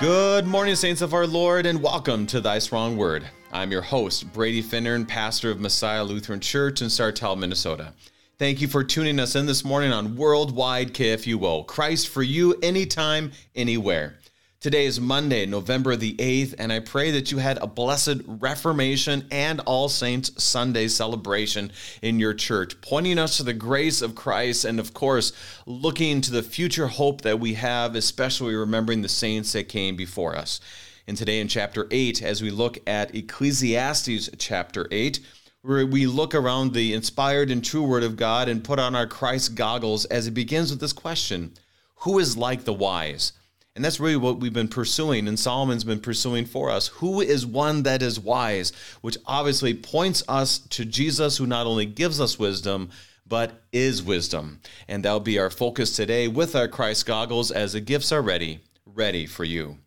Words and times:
Good 0.00 0.46
morning, 0.46 0.76
saints 0.76 1.02
of 1.02 1.12
our 1.12 1.26
Lord, 1.26 1.66
and 1.66 1.82
welcome 1.82 2.24
to 2.28 2.40
Thy 2.40 2.60
Strong 2.60 2.96
Word. 2.96 3.28
I'm 3.50 3.72
your 3.72 3.82
host, 3.82 4.32
Brady 4.32 4.62
Finnern, 4.62 5.08
pastor 5.08 5.50
of 5.50 5.58
Messiah 5.58 6.04
Lutheran 6.04 6.38
Church 6.38 6.80
in 6.82 6.86
Sartell, 6.86 7.36
Minnesota. 7.36 7.92
Thank 8.38 8.60
you 8.60 8.68
for 8.68 8.84
tuning 8.84 9.18
us 9.18 9.34
in 9.34 9.46
this 9.46 9.64
morning 9.64 9.90
on 9.90 10.14
Worldwide 10.14 10.94
KFUO. 10.94 11.66
Christ 11.66 12.10
for 12.10 12.22
you, 12.22 12.54
anytime, 12.62 13.32
anywhere. 13.56 14.18
Today 14.60 14.86
is 14.86 14.98
Monday, 14.98 15.46
November 15.46 15.94
the 15.94 16.16
8th, 16.16 16.56
and 16.58 16.72
I 16.72 16.80
pray 16.80 17.12
that 17.12 17.30
you 17.30 17.38
had 17.38 17.58
a 17.62 17.68
blessed 17.68 18.22
Reformation 18.26 19.24
and 19.30 19.60
All 19.60 19.88
Saints 19.88 20.32
Sunday 20.42 20.88
celebration 20.88 21.70
in 22.02 22.18
your 22.18 22.34
church, 22.34 22.80
pointing 22.80 23.20
us 23.20 23.36
to 23.36 23.44
the 23.44 23.52
grace 23.52 24.02
of 24.02 24.16
Christ 24.16 24.64
and, 24.64 24.80
of 24.80 24.92
course, 24.92 25.32
looking 25.64 26.20
to 26.22 26.32
the 26.32 26.42
future 26.42 26.88
hope 26.88 27.20
that 27.20 27.38
we 27.38 27.54
have, 27.54 27.94
especially 27.94 28.56
remembering 28.56 29.02
the 29.02 29.08
saints 29.08 29.52
that 29.52 29.68
came 29.68 29.94
before 29.94 30.34
us. 30.34 30.58
And 31.06 31.16
today 31.16 31.38
in 31.38 31.46
chapter 31.46 31.86
8, 31.92 32.20
as 32.24 32.42
we 32.42 32.50
look 32.50 32.78
at 32.84 33.14
Ecclesiastes 33.14 34.28
chapter 34.38 34.88
8, 34.90 35.20
where 35.62 35.86
we 35.86 36.08
look 36.08 36.34
around 36.34 36.72
the 36.72 36.94
inspired 36.94 37.52
and 37.52 37.64
true 37.64 37.84
Word 37.84 38.02
of 38.02 38.16
God 38.16 38.48
and 38.48 38.64
put 38.64 38.80
on 38.80 38.96
our 38.96 39.06
Christ 39.06 39.54
goggles 39.54 40.04
as 40.06 40.26
it 40.26 40.32
begins 40.32 40.72
with 40.72 40.80
this 40.80 40.92
question 40.92 41.52
Who 41.98 42.18
is 42.18 42.36
like 42.36 42.64
the 42.64 42.74
wise? 42.74 43.34
And 43.78 43.84
that's 43.84 44.00
really 44.00 44.16
what 44.16 44.40
we've 44.40 44.52
been 44.52 44.66
pursuing, 44.66 45.28
and 45.28 45.38
Solomon's 45.38 45.84
been 45.84 46.00
pursuing 46.00 46.46
for 46.46 46.68
us. 46.68 46.88
Who 46.88 47.20
is 47.20 47.46
one 47.46 47.84
that 47.84 48.02
is 48.02 48.18
wise? 48.18 48.72
Which 49.02 49.16
obviously 49.24 49.72
points 49.72 50.24
us 50.26 50.58
to 50.58 50.84
Jesus, 50.84 51.36
who 51.36 51.46
not 51.46 51.64
only 51.64 51.86
gives 51.86 52.20
us 52.20 52.40
wisdom, 52.40 52.90
but 53.24 53.62
is 53.70 54.02
wisdom. 54.02 54.58
And 54.88 55.04
that'll 55.04 55.20
be 55.20 55.38
our 55.38 55.48
focus 55.48 55.94
today 55.94 56.26
with 56.26 56.56
our 56.56 56.66
Christ 56.66 57.06
goggles 57.06 57.52
as 57.52 57.74
the 57.74 57.80
gifts 57.80 58.10
are 58.10 58.20
ready, 58.20 58.58
ready 58.84 59.26
for 59.26 59.44
you. 59.44 59.78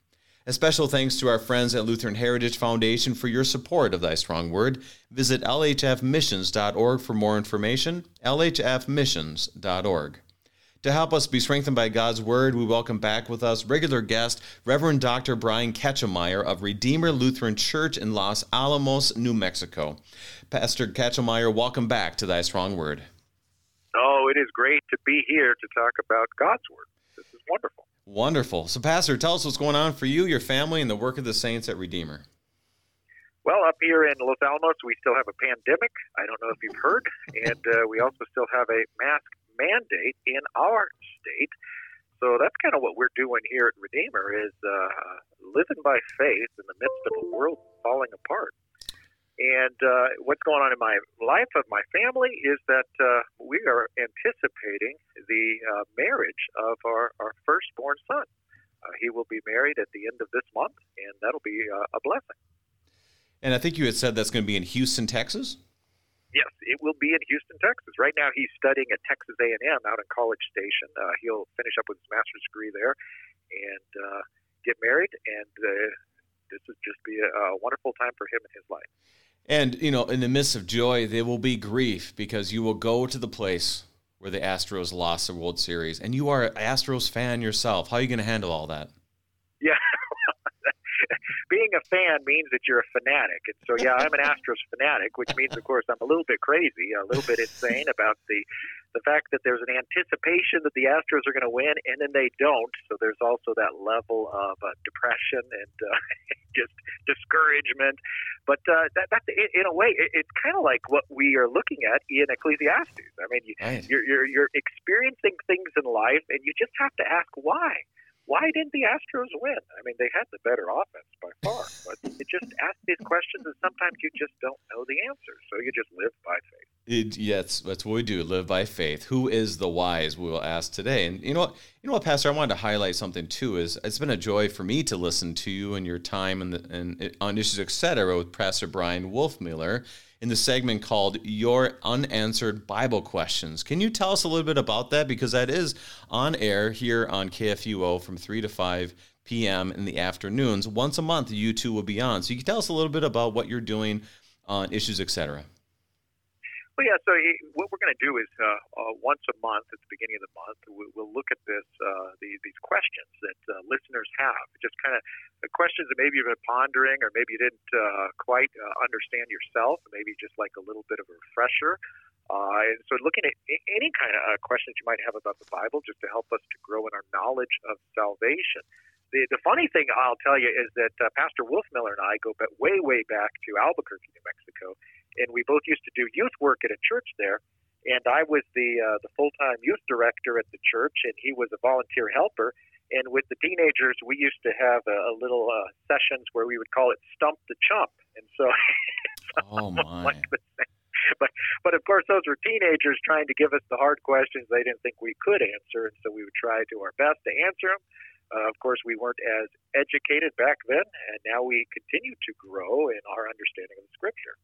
A 0.48 0.54
special 0.54 0.88
thanks 0.88 1.18
to 1.18 1.28
our 1.28 1.38
friends 1.38 1.76
at 1.76 1.84
Lutheran 1.84 2.16
Heritage 2.16 2.58
Foundation 2.58 3.14
for 3.14 3.28
your 3.28 3.44
support 3.44 3.94
of 3.94 4.00
Thy 4.00 4.16
Strong 4.16 4.52
Word. 4.52 4.82
Visit 5.12 5.42
lhfmissions.org 5.42 7.02
for 7.02 7.14
more 7.14 7.38
information. 7.38 8.06
lhfmissions.org. 8.24 10.20
To 10.84 10.92
help 10.92 11.14
us 11.14 11.28
be 11.28 11.40
strengthened 11.40 11.76
by 11.76 11.90
God's 11.90 12.24
Word, 12.24 12.56
we 12.56 12.66
welcome 12.66 12.98
back 12.98 13.30
with 13.30 13.44
us 13.44 13.66
regular 13.66 14.02
guest, 14.02 14.42
Reverend 14.66 15.00
Dr. 15.00 15.36
Brian 15.36 15.74
Kachelmeier 15.74 16.44
of 16.44 16.64
Redeemer 16.64 17.12
Lutheran 17.12 17.56
Church 17.56 18.00
in 18.00 18.16
Los 18.16 18.44
Alamos, 18.52 19.16
New 19.16 19.36
Mexico. 19.36 19.98
Pastor 20.50 20.88
Kachelmeier, 20.88 21.54
welcome 21.54 21.88
back 21.88 22.16
to 22.16 22.26
Thy 22.26 22.42
Strong 22.42 22.78
Word. 22.78 23.04
Oh, 23.96 24.28
it 24.36 24.40
is 24.40 24.48
great 24.56 24.82
to 24.90 24.98
be 25.06 25.24
here 25.28 25.54
to 25.54 25.68
talk 25.80 25.92
about 26.04 26.30
God's 26.40 26.64
Word. 26.72 26.88
This 27.16 27.28
is 27.28 27.42
wonderful. 27.48 27.86
Wonderful. 28.08 28.68
So, 28.68 28.80
Pastor, 28.80 29.18
tell 29.18 29.36
us 29.36 29.46
what's 29.46 29.58
going 29.58 29.76
on 29.76 29.94
for 29.94 30.08
you, 30.08 30.26
your 30.26 30.40
family, 30.40 30.82
and 30.82 30.90
the 30.90 30.96
work 30.96 31.20
of 31.20 31.26
the 31.26 31.36
saints 31.36 31.70
at 31.70 31.78
Redeemer. 31.78 32.24
Well, 33.46 33.62
up 33.68 33.78
here 33.82 34.06
in 34.06 34.16
Los 34.20 34.38
Alamos, 34.42 34.78
we 34.84 34.96
still 35.00 35.14
have 35.14 35.28
a 35.30 35.46
pandemic. 35.46 35.92
I 36.18 36.26
don't 36.26 36.42
know 36.42 36.50
if 36.50 36.58
you've 36.64 36.82
heard. 36.82 37.06
And 37.46 37.64
uh, 37.74 37.88
we 37.88 38.00
also 38.00 38.26
still 38.32 38.46
have 38.54 38.68
a 38.70 38.82
mask 39.02 39.26
mandate 39.62 40.18
in 40.26 40.42
our 40.58 40.90
state. 41.22 41.54
So 42.18 42.38
that's 42.42 42.54
kind 42.62 42.74
of 42.74 42.82
what 42.82 42.98
we're 42.98 43.14
doing 43.14 43.42
here 43.50 43.70
at 43.70 43.78
Redeemer 43.78 44.34
is 44.34 44.54
uh, 44.62 44.90
living 45.42 45.82
by 45.86 45.98
faith 46.18 46.52
in 46.58 46.66
the 46.70 46.78
midst 46.78 47.02
of 47.10 47.14
a 47.22 47.26
world 47.34 47.58
falling 47.82 48.14
apart. 48.14 48.54
And 49.42 49.74
uh, 49.82 50.22
what's 50.22 50.44
going 50.46 50.62
on 50.62 50.70
in 50.70 50.78
my 50.78 51.02
life 51.18 51.50
of 51.58 51.66
my 51.70 51.82
family 51.90 52.30
is 52.46 52.62
that 52.70 52.90
uh, 53.02 53.26
we 53.42 53.58
are 53.66 53.90
anticipating 53.98 55.02
the 55.18 55.46
uh, 55.66 55.84
marriage 55.98 56.44
of 56.62 56.78
our, 56.86 57.10
our 57.18 57.34
firstborn 57.42 57.98
son. 58.06 58.26
Uh, 58.86 58.94
he 59.02 59.10
will 59.10 59.26
be 59.30 59.40
married 59.48 59.78
at 59.82 59.90
the 59.94 60.06
end 60.06 60.22
of 60.22 60.28
this 60.34 60.46
month, 60.54 60.78
and 60.78 61.14
that'll 61.22 61.42
be 61.44 61.58
uh, 61.74 61.98
a 61.98 62.00
blessing. 62.04 62.38
And 63.42 63.54
I 63.54 63.58
think 63.58 63.78
you 63.78 63.86
had 63.86 63.96
said 63.96 64.14
that's 64.14 64.30
going 64.30 64.44
to 64.44 64.48
be 64.48 64.58
in 64.58 64.64
Houston, 64.64 65.08
Texas. 65.08 65.58
Yes, 66.32 66.48
it 66.64 66.80
will 66.80 66.96
be 66.96 67.12
in 67.12 67.20
Houston, 67.28 67.60
Texas. 67.60 68.00
Right 68.00 68.16
now, 68.16 68.32
he's 68.32 68.52
studying 68.56 68.88
at 68.96 69.04
Texas 69.04 69.36
A&M 69.36 69.82
out 69.84 70.00
in 70.00 70.08
College 70.08 70.40
Station. 70.48 70.88
Uh, 70.96 71.12
he'll 71.20 71.48
finish 71.60 71.76
up 71.76 71.92
with 71.92 72.00
his 72.00 72.08
master's 72.08 72.44
degree 72.48 72.72
there 72.72 72.96
and 73.52 73.90
uh, 74.00 74.22
get 74.64 74.80
married, 74.80 75.12
and 75.12 75.52
uh, 75.60 75.92
this 76.52 76.64
will 76.68 76.80
just 76.88 77.04
be 77.04 77.20
a, 77.20 77.28
a 77.28 77.60
wonderful 77.60 77.92
time 78.00 78.16
for 78.16 78.32
him 78.32 78.40
in 78.48 78.52
his 78.56 78.68
life. 78.72 78.92
And 79.46 79.76
you 79.82 79.92
know, 79.92 80.06
in 80.06 80.20
the 80.20 80.30
midst 80.30 80.56
of 80.56 80.66
joy, 80.66 81.08
there 81.08 81.26
will 81.26 81.42
be 81.42 81.58
grief 81.58 82.16
because 82.16 82.54
you 82.54 82.64
will 82.64 82.76
go 82.76 83.08
to 83.08 83.18
the 83.18 83.28
place 83.28 83.84
where 84.20 84.32
the 84.32 84.40
Astros 84.40 84.94
lost 84.94 85.28
the 85.28 85.34
World 85.34 85.60
Series, 85.60 86.00
and 86.00 86.14
you 86.14 86.30
are 86.30 86.44
an 86.44 86.54
Astros 86.54 87.10
fan 87.10 87.42
yourself. 87.42 87.90
How 87.90 87.98
are 87.98 88.02
you 88.02 88.08
going 88.08 88.20
to 88.20 88.24
handle 88.24 88.52
all 88.52 88.68
that? 88.68 88.90
Being 91.50 91.72
a 91.76 91.84
fan 91.90 92.24
means 92.26 92.48
that 92.52 92.62
you're 92.68 92.80
a 92.80 92.90
fanatic. 92.92 93.42
And 93.48 93.60
so, 93.68 93.74
yeah, 93.78 93.96
I'm 93.96 94.14
an 94.14 94.24
Astros 94.24 94.62
fanatic, 94.72 95.18
which 95.18 95.36
means, 95.36 95.56
of 95.56 95.64
course, 95.64 95.86
I'm 95.90 96.02
a 96.02 96.06
little 96.08 96.26
bit 96.28 96.42
crazy, 96.42 96.94
a 96.96 97.06
little 97.06 97.26
bit 97.26 97.40
insane 97.40 97.88
about 97.90 98.18
the 98.28 98.42
the 98.94 99.00
fact 99.08 99.32
that 99.32 99.40
there's 99.48 99.64
an 99.64 99.72
anticipation 99.72 100.68
that 100.68 100.76
the 100.76 100.84
Astros 100.92 101.24
are 101.24 101.32
going 101.32 101.48
to 101.48 101.54
win, 101.54 101.72
and 101.88 102.04
then 102.04 102.12
they 102.12 102.28
don't. 102.36 102.76
So 102.92 103.00
there's 103.00 103.20
also 103.24 103.56
that 103.56 103.80
level 103.80 104.28
of 104.36 104.60
uh, 104.60 104.76
depression 104.84 105.48
and 105.48 105.76
uh, 105.80 105.96
just 106.60 106.76
discouragement. 107.08 107.96
But 108.44 108.60
uh, 108.68 108.92
that, 109.00 109.08
that's 109.08 109.28
in 109.32 109.64
a 109.64 109.72
way, 109.72 109.96
it, 109.96 110.12
it's 110.12 110.34
kind 110.36 110.60
of 110.60 110.64
like 110.68 110.84
what 110.92 111.08
we 111.08 111.40
are 111.40 111.48
looking 111.48 111.88
at 111.88 112.04
in 112.12 112.28
Ecclesiastes. 112.28 113.16
I 113.16 113.26
mean, 113.32 113.48
you, 113.48 113.56
right. 113.64 113.80
you're, 113.88 114.04
you're 114.04 114.28
you're 114.28 114.52
experiencing 114.52 115.40
things 115.48 115.72
in 115.80 115.88
life, 115.88 116.28
and 116.28 116.44
you 116.44 116.52
just 116.60 116.76
have 116.84 116.92
to 117.00 117.06
ask 117.08 117.32
why 117.40 117.88
why 118.32 118.48
didn't 118.54 118.72
the 118.72 118.88
Astros 118.88 119.28
win? 119.42 119.60
I 119.76 119.84
mean, 119.84 119.96
they 120.00 120.08
had 120.16 120.24
the 120.32 120.40
better 120.48 120.64
offense 120.72 121.12
by 121.22 121.32
far, 121.44 121.66
but 121.84 122.00
you 122.16 122.24
just 122.32 122.48
ask 122.64 122.78
these 122.88 123.04
questions, 123.04 123.44
and 123.44 123.56
sometimes 123.60 123.98
you 124.02 124.10
just 124.18 124.32
don't 124.42 124.58
know 124.72 124.86
the 124.88 124.96
answers, 125.04 125.42
so 125.52 125.60
you 125.60 125.70
just 125.76 125.90
live 126.00 126.14
by 126.24 126.40
faith. 126.48 126.72
It, 126.88 127.18
yes, 127.18 127.60
that's 127.60 127.86
what 127.86 127.94
we 127.94 128.04
do. 128.04 128.24
Live 128.24 128.48
by 128.48 128.64
faith. 128.64 129.04
Who 129.06 129.28
is 129.28 129.58
the 129.58 129.68
wise? 129.68 130.18
We 130.18 130.30
will 130.30 130.42
ask 130.42 130.72
today. 130.72 131.08
And 131.08 131.22
you 131.22 131.34
know 131.34 131.42
what? 131.42 131.56
You 131.84 131.88
know 131.88 131.94
what, 131.94 132.06
Pastor? 132.06 132.30
I 132.30 132.32
wanted 132.32 132.56
to 132.56 132.62
highlight 132.62 132.96
something 132.96 133.28
too. 133.28 133.58
Is 133.58 133.78
it's 133.84 134.00
been 134.00 134.10
a 134.10 134.18
joy 134.18 134.48
for 134.48 134.64
me 134.64 134.82
to 134.84 134.96
listen 134.96 135.34
to 135.36 135.52
you 135.52 135.76
and 135.76 135.86
your 135.86 136.00
time 136.00 136.42
and, 136.42 136.54
and 136.72 137.04
uh, 137.04 137.10
on 137.20 137.38
issues, 137.38 137.60
etc. 137.60 138.18
With 138.18 138.32
Pastor 138.32 138.68
Brian 138.68 139.12
Wolfmueller 139.12 139.84
in 140.22 140.30
the 140.30 140.36
segment 140.36 140.84
called 140.84 141.18
Your 141.24 141.80
Unanswered 141.84 142.68
Bible 142.68 143.02
Questions. 143.02 143.64
Can 143.64 143.82
you 143.82 143.90
tell 143.90 144.12
us 144.12 144.24
a 144.24 144.28
little 144.28 144.46
bit 144.46 144.58
about 144.58 144.92
that? 144.92 145.08
Because 145.08 145.32
that 145.32 145.50
is 145.50 145.74
on 146.12 146.36
air 146.36 146.72
here 146.72 147.08
on 147.08 147.30
KFUO 147.30 148.02
from 148.02 148.18
3 148.18 148.42
to 148.42 148.50
5 148.50 148.94
p.m. 149.26 149.72
in 149.72 149.86
the 149.86 149.98
afternoons. 149.98 150.68
Once 150.68 151.00
a 151.00 151.02
month, 151.02 151.32
you 151.32 151.54
two 151.54 151.74
will 151.74 151.82
be 151.82 152.00
on. 152.00 152.22
So 152.22 152.34
you 152.34 152.38
can 152.38 152.46
tell 152.46 152.60
us 152.60 152.70
a 152.70 152.74
little 152.74 152.92
bit 152.92 153.04
about 153.04 153.34
what 153.34 153.48
you're 153.48 153.62
doing 153.62 154.04
on 154.46 154.72
issues, 154.72 155.02
etc. 155.02 155.44
Well, 156.82 156.98
yeah. 156.98 157.06
So 157.06 157.14
what 157.54 157.70
we're 157.70 157.78
going 157.78 157.94
to 157.94 158.02
do 158.02 158.18
is 158.18 158.26
uh, 158.42 158.58
uh, 158.58 158.98
once 159.06 159.22
a 159.30 159.38
month 159.38 159.70
at 159.70 159.78
the 159.86 159.90
beginning 159.94 160.18
of 160.18 160.26
the 160.26 160.34
month, 160.34 160.58
we, 160.66 160.90
will 160.98 161.14
look 161.14 161.30
at 161.30 161.38
this 161.46 161.70
uh, 161.78 162.18
the, 162.18 162.42
these 162.42 162.58
questions 162.66 163.14
that 163.22 163.38
uh, 163.54 163.62
listeners 163.70 164.10
have, 164.18 164.50
just 164.66 164.74
kind 164.82 164.98
of 164.98 165.06
the 165.46 165.52
questions 165.54 165.86
that 165.94 165.98
maybe 166.02 166.18
you've 166.18 166.26
been 166.26 166.42
pondering, 166.42 166.98
or 167.06 167.14
maybe 167.14 167.38
you 167.38 167.42
didn't 167.46 167.70
uh, 167.70 168.10
quite 168.18 168.50
uh, 168.58 168.66
understand 168.82 169.30
yourself, 169.30 169.78
maybe 169.94 170.18
just 170.18 170.34
like 170.42 170.58
a 170.58 170.64
little 170.66 170.82
bit 170.90 170.98
of 170.98 171.06
a 171.06 171.14
refresher. 171.14 171.78
and 172.34 172.82
so, 172.90 172.98
looking 173.06 173.30
at 173.30 173.38
any 173.78 173.94
kind 174.02 174.18
of 174.18 174.42
questions 174.42 174.74
you 174.82 174.86
might 174.90 175.06
have 175.06 175.14
about 175.14 175.38
the 175.38 175.46
Bible, 175.54 175.86
just 175.86 176.02
to 176.02 176.10
help 176.10 176.26
us 176.34 176.42
to 176.50 176.58
grow 176.66 176.90
in 176.90 176.98
our 176.98 177.06
knowledge 177.14 177.62
of 177.70 177.78
salvation. 177.94 178.66
The, 179.14 179.22
the 179.30 179.44
funny 179.46 179.70
thing 179.70 179.86
I'll 179.94 180.18
tell 180.26 180.40
you 180.42 180.50
is 180.50 180.72
that 180.82 180.98
Pastor 181.14 181.46
Wolfmueller 181.46 181.94
and 181.94 182.02
I 182.02 182.18
go 182.26 182.34
back, 182.42 182.50
way, 182.58 182.82
way 182.82 183.06
back 183.06 183.30
to 183.46 183.60
Albuquerque, 183.62 184.10
New 184.18 184.26
Mexico 184.26 184.74
and 185.18 185.28
we 185.32 185.44
both 185.48 185.62
used 185.68 185.84
to 185.86 185.94
do 185.96 186.08
youth 186.14 186.36
work 186.40 186.60
at 186.64 186.72
a 186.72 186.80
church 186.88 187.08
there. 187.18 187.40
And 187.86 188.02
I 188.06 188.22
was 188.24 188.44
the 188.54 188.78
uh, 188.78 188.98
the 189.02 189.10
full 189.18 189.32
time 189.42 189.58
youth 189.62 189.82
director 189.90 190.38
at 190.38 190.46
the 190.52 190.62
church, 190.62 190.94
and 191.04 191.14
he 191.18 191.34
was 191.34 191.50
a 191.52 191.60
volunteer 191.62 192.10
helper. 192.14 192.54
And 192.92 193.08
with 193.08 193.24
the 193.32 193.40
teenagers, 193.42 193.96
we 194.06 194.20
used 194.20 194.38
to 194.44 194.52
have 194.52 194.84
a, 194.86 194.98
a 195.10 195.14
little 195.18 195.48
uh, 195.50 195.72
sessions 195.88 196.28
where 196.34 196.46
we 196.46 196.60
would 196.60 196.70
call 196.70 196.92
it 196.92 197.00
"Stump 197.16 197.40
the 197.50 197.56
Chump," 197.66 197.90
and 198.16 198.26
so. 198.38 198.46
oh 199.52 199.72
my. 199.76 200.04
Like 200.04 200.22
but 201.20 201.30
but 201.64 201.74
of 201.74 201.84
course 201.84 202.06
those 202.08 202.24
were 202.28 202.38
teenagers 202.46 203.00
trying 203.04 203.28
to 203.28 203.36
give 203.36 203.52
us 203.54 203.64
the 203.70 203.78
hard 203.78 204.00
questions 204.04 204.48
they 204.48 204.64
didn't 204.64 204.82
think 204.84 205.02
we 205.02 205.16
could 205.20 205.42
answer 205.42 205.90
and 205.90 205.96
so 206.04 206.12
we 206.12 206.24
would 206.24 206.38
try 206.38 206.60
to 206.60 206.68
do 206.70 206.80
our 206.80 206.94
best 206.96 207.20
to 207.26 207.34
answer 207.44 207.74
them 207.74 207.82
uh, 208.32 208.48
of 208.48 208.56
course 208.60 208.80
we 208.86 208.96
weren't 208.96 209.20
as 209.42 209.48
educated 209.76 210.32
back 210.38 210.58
then 210.68 210.86
and 211.12 211.20
now 211.26 211.42
we 211.42 211.66
continue 211.74 212.16
to 212.22 212.32
grow 212.38 212.90
in 212.94 213.02
our 213.10 213.28
understanding 213.28 213.76
of 213.82 213.86
the 213.88 213.96
scripture 213.98 214.36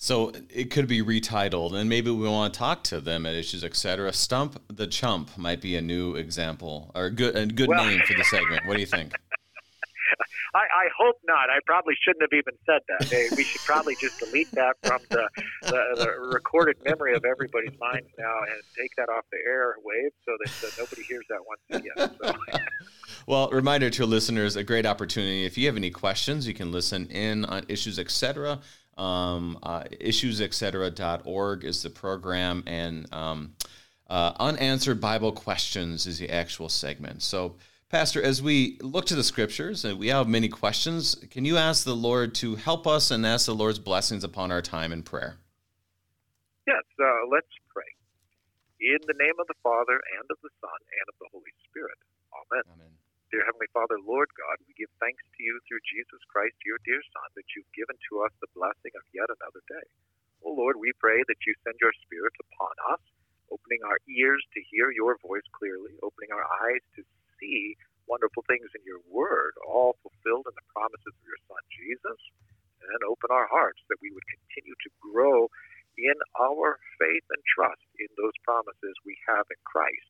so 0.00 0.32
it 0.48 0.70
could 0.70 0.86
be 0.86 1.02
retitled, 1.02 1.74
and 1.74 1.88
maybe 1.88 2.08
we 2.12 2.28
want 2.28 2.54
to 2.54 2.58
talk 2.58 2.84
to 2.84 3.00
them 3.00 3.26
at 3.26 3.34
issues, 3.34 3.64
etc. 3.64 4.12
Stump 4.12 4.62
the 4.68 4.86
Chump 4.86 5.36
might 5.36 5.60
be 5.60 5.74
a 5.74 5.82
new 5.82 6.14
example 6.14 6.92
or 6.94 7.06
a 7.06 7.10
good 7.10 7.36
a 7.36 7.46
good 7.46 7.68
well, 7.68 7.84
name 7.84 8.00
for 8.06 8.14
the 8.14 8.22
segment. 8.22 8.64
What 8.66 8.74
do 8.74 8.80
you 8.80 8.86
think? 8.86 9.12
I, 10.54 10.60
I 10.60 10.88
hope 10.96 11.16
not. 11.26 11.50
I 11.50 11.58
probably 11.66 11.94
shouldn't 12.02 12.22
have 12.22 12.32
even 12.32 12.54
said 12.64 12.80
that. 12.88 13.36
we 13.36 13.44
should 13.44 13.60
probably 13.62 13.96
just 14.00 14.18
delete 14.18 14.50
that 14.52 14.76
from 14.82 15.00
the, 15.10 15.28
the, 15.62 15.82
the 15.96 16.10
recorded 16.32 16.76
memory 16.84 17.14
of 17.14 17.24
everybody's 17.24 17.78
minds 17.78 18.08
now 18.18 18.34
and 18.40 18.62
take 18.76 18.90
that 18.96 19.08
off 19.10 19.24
the 19.30 19.38
air 19.46 19.74
wave 19.84 20.10
so 20.24 20.32
that 20.44 20.68
uh, 20.68 20.70
nobody 20.78 21.02
hears 21.02 21.24
that 21.28 21.40
once 21.46 21.60
again. 21.70 22.16
So. 22.22 22.58
well, 23.26 23.50
reminder 23.50 23.90
to 23.90 24.06
listeners: 24.06 24.56
a 24.56 24.64
great 24.64 24.86
opportunity. 24.86 25.44
If 25.44 25.58
you 25.58 25.66
have 25.66 25.76
any 25.76 25.90
questions, 25.90 26.48
you 26.48 26.54
can 26.54 26.72
listen 26.72 27.06
in 27.08 27.44
on 27.44 27.64
issues, 27.68 27.98
etc. 27.98 28.60
Um, 28.98 29.58
uh, 29.62 29.84
issuesetc.org 30.00 31.64
is 31.64 31.82
the 31.82 31.90
program, 31.90 32.64
and 32.66 33.12
um, 33.14 33.54
uh, 34.10 34.32
unanswered 34.40 35.00
Bible 35.00 35.32
questions 35.32 36.06
is 36.06 36.18
the 36.18 36.30
actual 36.30 36.68
segment. 36.68 37.22
So 37.22 37.56
Pastor, 37.88 38.22
as 38.22 38.42
we 38.42 38.76
look 38.82 39.06
to 39.06 39.16
the 39.16 39.24
scriptures 39.24 39.82
and 39.82 39.98
we 39.98 40.08
have 40.08 40.28
many 40.28 40.48
questions, 40.48 41.14
can 41.30 41.46
you 41.46 41.56
ask 41.56 41.84
the 41.84 41.96
Lord 41.96 42.34
to 42.36 42.56
help 42.56 42.86
us 42.86 43.10
and 43.10 43.24
ask 43.24 43.46
the 43.46 43.54
Lord's 43.54 43.78
blessings 43.78 44.24
upon 44.24 44.52
our 44.52 44.60
time 44.60 44.92
in 44.92 45.02
prayer? 45.02 45.38
Yes, 46.66 46.84
uh, 47.00 47.24
let's 47.32 47.48
pray. 47.72 47.88
In 48.80 48.98
the 49.06 49.14
name 49.18 49.32
of 49.40 49.46
the 49.46 49.56
Father, 49.62 49.94
and 49.94 50.28
of 50.28 50.36
the 50.42 50.50
Son, 50.60 50.78
and 51.00 51.08
of 51.08 51.14
the 51.18 51.28
Holy 51.32 51.52
Spirit. 51.64 51.96
Amen. 52.36 52.62
Amen. 52.74 52.92
Dear 53.28 53.44
Heavenly 53.44 53.68
Father, 53.76 54.00
Lord 54.00 54.32
God, 54.40 54.56
we 54.64 54.72
give 54.72 54.88
thanks 55.04 55.20
to 55.20 55.40
you 55.44 55.60
through 55.68 55.84
Jesus 55.84 56.16
Christ, 56.32 56.56
your 56.64 56.80
dear 56.88 57.04
Son, 57.12 57.28
that 57.36 57.44
you've 57.52 57.68
given 57.76 58.00
to 58.08 58.24
us 58.24 58.32
the 58.40 58.48
blessing 58.56 58.96
of 58.96 59.04
yet 59.12 59.28
another 59.28 59.60
day. 59.68 59.84
Oh 60.40 60.56
Lord, 60.56 60.80
we 60.80 60.96
pray 60.96 61.20
that 61.28 61.44
you 61.44 61.52
send 61.60 61.76
your 61.76 61.92
Spirit 62.08 62.32
upon 62.40 62.72
us, 62.96 63.04
opening 63.52 63.84
our 63.84 64.00
ears 64.08 64.40
to 64.56 64.64
hear 64.72 64.88
your 64.96 65.20
voice 65.20 65.44
clearly, 65.52 65.92
opening 66.00 66.32
our 66.32 66.46
eyes 66.72 66.80
to 66.96 67.04
see 67.36 67.76
wonderful 68.08 68.48
things 68.48 68.72
in 68.72 68.80
your 68.88 69.04
word, 69.12 69.52
all 69.60 70.00
fulfilled 70.00 70.48
in 70.48 70.56
the 70.56 70.70
promises 70.72 71.12
of 71.12 71.28
your 71.28 71.42
Son 71.52 71.60
Jesus, 71.68 72.20
and 72.80 73.00
open 73.12 73.28
our 73.28 73.52
hearts 73.52 73.84
that 73.92 74.00
we 74.00 74.08
would 74.08 74.24
continue 74.40 74.76
to 74.88 74.90
grow 75.04 75.52
in 76.00 76.16
our 76.40 76.80
faith 76.96 77.28
and 77.28 77.44
trust 77.44 77.84
in 78.00 78.08
those 78.16 78.36
promises 78.40 78.96
we 79.04 79.20
have 79.28 79.44
in 79.52 79.60
Christ 79.68 80.08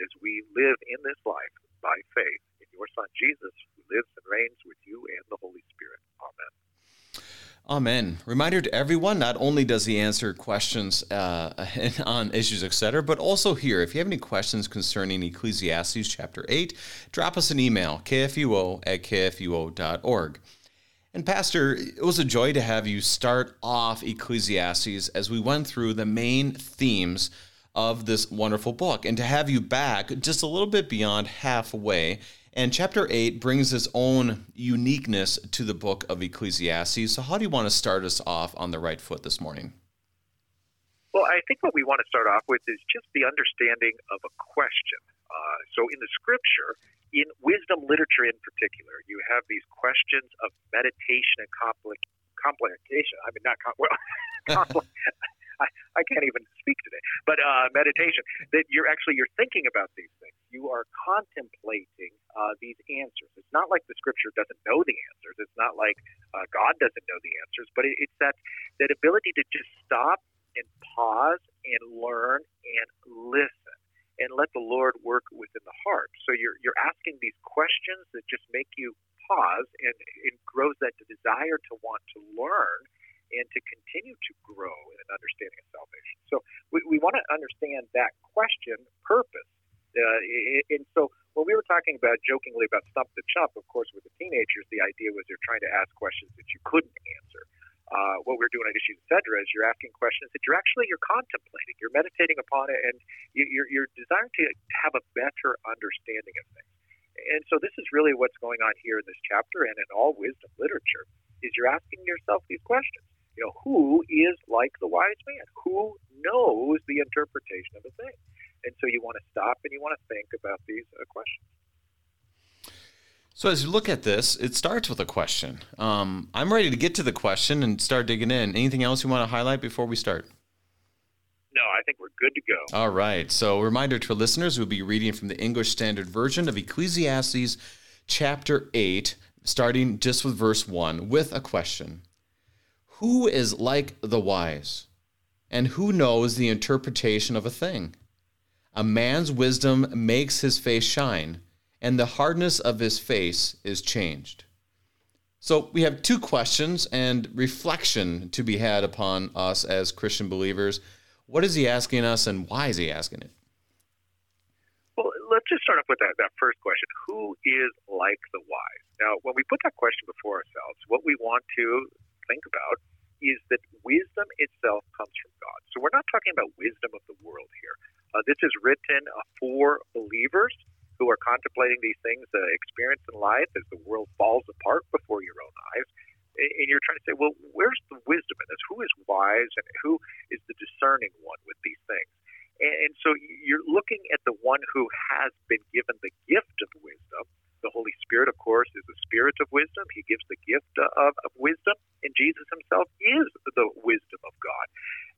as 0.00 0.08
we 0.24 0.40
live 0.56 0.80
in 0.88 1.04
this 1.04 1.20
life 1.28 1.52
by 1.84 2.00
faith 2.16 2.40
your 2.74 2.90
Son 2.94 3.06
Jesus, 3.14 3.54
who 3.78 3.82
lives 3.88 4.10
and 4.18 4.26
reigns 4.26 4.58
with 4.66 4.78
you 4.86 4.98
and 5.14 5.24
the 5.30 5.38
Holy 5.40 5.62
Spirit. 5.70 6.02
Amen. 6.20 6.52
Amen. 7.66 8.18
Reminder 8.26 8.60
to 8.60 8.74
everyone: 8.74 9.18
not 9.18 9.36
only 9.38 9.64
does 9.64 9.86
he 9.86 9.98
answer 9.98 10.34
questions 10.34 11.02
uh, 11.10 11.66
on 12.06 12.34
issues, 12.34 12.62
etc., 12.62 13.02
but 13.02 13.18
also 13.18 13.54
here. 13.54 13.80
If 13.80 13.94
you 13.94 14.00
have 14.00 14.06
any 14.08 14.18
questions 14.18 14.68
concerning 14.68 15.22
Ecclesiastes 15.22 16.08
chapter 16.08 16.44
eight, 16.48 16.74
drop 17.10 17.38
us 17.38 17.50
an 17.50 17.58
email: 17.58 18.02
kfuo 18.04 18.82
at 18.86 19.02
kfuo.org. 19.02 20.40
And 21.14 21.24
Pastor, 21.24 21.74
it 21.74 22.02
was 22.02 22.18
a 22.18 22.24
joy 22.24 22.52
to 22.52 22.60
have 22.60 22.88
you 22.88 23.00
start 23.00 23.56
off 23.62 24.02
Ecclesiastes 24.02 25.08
as 25.10 25.30
we 25.30 25.38
went 25.38 25.66
through 25.68 25.94
the 25.94 26.04
main 26.04 26.52
themes 26.52 27.30
of 27.74 28.04
this 28.04 28.30
wonderful 28.30 28.72
book, 28.72 29.04
and 29.04 29.16
to 29.16 29.22
have 29.22 29.48
you 29.48 29.60
back 29.60 30.08
just 30.20 30.42
a 30.42 30.46
little 30.46 30.66
bit 30.66 30.88
beyond 30.88 31.28
halfway 31.28 32.18
and 32.54 32.72
chapter 32.72 33.06
8 33.10 33.40
brings 33.40 33.72
its 33.72 33.88
own 33.94 34.46
uniqueness 34.54 35.38
to 35.50 35.64
the 35.64 35.74
book 35.74 36.06
of 36.08 36.22
Ecclesiastes. 36.22 37.10
So, 37.12 37.22
how 37.22 37.36
do 37.36 37.42
you 37.42 37.50
want 37.50 37.66
to 37.66 37.74
start 37.74 38.04
us 38.04 38.22
off 38.26 38.54
on 38.56 38.70
the 38.70 38.78
right 38.78 39.00
foot 39.00 39.22
this 39.22 39.40
morning? 39.40 39.74
Well, 41.12 41.26
I 41.26 41.42
think 41.46 41.62
what 41.62 41.74
we 41.74 41.82
want 41.82 41.98
to 41.98 42.08
start 42.08 42.26
off 42.26 42.42
with 42.46 42.62
is 42.66 42.78
just 42.90 43.06
the 43.14 43.26
understanding 43.26 43.98
of 44.14 44.22
a 44.22 44.32
question. 44.38 45.02
Uh, 45.26 45.58
so, 45.74 45.82
in 45.90 45.98
the 45.98 46.10
scripture, 46.14 46.78
in 47.10 47.26
wisdom 47.42 47.82
literature 47.90 48.30
in 48.30 48.38
particular, 48.46 49.02
you 49.10 49.18
have 49.34 49.42
these 49.50 49.62
questions 49.74 50.30
of 50.46 50.54
meditation 50.70 51.42
and 51.42 51.50
compli- 51.58 52.06
complication. 52.38 53.18
I 53.26 53.34
mean, 53.34 53.42
not 53.42 53.58
com- 53.58 53.78
well, 53.82 53.94
compli- 54.54 54.86
I, 55.60 55.66
I 55.98 56.02
can't 56.06 56.24
even 56.26 56.42
speak 56.60 56.78
today. 56.82 57.02
But 57.28 57.38
uh, 57.38 57.70
meditation, 57.74 58.22
that 58.54 58.64
you're 58.70 58.88
actually 58.90 59.18
you're 59.18 59.30
thinking 59.38 59.66
about 59.70 59.90
these 59.98 60.10
things. 60.18 60.36
You 60.50 60.70
are 60.70 60.86
contemplating 61.06 62.12
uh, 62.34 62.54
these 62.62 62.78
answers. 62.90 63.30
It's 63.38 63.54
not 63.54 63.70
like 63.70 63.82
the 63.86 63.96
Scripture 63.98 64.30
doesn't 64.34 64.60
know 64.66 64.82
the 64.86 64.96
answers. 65.14 65.36
It's 65.38 65.58
not 65.58 65.78
like 65.78 65.98
uh, 66.34 66.46
God 66.50 66.74
doesn't 66.82 67.06
know 67.06 67.20
the 67.22 67.34
answers. 67.46 67.68
But 67.74 67.86
it, 67.86 67.94
it's 67.98 68.16
that 68.22 68.34
that 68.82 68.90
ability 68.90 69.34
to 69.38 69.44
just 69.50 69.70
stop 69.86 70.22
and 70.54 70.66
pause 70.94 71.42
and 71.66 71.82
learn 71.98 72.40
and 72.42 72.88
listen 73.10 73.76
and 74.22 74.30
let 74.38 74.46
the 74.54 74.62
Lord 74.62 74.94
work 75.02 75.26
within 75.34 75.62
the 75.66 75.78
heart. 75.86 76.10
So 76.26 76.34
you're 76.34 76.58
you're 76.62 76.78
asking 76.86 77.18
these 77.18 77.36
questions 77.42 78.06
that 78.14 78.22
just 78.30 78.46
make 78.54 78.70
you 78.78 78.94
pause 79.26 79.68
and 79.80 79.94
it 80.28 80.36
grows 80.44 80.76
that 80.84 80.94
desire 81.00 81.58
to 81.58 81.72
want 81.82 82.02
to 82.14 82.20
learn 82.36 82.80
and 83.34 83.46
to 83.50 83.60
continue 83.66 84.14
to 84.14 84.32
grow 84.46 84.78
in 84.94 84.98
an 85.00 85.10
understanding 85.10 85.58
of 85.58 85.68
salvation. 85.74 86.18
So 86.30 86.36
we, 86.70 86.78
we 86.86 86.98
want 87.02 87.18
to 87.18 87.24
understand 87.32 87.88
that 87.96 88.14
question, 88.22 88.78
purpose. 89.02 89.50
Uh, 89.94 90.74
and 90.74 90.84
so 90.94 91.10
when 91.34 91.46
we 91.46 91.54
were 91.54 91.66
talking 91.66 91.98
about 91.98 92.13
jokingly 92.24 92.66
about 92.68 92.84
stump 92.92 93.08
the 93.14 93.24
chump, 93.30 93.54
of 93.56 93.64
course, 93.68 93.88
with 93.92 94.04
the 94.04 94.14
teenagers, 94.20 94.64
the 94.72 94.80
idea 94.80 95.12
was 95.12 95.24
they're 95.28 95.46
trying 95.46 95.62
to 95.64 95.72
ask 95.72 95.88
questions 95.96 96.32
that 96.36 96.48
you 96.52 96.60
couldn't 96.64 96.98
answer. 97.20 97.44
Uh, 97.92 98.16
what 98.24 98.40
we're 98.40 98.50
doing 98.50 98.64
at 98.64 98.74
Issues 98.74 98.96
Etc. 99.04 99.20
is 99.38 99.46
you're 99.52 99.68
asking 99.68 99.92
questions 99.92 100.32
that 100.32 100.40
you're 100.48 100.56
actually 100.56 100.88
you're 100.88 101.04
contemplating, 101.04 101.76
you're 101.78 101.92
meditating 101.92 102.40
upon 102.40 102.72
it, 102.72 102.80
and 102.80 102.96
you're, 103.36 103.68
you're 103.68 103.92
desiring 103.92 104.32
to 104.40 104.44
have 104.82 104.96
a 104.96 105.04
better 105.12 105.60
understanding 105.68 106.32
of 106.40 106.46
things. 106.56 106.72
And 107.36 107.44
so 107.46 107.60
this 107.62 107.72
is 107.78 107.86
really 107.94 108.16
what's 108.16 108.36
going 108.40 108.58
on 108.64 108.74
here 108.82 108.98
in 108.98 109.06
this 109.06 109.20
chapter 109.28 109.68
and 109.68 109.76
in 109.76 109.88
all 109.94 110.16
wisdom 110.18 110.50
literature 110.58 111.06
is 111.44 111.52
you're 111.54 111.70
asking 111.70 112.02
yourself 112.08 112.42
these 112.48 112.62
questions. 112.64 113.04
You 113.36 113.46
know, 113.46 113.54
who 113.62 114.02
is 114.08 114.36
like 114.46 114.72
the 114.80 114.88
wise 114.88 115.20
man? 115.26 115.46
Who 115.66 115.94
knows 116.22 116.78
the 116.86 117.02
interpretation 117.02 117.78
of 117.78 117.84
a 117.84 117.92
thing? 117.98 118.16
And 118.64 118.72
so 118.80 118.88
you 118.88 119.02
want 119.02 119.20
to 119.20 119.24
stop 119.30 119.60
and 119.62 119.70
you 119.74 119.82
want 119.82 119.98
to 119.98 120.02
think 120.08 120.32
about 120.32 120.62
these 120.66 120.86
uh, 120.96 121.04
questions. 121.10 121.44
So 123.36 123.50
as 123.50 123.64
you 123.64 123.70
look 123.70 123.88
at 123.88 124.04
this, 124.04 124.36
it 124.36 124.54
starts 124.54 124.88
with 124.88 125.00
a 125.00 125.04
question. 125.04 125.58
Um, 125.76 126.28
I'm 126.32 126.52
ready 126.52 126.70
to 126.70 126.76
get 126.76 126.94
to 126.94 127.02
the 127.02 127.12
question 127.12 127.64
and 127.64 127.80
start 127.80 128.06
digging 128.06 128.30
in. 128.30 128.50
Anything 128.54 128.84
else 128.84 129.02
you 129.02 129.10
want 129.10 129.28
to 129.28 129.30
highlight 129.30 129.60
before 129.60 129.86
we 129.86 129.96
start? 129.96 130.26
No, 131.52 131.60
I 131.60 131.82
think 131.82 131.98
we're 131.98 132.08
good 132.18 132.32
to 132.32 132.40
go. 132.48 132.78
All 132.78 132.90
right. 132.90 133.30
So, 133.32 133.60
reminder 133.60 133.98
to 133.98 134.14
listeners, 134.14 134.56
we'll 134.56 134.68
be 134.68 134.82
reading 134.82 135.12
from 135.12 135.26
the 135.26 135.38
English 135.38 135.70
Standard 135.70 136.08
Version 136.08 136.48
of 136.48 136.56
Ecclesiastes 136.56 137.56
chapter 138.06 138.70
8, 138.72 139.16
starting 139.42 139.98
just 139.98 140.24
with 140.24 140.36
verse 140.36 140.68
1, 140.68 141.08
with 141.08 141.32
a 141.32 141.40
question 141.40 142.02
who 142.98 143.26
is 143.26 143.58
like 143.58 144.00
the 144.00 144.20
wise? 144.20 144.86
And 145.50 145.68
who 145.68 145.92
knows 145.92 146.36
the 146.36 146.48
interpretation 146.48 147.34
of 147.34 147.44
a 147.44 147.50
thing? 147.50 147.96
A 148.72 148.84
man's 148.84 149.30
wisdom 149.32 149.86
makes 149.92 150.40
his 150.40 150.58
face 150.58 150.84
shine, 150.84 151.40
and 151.84 152.00
the 152.00 152.16
hardness 152.16 152.60
of 152.60 152.80
his 152.80 152.98
face 152.98 153.60
is 153.62 153.82
changed. 153.82 154.44
So 155.38 155.68
we 155.76 155.82
have 155.82 156.00
two 156.00 156.18
questions 156.18 156.88
and 156.88 157.28
reflection 157.36 158.32
to 158.32 158.42
be 158.42 158.56
had 158.56 158.84
upon 158.84 159.28
us 159.36 159.68
as 159.68 159.92
Christian 159.92 160.32
believers. 160.32 160.80
What 161.28 161.44
is 161.44 161.52
he 161.52 161.68
asking 161.68 162.08
us, 162.08 162.26
and 162.26 162.48
why 162.48 162.72
is 162.72 162.80
he 162.80 162.88
asking 162.90 163.20
it? 163.20 163.32
Well, 164.96 165.12
let's 165.28 165.44
just 165.44 165.60
start 165.60 165.76
off 165.76 165.84
with 165.84 166.00
that, 166.00 166.16
that 166.16 166.32
first 166.40 166.56
question 166.64 166.88
Who 167.04 167.36
is 167.44 167.68
like 167.84 168.22
the 168.32 168.40
wise? 168.40 168.84
Now, 169.04 169.20
when 169.20 169.36
we 169.36 169.44
put 169.52 169.60
that 169.68 169.76
question 169.76 170.08
before 170.08 170.40
ourselves, 170.40 170.80
what 170.88 171.04
we 171.04 171.12
want 171.20 171.44
to 171.60 171.84
think 172.32 172.40
about 172.48 172.80
is 173.20 173.36
that 173.52 173.60
wisdom 173.84 174.24
itself 174.40 174.88
comes 174.96 175.12
from 175.20 175.36
God. 175.36 175.60
So 175.76 175.84
we're 175.84 175.92
not 175.92 176.08
talking 176.08 176.32
about 176.32 176.48
wisdom 176.56 176.96
of 176.96 177.04
the 177.12 177.16
world 177.20 177.52
here. 177.60 177.76
Uh, 178.16 178.24
this 178.24 178.40
is 178.40 178.52
written 178.64 179.04
uh, 179.04 179.20
for 179.36 179.84
believers 179.92 180.56
who 181.04 181.12
are 181.12 181.20
contemplating 181.20 181.76
these 181.84 182.00
things, 182.00 182.24
uh, 182.32 182.40
experience 182.56 183.04
in 183.12 183.20
life 183.20 183.52
as 183.52 183.64
the 183.68 183.76
world 183.84 184.08
falls 184.16 184.48
apart 184.48 184.88
before 184.88 185.20
your 185.20 185.36
own 185.44 185.52
eyes. 185.76 185.88
And 186.34 186.66
you're 186.66 186.82
trying 186.82 186.98
to 186.98 187.06
say, 187.06 187.14
well, 187.14 187.36
where's 187.52 187.78
the 187.92 188.00
wisdom 188.08 188.36
in 188.40 188.46
this? 188.48 188.62
Who 188.72 188.80
is 188.82 188.90
wise 189.06 189.52
and 189.54 189.68
who 189.84 190.00
is 190.32 190.40
the 190.48 190.56
discerning 190.58 191.12
one 191.22 191.38
with 191.46 191.60
these 191.62 191.78
things? 191.86 192.10
And 192.58 192.90
so 193.04 193.12
you're 193.44 193.62
looking 193.68 194.00
at 194.10 194.18
the 194.26 194.34
one 194.40 194.58
who 194.72 194.88
has 195.14 195.30
been 195.46 195.62
given 195.70 195.94
the 196.00 196.10
gift 196.26 196.58
of 196.64 196.70
wisdom 196.82 197.24
the 197.64 197.72
Holy 197.72 197.96
Spirit, 198.04 198.28
of 198.28 198.36
course, 198.36 198.68
is 198.76 198.84
the 198.84 199.00
spirit 199.08 199.34
of 199.40 199.48
wisdom. 199.48 199.88
He 199.96 200.04
gives 200.04 200.22
the 200.28 200.38
gift 200.44 200.70
of, 200.76 201.16
of 201.24 201.32
wisdom, 201.40 201.74
and 202.04 202.12
Jesus 202.12 202.44
himself 202.52 202.86
is 203.00 203.26
the 203.56 203.68
wisdom 203.80 204.20
of 204.28 204.36
God. 204.44 204.66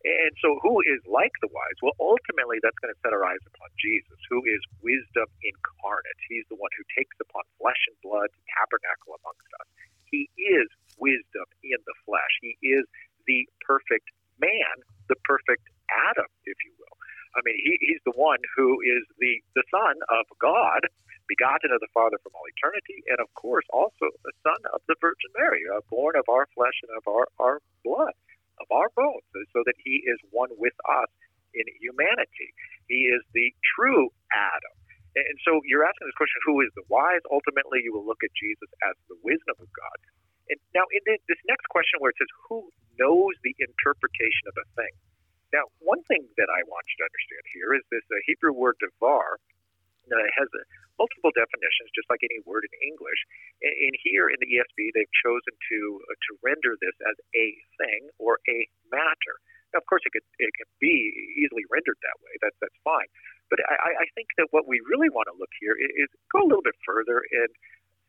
And 0.06 0.30
so, 0.38 0.62
who 0.62 0.78
is 0.86 1.02
like 1.10 1.34
the 1.42 1.50
wise? 1.50 1.78
Well, 1.82 1.98
ultimately, 1.98 2.62
that's 2.62 2.78
going 2.78 2.94
to 2.94 3.00
set 3.02 3.10
our 3.10 3.26
eyes 3.26 3.42
upon 3.42 3.74
Jesus, 3.82 4.18
who 4.30 4.38
is 4.46 4.62
wisdom 4.78 5.26
incarnate. 5.42 6.20
He's 6.30 6.46
the 6.46 6.60
one 6.60 6.70
who 6.78 6.86
takes 6.94 7.18
upon 7.18 7.42
flesh 7.58 7.82
and 7.90 7.98
blood 8.06 8.30
to 8.30 8.40
tabernacle 8.54 9.18
amongst 9.18 9.50
us. 9.58 9.68
He 10.06 10.30
is 10.38 10.70
wisdom 11.02 11.48
in 11.66 11.82
the 11.82 11.96
flesh. 12.06 12.34
He 12.38 12.54
is 12.62 12.86
the 13.26 13.42
perfect 13.66 14.06
man, 14.38 14.74
the 15.10 15.18
perfect 15.26 15.66
Adam, 15.90 16.30
if 16.46 16.58
you 16.62 16.72
will. 16.78 16.96
I 17.34 17.42
mean, 17.44 17.58
he, 17.58 17.74
he's 17.82 18.02
the 18.06 18.16
one 18.16 18.38
who 18.54 18.80
is 18.80 19.02
the, 19.18 19.42
the 19.58 19.66
Son 19.68 19.98
of 20.14 20.24
God 20.38 20.86
begotten 21.28 21.70
of 21.74 21.82
the 21.82 21.92
Father 21.92 22.18
from 22.22 22.34
all 22.34 22.46
eternity, 22.50 23.02
and 23.10 23.18
of 23.18 23.30
course 23.34 23.66
also 23.70 24.06
the 24.24 24.34
son 24.42 24.60
of 24.74 24.80
the 24.86 24.96
Virgin 25.02 25.30
Mary, 25.38 25.62
uh, 25.70 25.82
born 25.90 26.14
of 26.16 26.26
our 26.30 26.46
flesh 26.54 26.76
and 26.86 26.92
of 26.96 27.04
our, 27.06 27.26
our 27.38 27.58
blood, 27.82 28.14
of 28.62 28.66
our 28.70 28.90
bones, 28.94 29.26
so 29.52 29.62
that 29.66 29.76
he 29.82 30.02
is 30.06 30.18
one 30.30 30.50
with 30.56 30.74
us 30.86 31.10
in 31.54 31.64
humanity. 31.80 32.50
He 32.86 33.08
is 33.10 33.22
the 33.32 33.50
true 33.76 34.12
Adam. 34.32 34.74
And 35.16 35.36
so 35.48 35.64
you're 35.64 35.86
asking 35.86 36.12
this 36.12 36.20
question 36.20 36.40
who 36.44 36.60
is 36.60 36.70
the 36.76 36.84
wise? 36.92 37.24
Ultimately, 37.32 37.80
you 37.80 37.96
will 37.96 38.04
look 38.04 38.20
at 38.20 38.32
Jesus 38.36 38.68
as 38.84 38.94
the 39.08 39.16
wisdom 39.24 39.56
of 39.56 39.70
God. 39.72 39.98
And 40.52 40.60
now, 40.76 40.84
in 40.92 41.02
this 41.08 41.42
next 41.48 41.66
question 41.72 41.98
where 41.98 42.12
it 42.12 42.18
says, 42.20 42.30
who 42.46 42.68
knows 43.00 43.34
the 43.42 43.56
interpretation 43.58 44.44
of 44.46 44.54
a 44.60 44.66
thing? 44.76 44.94
Now, 45.56 45.64
one 45.80 46.04
thing 46.04 46.28
that 46.36 46.52
I 46.52 46.60
want 46.68 46.84
you 46.92 46.96
to 47.00 47.08
understand 47.08 47.44
here 47.56 47.70
is 47.74 47.84
this 47.88 48.04
uh, 48.12 48.20
Hebrew 48.28 48.52
word 48.52 48.76
devar 48.76 49.40
uh, 50.10 50.28
has 50.38 50.48
uh, 50.54 50.62
multiple 50.98 51.32
definitions, 51.34 51.92
just 51.92 52.08
like 52.08 52.22
any 52.22 52.40
word 52.46 52.64
in 52.64 52.72
English. 52.84 53.20
And, 53.62 53.94
here 54.06 54.30
in 54.30 54.38
the 54.38 54.46
ESV, 54.46 54.94
they've 54.94 55.16
chosen 55.24 55.50
to 55.50 55.78
uh, 56.06 56.14
to 56.14 56.30
render 56.44 56.78
this 56.78 56.94
as 57.04 57.16
a 57.34 57.46
thing 57.80 58.06
or 58.22 58.38
a 58.46 58.58
matter. 58.92 59.34
Now, 59.74 59.82
of 59.82 59.86
course, 59.90 60.04
it 60.06 60.12
could 60.14 60.26
it 60.38 60.52
can 60.54 60.68
be 60.78 60.94
easily 61.36 61.66
rendered 61.72 61.98
that 62.06 62.16
way. 62.22 62.32
That's 62.38 62.56
that's 62.62 62.78
fine. 62.86 63.08
But 63.50 63.62
I, 63.66 64.02
I 64.02 64.06
think 64.18 64.34
that 64.38 64.50
what 64.50 64.66
we 64.66 64.82
really 64.82 65.10
want 65.10 65.30
to 65.30 65.36
look 65.38 65.50
here 65.62 65.78
is, 65.78 66.06
is 66.06 66.10
go 66.34 66.42
a 66.42 66.48
little 66.48 66.66
bit 66.66 66.74
further 66.82 67.22
in 67.30 67.46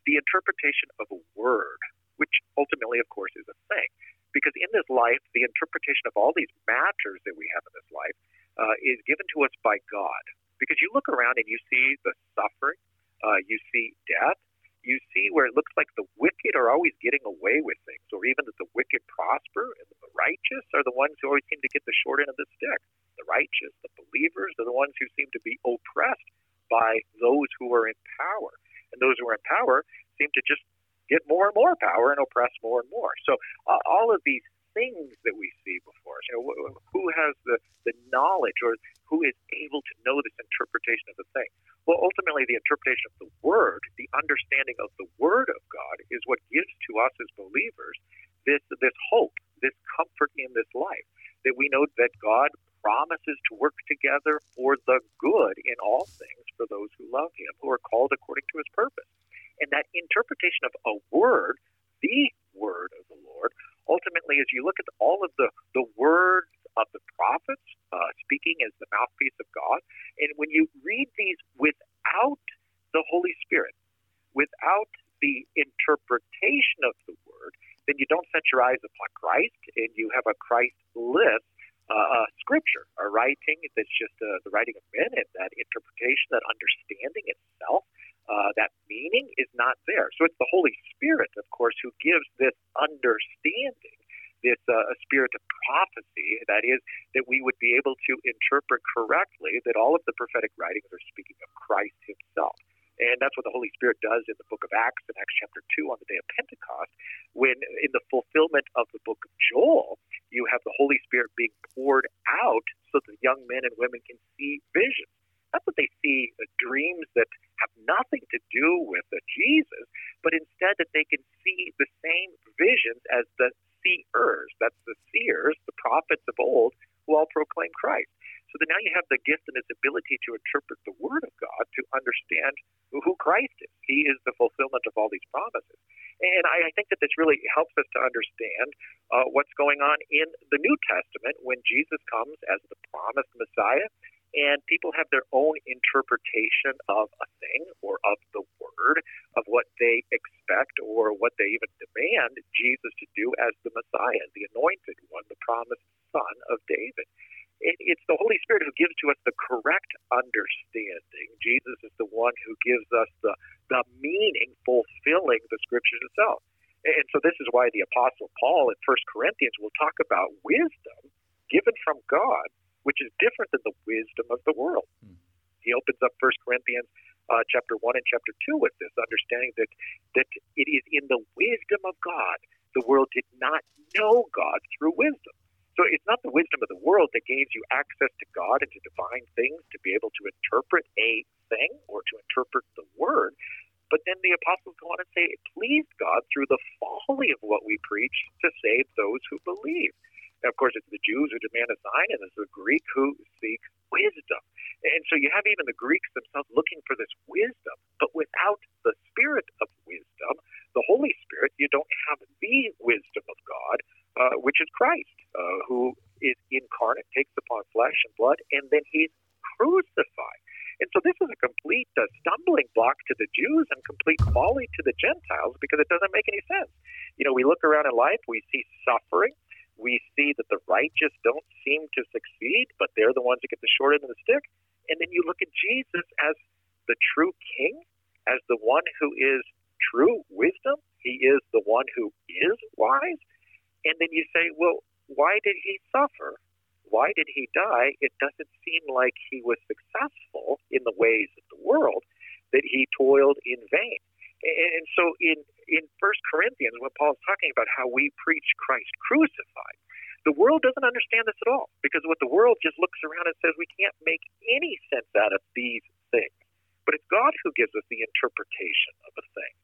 the 0.06 0.18
interpretation 0.18 0.90
of 0.98 1.06
a 1.14 1.20
word, 1.38 1.78
which 2.18 2.32
ultimately, 2.58 2.98
of 2.98 3.06
course, 3.12 3.30
is 3.38 3.46
a 3.46 3.58
thing. 3.70 3.88
Because 4.34 4.52
in 4.58 4.68
this 4.74 4.86
life, 4.90 5.22
the 5.32 5.46
interpretation 5.46 6.04
of 6.10 6.14
all 6.18 6.34
these 6.34 6.50
matters 6.66 7.22
that 7.24 7.36
we 7.38 7.46
have 7.54 7.62
in 7.64 7.72
this 7.74 7.90
life 7.94 8.18
uh, 8.58 8.74
is 8.82 8.98
given 9.06 9.24
to 9.34 9.46
us 9.46 9.54
by 9.62 9.78
God. 9.88 10.24
Because 10.58 10.78
you 10.82 10.90
look 10.94 11.08
around 11.08 11.38
and 11.38 11.46
you 11.46 11.58
see 11.70 11.96
the 12.04 12.14
suffering, 12.34 12.78
uh, 13.22 13.38
you 13.46 13.58
see 13.72 13.94
death, 14.06 14.38
you 14.86 14.98
see 15.14 15.28
where 15.34 15.46
it 15.46 15.54
looks 15.58 15.70
like 15.74 15.90
the 15.98 16.06
wicked 16.16 16.54
are 16.54 16.70
always 16.70 16.94
getting 17.02 17.22
away 17.26 17.58
with 17.62 17.78
things, 17.84 18.04
or 18.14 18.22
even 18.26 18.46
that 18.46 18.58
the 18.62 18.70
wicked 18.78 19.02
prosper 19.10 19.66
and 19.78 19.86
the 19.90 20.10
righteous 20.14 20.64
are 20.74 20.86
the 20.86 20.94
ones 20.94 21.18
who 21.18 21.28
always 21.28 21.46
seem 21.50 21.60
to 21.60 21.72
get 21.74 21.82
the 21.84 21.96
short 22.06 22.22
end 22.22 22.30
of 22.30 22.38
the 22.38 22.48
stick. 22.56 22.80
The 23.18 23.26
righteous, 23.26 23.74
the 23.82 23.90
believers, 23.98 24.54
are 24.62 24.68
the 24.68 24.74
ones 24.74 24.94
who 24.96 25.10
seem 25.18 25.26
to 25.34 25.42
be 25.42 25.58
oppressed 25.66 26.30
by 26.70 27.02
those 27.18 27.50
who 27.58 27.74
are 27.74 27.90
in 27.90 27.98
power. 28.16 28.54
And 28.94 29.02
those 29.02 29.18
who 29.18 29.26
are 29.28 29.36
in 29.36 29.44
power 29.44 29.82
seem 30.16 30.30
to 30.32 30.42
just 30.46 30.62
get 31.10 31.24
more 31.26 31.50
and 31.50 31.56
more 31.56 31.74
power 31.80 32.12
and 32.14 32.20
oppress 32.22 32.52
more 32.62 32.80
and 32.80 32.88
more. 32.92 33.12
So 33.26 33.36
uh, 33.66 33.80
all 33.88 34.14
of 34.14 34.22
these 34.24 34.44
things 34.76 35.10
that 35.24 35.34
we 35.34 35.50
see 35.64 35.80
before 35.82 36.20
us, 36.20 36.24
you 36.30 36.38
know, 36.38 36.78
who 36.92 37.04
has 37.12 37.34
the, 37.44 37.56
the 37.88 37.94
knowledge 38.12 38.60
or 38.62 38.76
who 39.08 39.24
is 39.24 39.34
able 39.56 39.80
to 39.80 39.94
know 40.04 40.20
this 40.20 40.36
interpretation 40.36 41.08
of 41.08 41.16
the 41.16 41.28
thing? 41.32 41.48
Well, 41.88 42.00
ultimately, 42.04 42.44
the 42.44 42.60
interpretation 42.60 43.08
of 43.16 43.28
the 43.28 43.32
Word, 43.40 43.80
the 43.96 44.08
understanding 44.12 44.76
of 44.84 44.92
the 45.00 45.08
Word 45.16 45.48
of 45.48 45.60
God, 45.72 45.96
is 46.12 46.20
what 46.28 46.44
gives 46.52 46.68
to 46.68 46.92
us 47.00 47.12
as 47.16 47.28
believers 47.40 47.96
this 48.44 48.60
this 48.80 48.96
hope, 49.12 49.34
this 49.60 49.74
comfort 49.96 50.32
in 50.36 50.52
this 50.52 50.68
life, 50.76 51.08
that 51.44 51.56
we 51.56 51.72
know 51.72 51.84
that 51.96 52.12
God 52.20 52.52
promises 52.84 53.36
to 53.50 53.58
work 53.58 53.74
together 53.88 54.40
for 54.54 54.76
the 54.86 55.00
good 55.18 55.56
in 55.64 55.76
all 55.82 56.06
things 56.06 56.44
for 56.56 56.64
those 56.68 56.88
who 56.96 57.08
love 57.08 57.32
Him, 57.36 57.52
who 57.60 57.72
are 57.72 57.82
called 57.82 58.12
according 58.12 58.44
to 58.52 58.58
His 58.60 58.70
purpose. 58.72 59.08
And 59.60 59.70
that 59.72 59.90
interpretation 59.92 60.68
of 60.70 60.74
a 60.86 60.94
word, 61.10 61.58
the 62.00 62.30
word 62.54 62.94
of 62.94 63.04
the 63.10 63.18
Lord, 63.26 63.50
ultimately, 63.88 64.38
as 64.38 64.46
you 64.52 64.62
look 64.64 64.78
at 64.78 64.86
all 65.00 65.24
of 65.24 65.30
the, 65.36 65.50
the 65.74 65.84
words 65.96 66.48
of 66.78 66.86
the 66.94 67.02
prophets 67.18 67.66
uh, 67.90 68.10
speaking 68.22 68.56
as 68.62 68.72
the 68.78 68.88
mouthpiece 68.94 69.34
of 69.42 69.48
God, 69.50 69.82
and 70.22 70.30
when 70.38 70.50
you 70.54 70.70
read 70.86 71.10
these 71.18 71.38
without 71.58 72.42
the 72.94 73.02
Holy 73.10 73.34
Spirit, 73.44 73.74
without 74.32 74.90
the 75.20 75.42
interpretation 75.58 76.80
of 76.86 76.94
the 77.10 77.18
word, 77.26 77.52
then 77.90 77.98
you 77.98 78.06
don't 78.06 78.26
set 78.30 78.46
your 78.54 78.62
eyes 78.62 78.80
upon 78.80 79.08
Christ 79.18 79.58
and 79.74 79.90
you 79.98 80.08
have 80.14 80.24
a 80.30 80.36
Christless 80.38 81.42
uh, 81.88 81.96
uh, 81.96 82.28
scripture, 82.38 82.84
a 83.00 83.08
writing 83.08 83.58
that's 83.74 83.90
just 83.96 84.14
uh, 84.20 84.38
the 84.44 84.52
writing 84.52 84.76
of 84.76 84.84
men, 84.92 85.08
and 85.08 85.28
that 85.40 85.50
interpretation, 85.56 86.28
that 86.30 86.44
understanding 86.44 87.26
itself 87.32 87.88
uh, 88.28 88.52
that 88.60 88.70
meaning 88.88 89.28
is 89.40 89.48
not 89.56 89.80
there. 89.88 90.12
So 90.16 90.28
it's 90.28 90.36
the 90.36 90.48
Holy 90.52 90.76
Spirit, 90.92 91.32
of 91.40 91.48
course, 91.48 91.74
who 91.80 91.90
gives 92.00 92.28
this 92.36 92.54
understanding, 92.76 93.98
this 94.42 94.60
uh, 94.68 94.86
spirit 95.02 95.32
of 95.34 95.42
prophecy, 95.66 96.42
that 96.46 96.62
is, 96.62 96.78
that 97.14 97.26
we 97.26 97.42
would 97.42 97.58
be 97.58 97.74
able 97.74 97.94
to 98.08 98.12
interpret 98.24 98.82
correctly 98.86 99.60
that 99.66 99.76
all 99.76 99.94
of 99.94 100.02
the 100.06 100.14
prophetic 100.14 100.52
writings 100.58 100.88
are 100.90 101.02
speaking 101.10 101.36
of 101.42 101.50
Christ 101.54 101.98
himself. 102.06 102.56
And 102.98 103.14
that's 103.22 103.34
what 103.38 103.46
the 103.46 103.54
Holy 103.54 103.70
Spirit 103.78 104.02
does 104.02 104.26
in 104.26 104.34
the 104.42 104.48
book 104.50 104.66
of 104.66 104.74
Acts, 104.74 105.06
in 105.06 105.14
Acts 105.14 105.36
chapter 105.38 105.62
2, 105.78 105.86
on 105.86 106.02
the 106.02 106.08
day 106.10 106.18
of 106.18 106.26
Pentecost, 106.34 106.90
when 107.30 107.54
in 107.78 107.90
the 107.94 108.02
fulfillment 108.10 108.66
of 108.74 108.90
the 108.90 108.98
book 109.06 109.22
of 109.22 109.30
Joel, 109.38 110.02
you 110.34 110.50
have 110.50 110.58
the 110.66 110.74
Holy 110.74 110.98
Spirit 111.06 111.30
being 111.38 111.54
poured 111.74 112.10
out 112.42 112.66
so 112.90 112.98
that 112.98 113.16
young 113.22 113.38
men 113.46 113.62
and 113.62 113.74
women 113.78 114.02
can 114.02 114.18
see 114.34 114.58
visions. 114.74 115.14
Not 115.54 115.64
that 115.64 115.78
they 115.78 115.88
see 116.04 116.34
uh, 116.36 116.44
dreams 116.60 117.06
that 117.16 117.30
have 117.62 117.72
nothing 117.86 118.20
to 118.34 118.38
do 118.52 118.84
with 118.84 119.06
the 119.14 119.22
Jesus, 119.30 119.86
but 120.20 120.34
instead 120.34 120.76
that 120.76 120.92
they 120.92 121.06
can 121.08 121.22
see 121.40 121.72
the 121.78 121.88
same 122.04 122.34
visions 122.58 123.00
as 123.14 123.24
the 123.38 123.48
seers. 123.88 124.52
That's 124.60 124.76
the 124.84 124.96
seers, 125.08 125.56
the 125.64 125.76
prophets 125.80 126.24
of 126.28 126.36
old, 126.36 126.76
who 127.08 127.16
all 127.16 127.28
proclaim 127.32 127.72
Christ. 127.72 128.12
So 128.52 128.60
that 128.60 128.68
now 128.72 128.80
you 128.80 128.92
have 128.96 129.08
the 129.12 129.20
gift 129.28 129.44
and 129.48 129.56
its 129.60 129.68
ability 129.68 130.16
to 130.24 130.36
interpret 130.36 130.80
the 130.84 130.96
Word 130.96 131.20
of 131.24 131.32
God 131.36 131.64
to 131.68 131.82
understand 131.92 132.52
who 132.92 133.16
Christ 133.20 133.52
is. 133.60 133.72
He 133.84 134.08
is 134.08 134.16
the 134.24 134.32
fulfillment 134.40 134.88
of 134.88 134.96
all 134.96 135.12
these 135.12 135.24
promises. 135.28 135.80
And 136.20 136.44
I, 136.48 136.68
I 136.68 136.70
think 136.72 136.88
that 136.88 136.98
this 137.04 137.12
really 137.20 137.38
helps 137.52 137.76
us 137.76 137.84
to 137.92 138.00
understand 138.00 138.68
uh, 139.12 139.28
what's 139.36 139.52
going 139.60 139.84
on 139.84 140.00
in 140.08 140.26
the 140.48 140.60
New 140.64 140.76
Testament 140.88 141.36
when 141.44 141.60
Jesus 141.68 142.00
comes 142.08 142.40
as 142.48 142.60
the 142.72 142.78
promised 142.88 143.32
Messiah 143.36 143.88
and 144.34 144.60
people 144.68 144.92
have 144.96 145.08
their 145.08 145.24
own 145.32 145.56
interpretation 145.64 146.76
of 146.88 147.08
a 147.20 147.28
thing 147.40 147.64
or 147.80 147.96
of 148.04 148.18
the 148.36 148.44
word, 148.78 149.02
of 149.34 149.44
what 149.50 149.66
they 149.82 150.06
expect 150.14 150.78
or 150.78 151.10
what 151.12 151.34
they 151.36 151.50
even 151.50 151.70
demand 151.82 152.38
Jesus 152.54 152.92
to 153.02 153.06
do 153.18 153.34
as 153.42 153.52
the 153.66 153.74
Messiah, 153.74 154.24
the 154.32 154.46
anointed 154.54 154.98
one, 155.10 155.26
the 155.26 155.38
promised 155.42 155.84
son 156.14 156.34
of 156.48 156.62
David. 156.70 157.06
It's 157.58 158.06
the 158.06 158.14
Holy 158.14 158.38
Spirit 158.46 158.62
who 158.62 158.74
gives 158.78 158.94
to 159.02 159.10
us 159.10 159.18
the 159.26 159.34
correct 159.34 159.90
understanding. 160.14 161.28
Jesus 161.42 161.74
is 161.82 161.90
the 161.98 162.06
one 162.14 162.34
who 162.46 162.54
gives 162.62 162.86
us 162.94 163.10
the, 163.26 163.34
the 163.66 163.82
meaning 163.98 164.54
fulfilling 164.62 165.42
the 165.50 165.58
scriptures 165.66 165.98
itself. 166.06 166.38
And 166.86 167.02
so 167.10 167.18
this 167.18 167.34
is 167.42 167.50
why 167.50 167.66
the 167.74 167.82
Apostle 167.82 168.30
Paul 168.38 168.70
in 168.70 168.78
1 168.86 169.10
Corinthians 169.10 169.58
will 169.58 169.74
talk 169.74 169.98
about 169.98 170.30
wisdom 170.46 171.10
given 171.50 171.74
from 171.82 171.98
God 172.06 172.46
which 172.88 173.04
is 173.04 173.12
different 173.20 173.52
than 173.52 173.60
the 173.68 173.76
wisdom 173.84 174.32
of 174.32 174.40
the 174.48 174.56
world. 174.56 174.88
Hmm. 175.04 175.20
He 175.60 175.76
opens 175.76 176.00
up 176.00 176.16
First 176.16 176.40
Corinthians 176.40 176.88
uh, 177.30 177.44
chapter 177.48 177.76
one 177.80 177.96
and 177.96 178.06
chapter 178.08 178.32
two 178.44 178.56
with 178.58 178.74
this 178.80 178.92
understanding 178.98 179.52
that 179.56 179.70
that 180.16 180.28
it 180.56 180.68
is 180.68 180.84
in 180.92 181.06
the 181.08 181.20
wisdom 181.36 181.82
of 181.86 181.96
God. 182.04 182.38
The 182.76 182.84
world 182.86 183.08
did 183.14 183.26
not 183.40 183.62
know 183.96 184.26
God 184.36 184.60
through 184.76 184.94
wisdom. 184.96 185.34
So 185.78 185.86
it's 185.88 186.04
not 186.10 186.20
the 186.26 186.34
wisdom 186.34 186.60
of 186.62 186.68
the 186.68 186.82
world 186.82 187.10
that 187.14 187.26
gains 187.26 187.50
you 187.54 187.62
access 187.70 188.10
to 188.10 188.26
God 188.34 188.66
and 188.66 188.70
to 188.72 188.80
divine 188.82 189.26
things 189.38 189.62
to 189.72 189.78
be 189.86 189.94
able 189.94 190.10
to 190.10 190.24
interpret 190.26 190.84
a 190.98 191.22
thing 191.48 191.70
or 191.88 192.02
to 192.02 192.14
interpret 192.18 192.66
the 192.76 192.86
word. 192.98 193.32
But 193.90 194.02
then 194.06 194.18
the 194.22 194.34
apostles 194.34 194.76
go 194.82 194.90
on 194.90 195.00
and 195.00 195.10
say 195.14 195.30
it 195.30 195.40
pleased 195.54 195.90
God 196.02 196.26
through 196.32 196.50
the 196.50 196.60
folly 196.82 197.30
of 197.30 197.40
what 197.42 197.62
we 197.66 197.78
preach 197.86 198.14
to 198.42 198.50
save 198.62 198.86
those 198.98 199.22
who 199.30 199.38
believe. 199.46 199.94
Now, 200.42 200.50
of 200.50 200.58
course, 200.58 200.74
it's 200.76 200.90
the 200.90 201.02
Jews 201.06 201.30
who 201.32 201.40
demand 201.40 201.70
a 201.70 201.78
sign, 201.80 202.08
and 202.18 202.20
it's 202.26 202.36
the 202.38 202.50
Greek 202.50 202.84
who 202.94 203.14
seek 203.40 203.62
wisdom. 203.94 204.42
And 204.84 205.02
so 205.10 205.18
you 205.18 205.30
have 205.34 205.42
even 205.46 205.66
the 205.66 205.74
Greeks 205.74 206.06
themselves 206.14 206.46
looking 206.54 206.78
for 206.86 206.94
this 206.94 207.10
wisdom, 207.26 207.76
but 207.98 208.14
without 208.14 208.62
the 208.86 208.94
spirit 209.10 209.46
of 209.58 209.66
wisdom, 209.90 210.34
the 210.78 210.84
Holy 210.86 211.10
Spirit, 211.26 211.50
you 211.58 211.66
don't 211.74 211.90
have 212.10 212.22
the 212.38 212.70
wisdom 212.78 213.24
of 213.26 213.38
God, 213.42 213.78
uh, 214.14 214.34
which 214.38 214.62
is 214.62 214.70
Christ, 214.70 215.18
uh, 215.34 215.58
who 215.66 215.98
is 216.22 216.38
incarnate, 216.54 217.06
takes 217.10 217.34
upon 217.34 217.66
flesh 217.74 217.96
and 218.06 218.14
blood, 218.14 218.38
and 218.54 218.70
then 218.70 218.86
he's 218.94 219.10
crucified. 219.58 220.42
And 220.78 220.86
so 220.94 221.02
this 221.02 221.18
is 221.18 221.26
a 221.26 221.38
complete 221.42 221.90
uh, 221.98 222.06
stumbling 222.22 222.70
block 222.78 223.02
to 223.10 223.14
the 223.18 223.26
Jews 223.34 223.66
and 223.74 223.82
complete 223.82 224.22
folly 224.30 224.70
to 224.78 224.82
the 224.86 224.94
Gentiles 224.94 225.58
because 225.58 225.82
it 225.82 225.90
doesn't 225.90 226.14
make 226.14 226.30
any 226.30 226.42
sense. 226.46 226.70
You 227.18 227.26
know, 227.26 227.34
we 227.34 227.42
look 227.42 227.66
around 227.66 227.90
in 227.90 227.98
life, 227.98 228.22
we 228.30 228.46
see 228.54 228.62
suffering, 228.86 229.34
we 229.74 229.98
see 230.14 230.34
that 230.38 230.46
the 230.50 230.62
righteous 230.70 231.10
don't 231.26 231.42
seem 231.66 231.90
to 231.98 232.02
succeed, 232.14 232.70
but 232.78 232.94
they're 232.94 233.14
the 233.14 233.26
ones 233.26 233.42
that 233.42 233.50
get 233.50 233.62
the 233.62 233.74
short 233.74 233.98
end 233.98 234.06
of 234.06 234.10
the 234.14 234.20
stick. 234.22 234.46
And 234.90 234.98
then 235.00 235.08
you 235.12 235.22
look 235.26 235.42
at 235.42 235.48
Jesus 235.54 236.06
as 236.28 236.36
the 236.88 236.96
true 237.14 237.32
king, 237.56 237.82
as 238.28 238.40
the 238.48 238.58
one 238.62 238.84
who 239.00 239.12
is 239.16 239.42
true 239.92 240.24
wisdom. 240.30 240.76
He 241.00 241.20
is 241.22 241.40
the 241.52 241.62
one 241.64 241.86
who 241.96 242.12
is 242.28 242.58
wise. 242.76 243.22
And 243.84 243.94
then 244.00 244.08
you 244.12 244.24
say, 244.34 244.50
well, 244.56 244.84
why 245.08 245.38
did 245.44 245.56
he 245.62 245.80
suffer? 245.92 246.36
Why 246.90 247.12
did 247.16 247.28
he 247.32 247.48
die? 247.54 247.94
It 248.00 248.12
doesn't 248.20 248.50
seem 248.64 248.82
like 248.92 249.14
he 249.30 249.42
was 249.44 249.58
successful 249.68 250.60
in 250.70 250.82
the 250.84 250.94
ways 250.96 251.28
of 251.38 251.44
the 251.52 251.62
world. 251.64 252.04
that 252.52 252.64
he 252.64 252.88
toiled 252.96 253.38
in 253.44 253.60
vain. 253.70 254.00
And 254.44 254.84
so 254.94 255.18
in, 255.20 255.38
in 255.66 255.82
1 255.98 256.28
Corinthians, 256.30 256.78
when 256.78 256.94
Paul's 256.94 257.18
talking 257.26 257.50
about 257.50 257.66
how 257.74 257.90
we 257.90 258.14
preach 258.22 258.46
Christ 258.62 258.90
crucified, 259.02 259.78
the 260.28 260.36
world 260.36 260.60
doesn't 260.60 260.84
understand 260.84 261.24
this 261.24 261.40
at 261.40 261.48
all 261.48 261.72
because 261.80 262.04
what 262.04 262.20
the 262.20 262.28
world 262.28 262.60
just 262.60 262.76
looks 262.76 263.00
around 263.00 263.24
and 263.24 263.36
says 263.40 263.56
we 263.56 263.64
can't 263.80 263.96
make 264.04 264.20
any 264.44 264.76
sense 264.92 265.08
out 265.16 265.32
of 265.32 265.40
these 265.56 265.80
things. 266.12 266.36
But 266.84 267.00
it's 267.00 267.08
God 267.08 267.32
who 267.40 267.48
gives 267.56 267.72
us 267.72 267.84
the 267.88 268.04
interpretation 268.04 268.92
of 269.08 269.12
a 269.16 269.24
thing, 269.32 269.54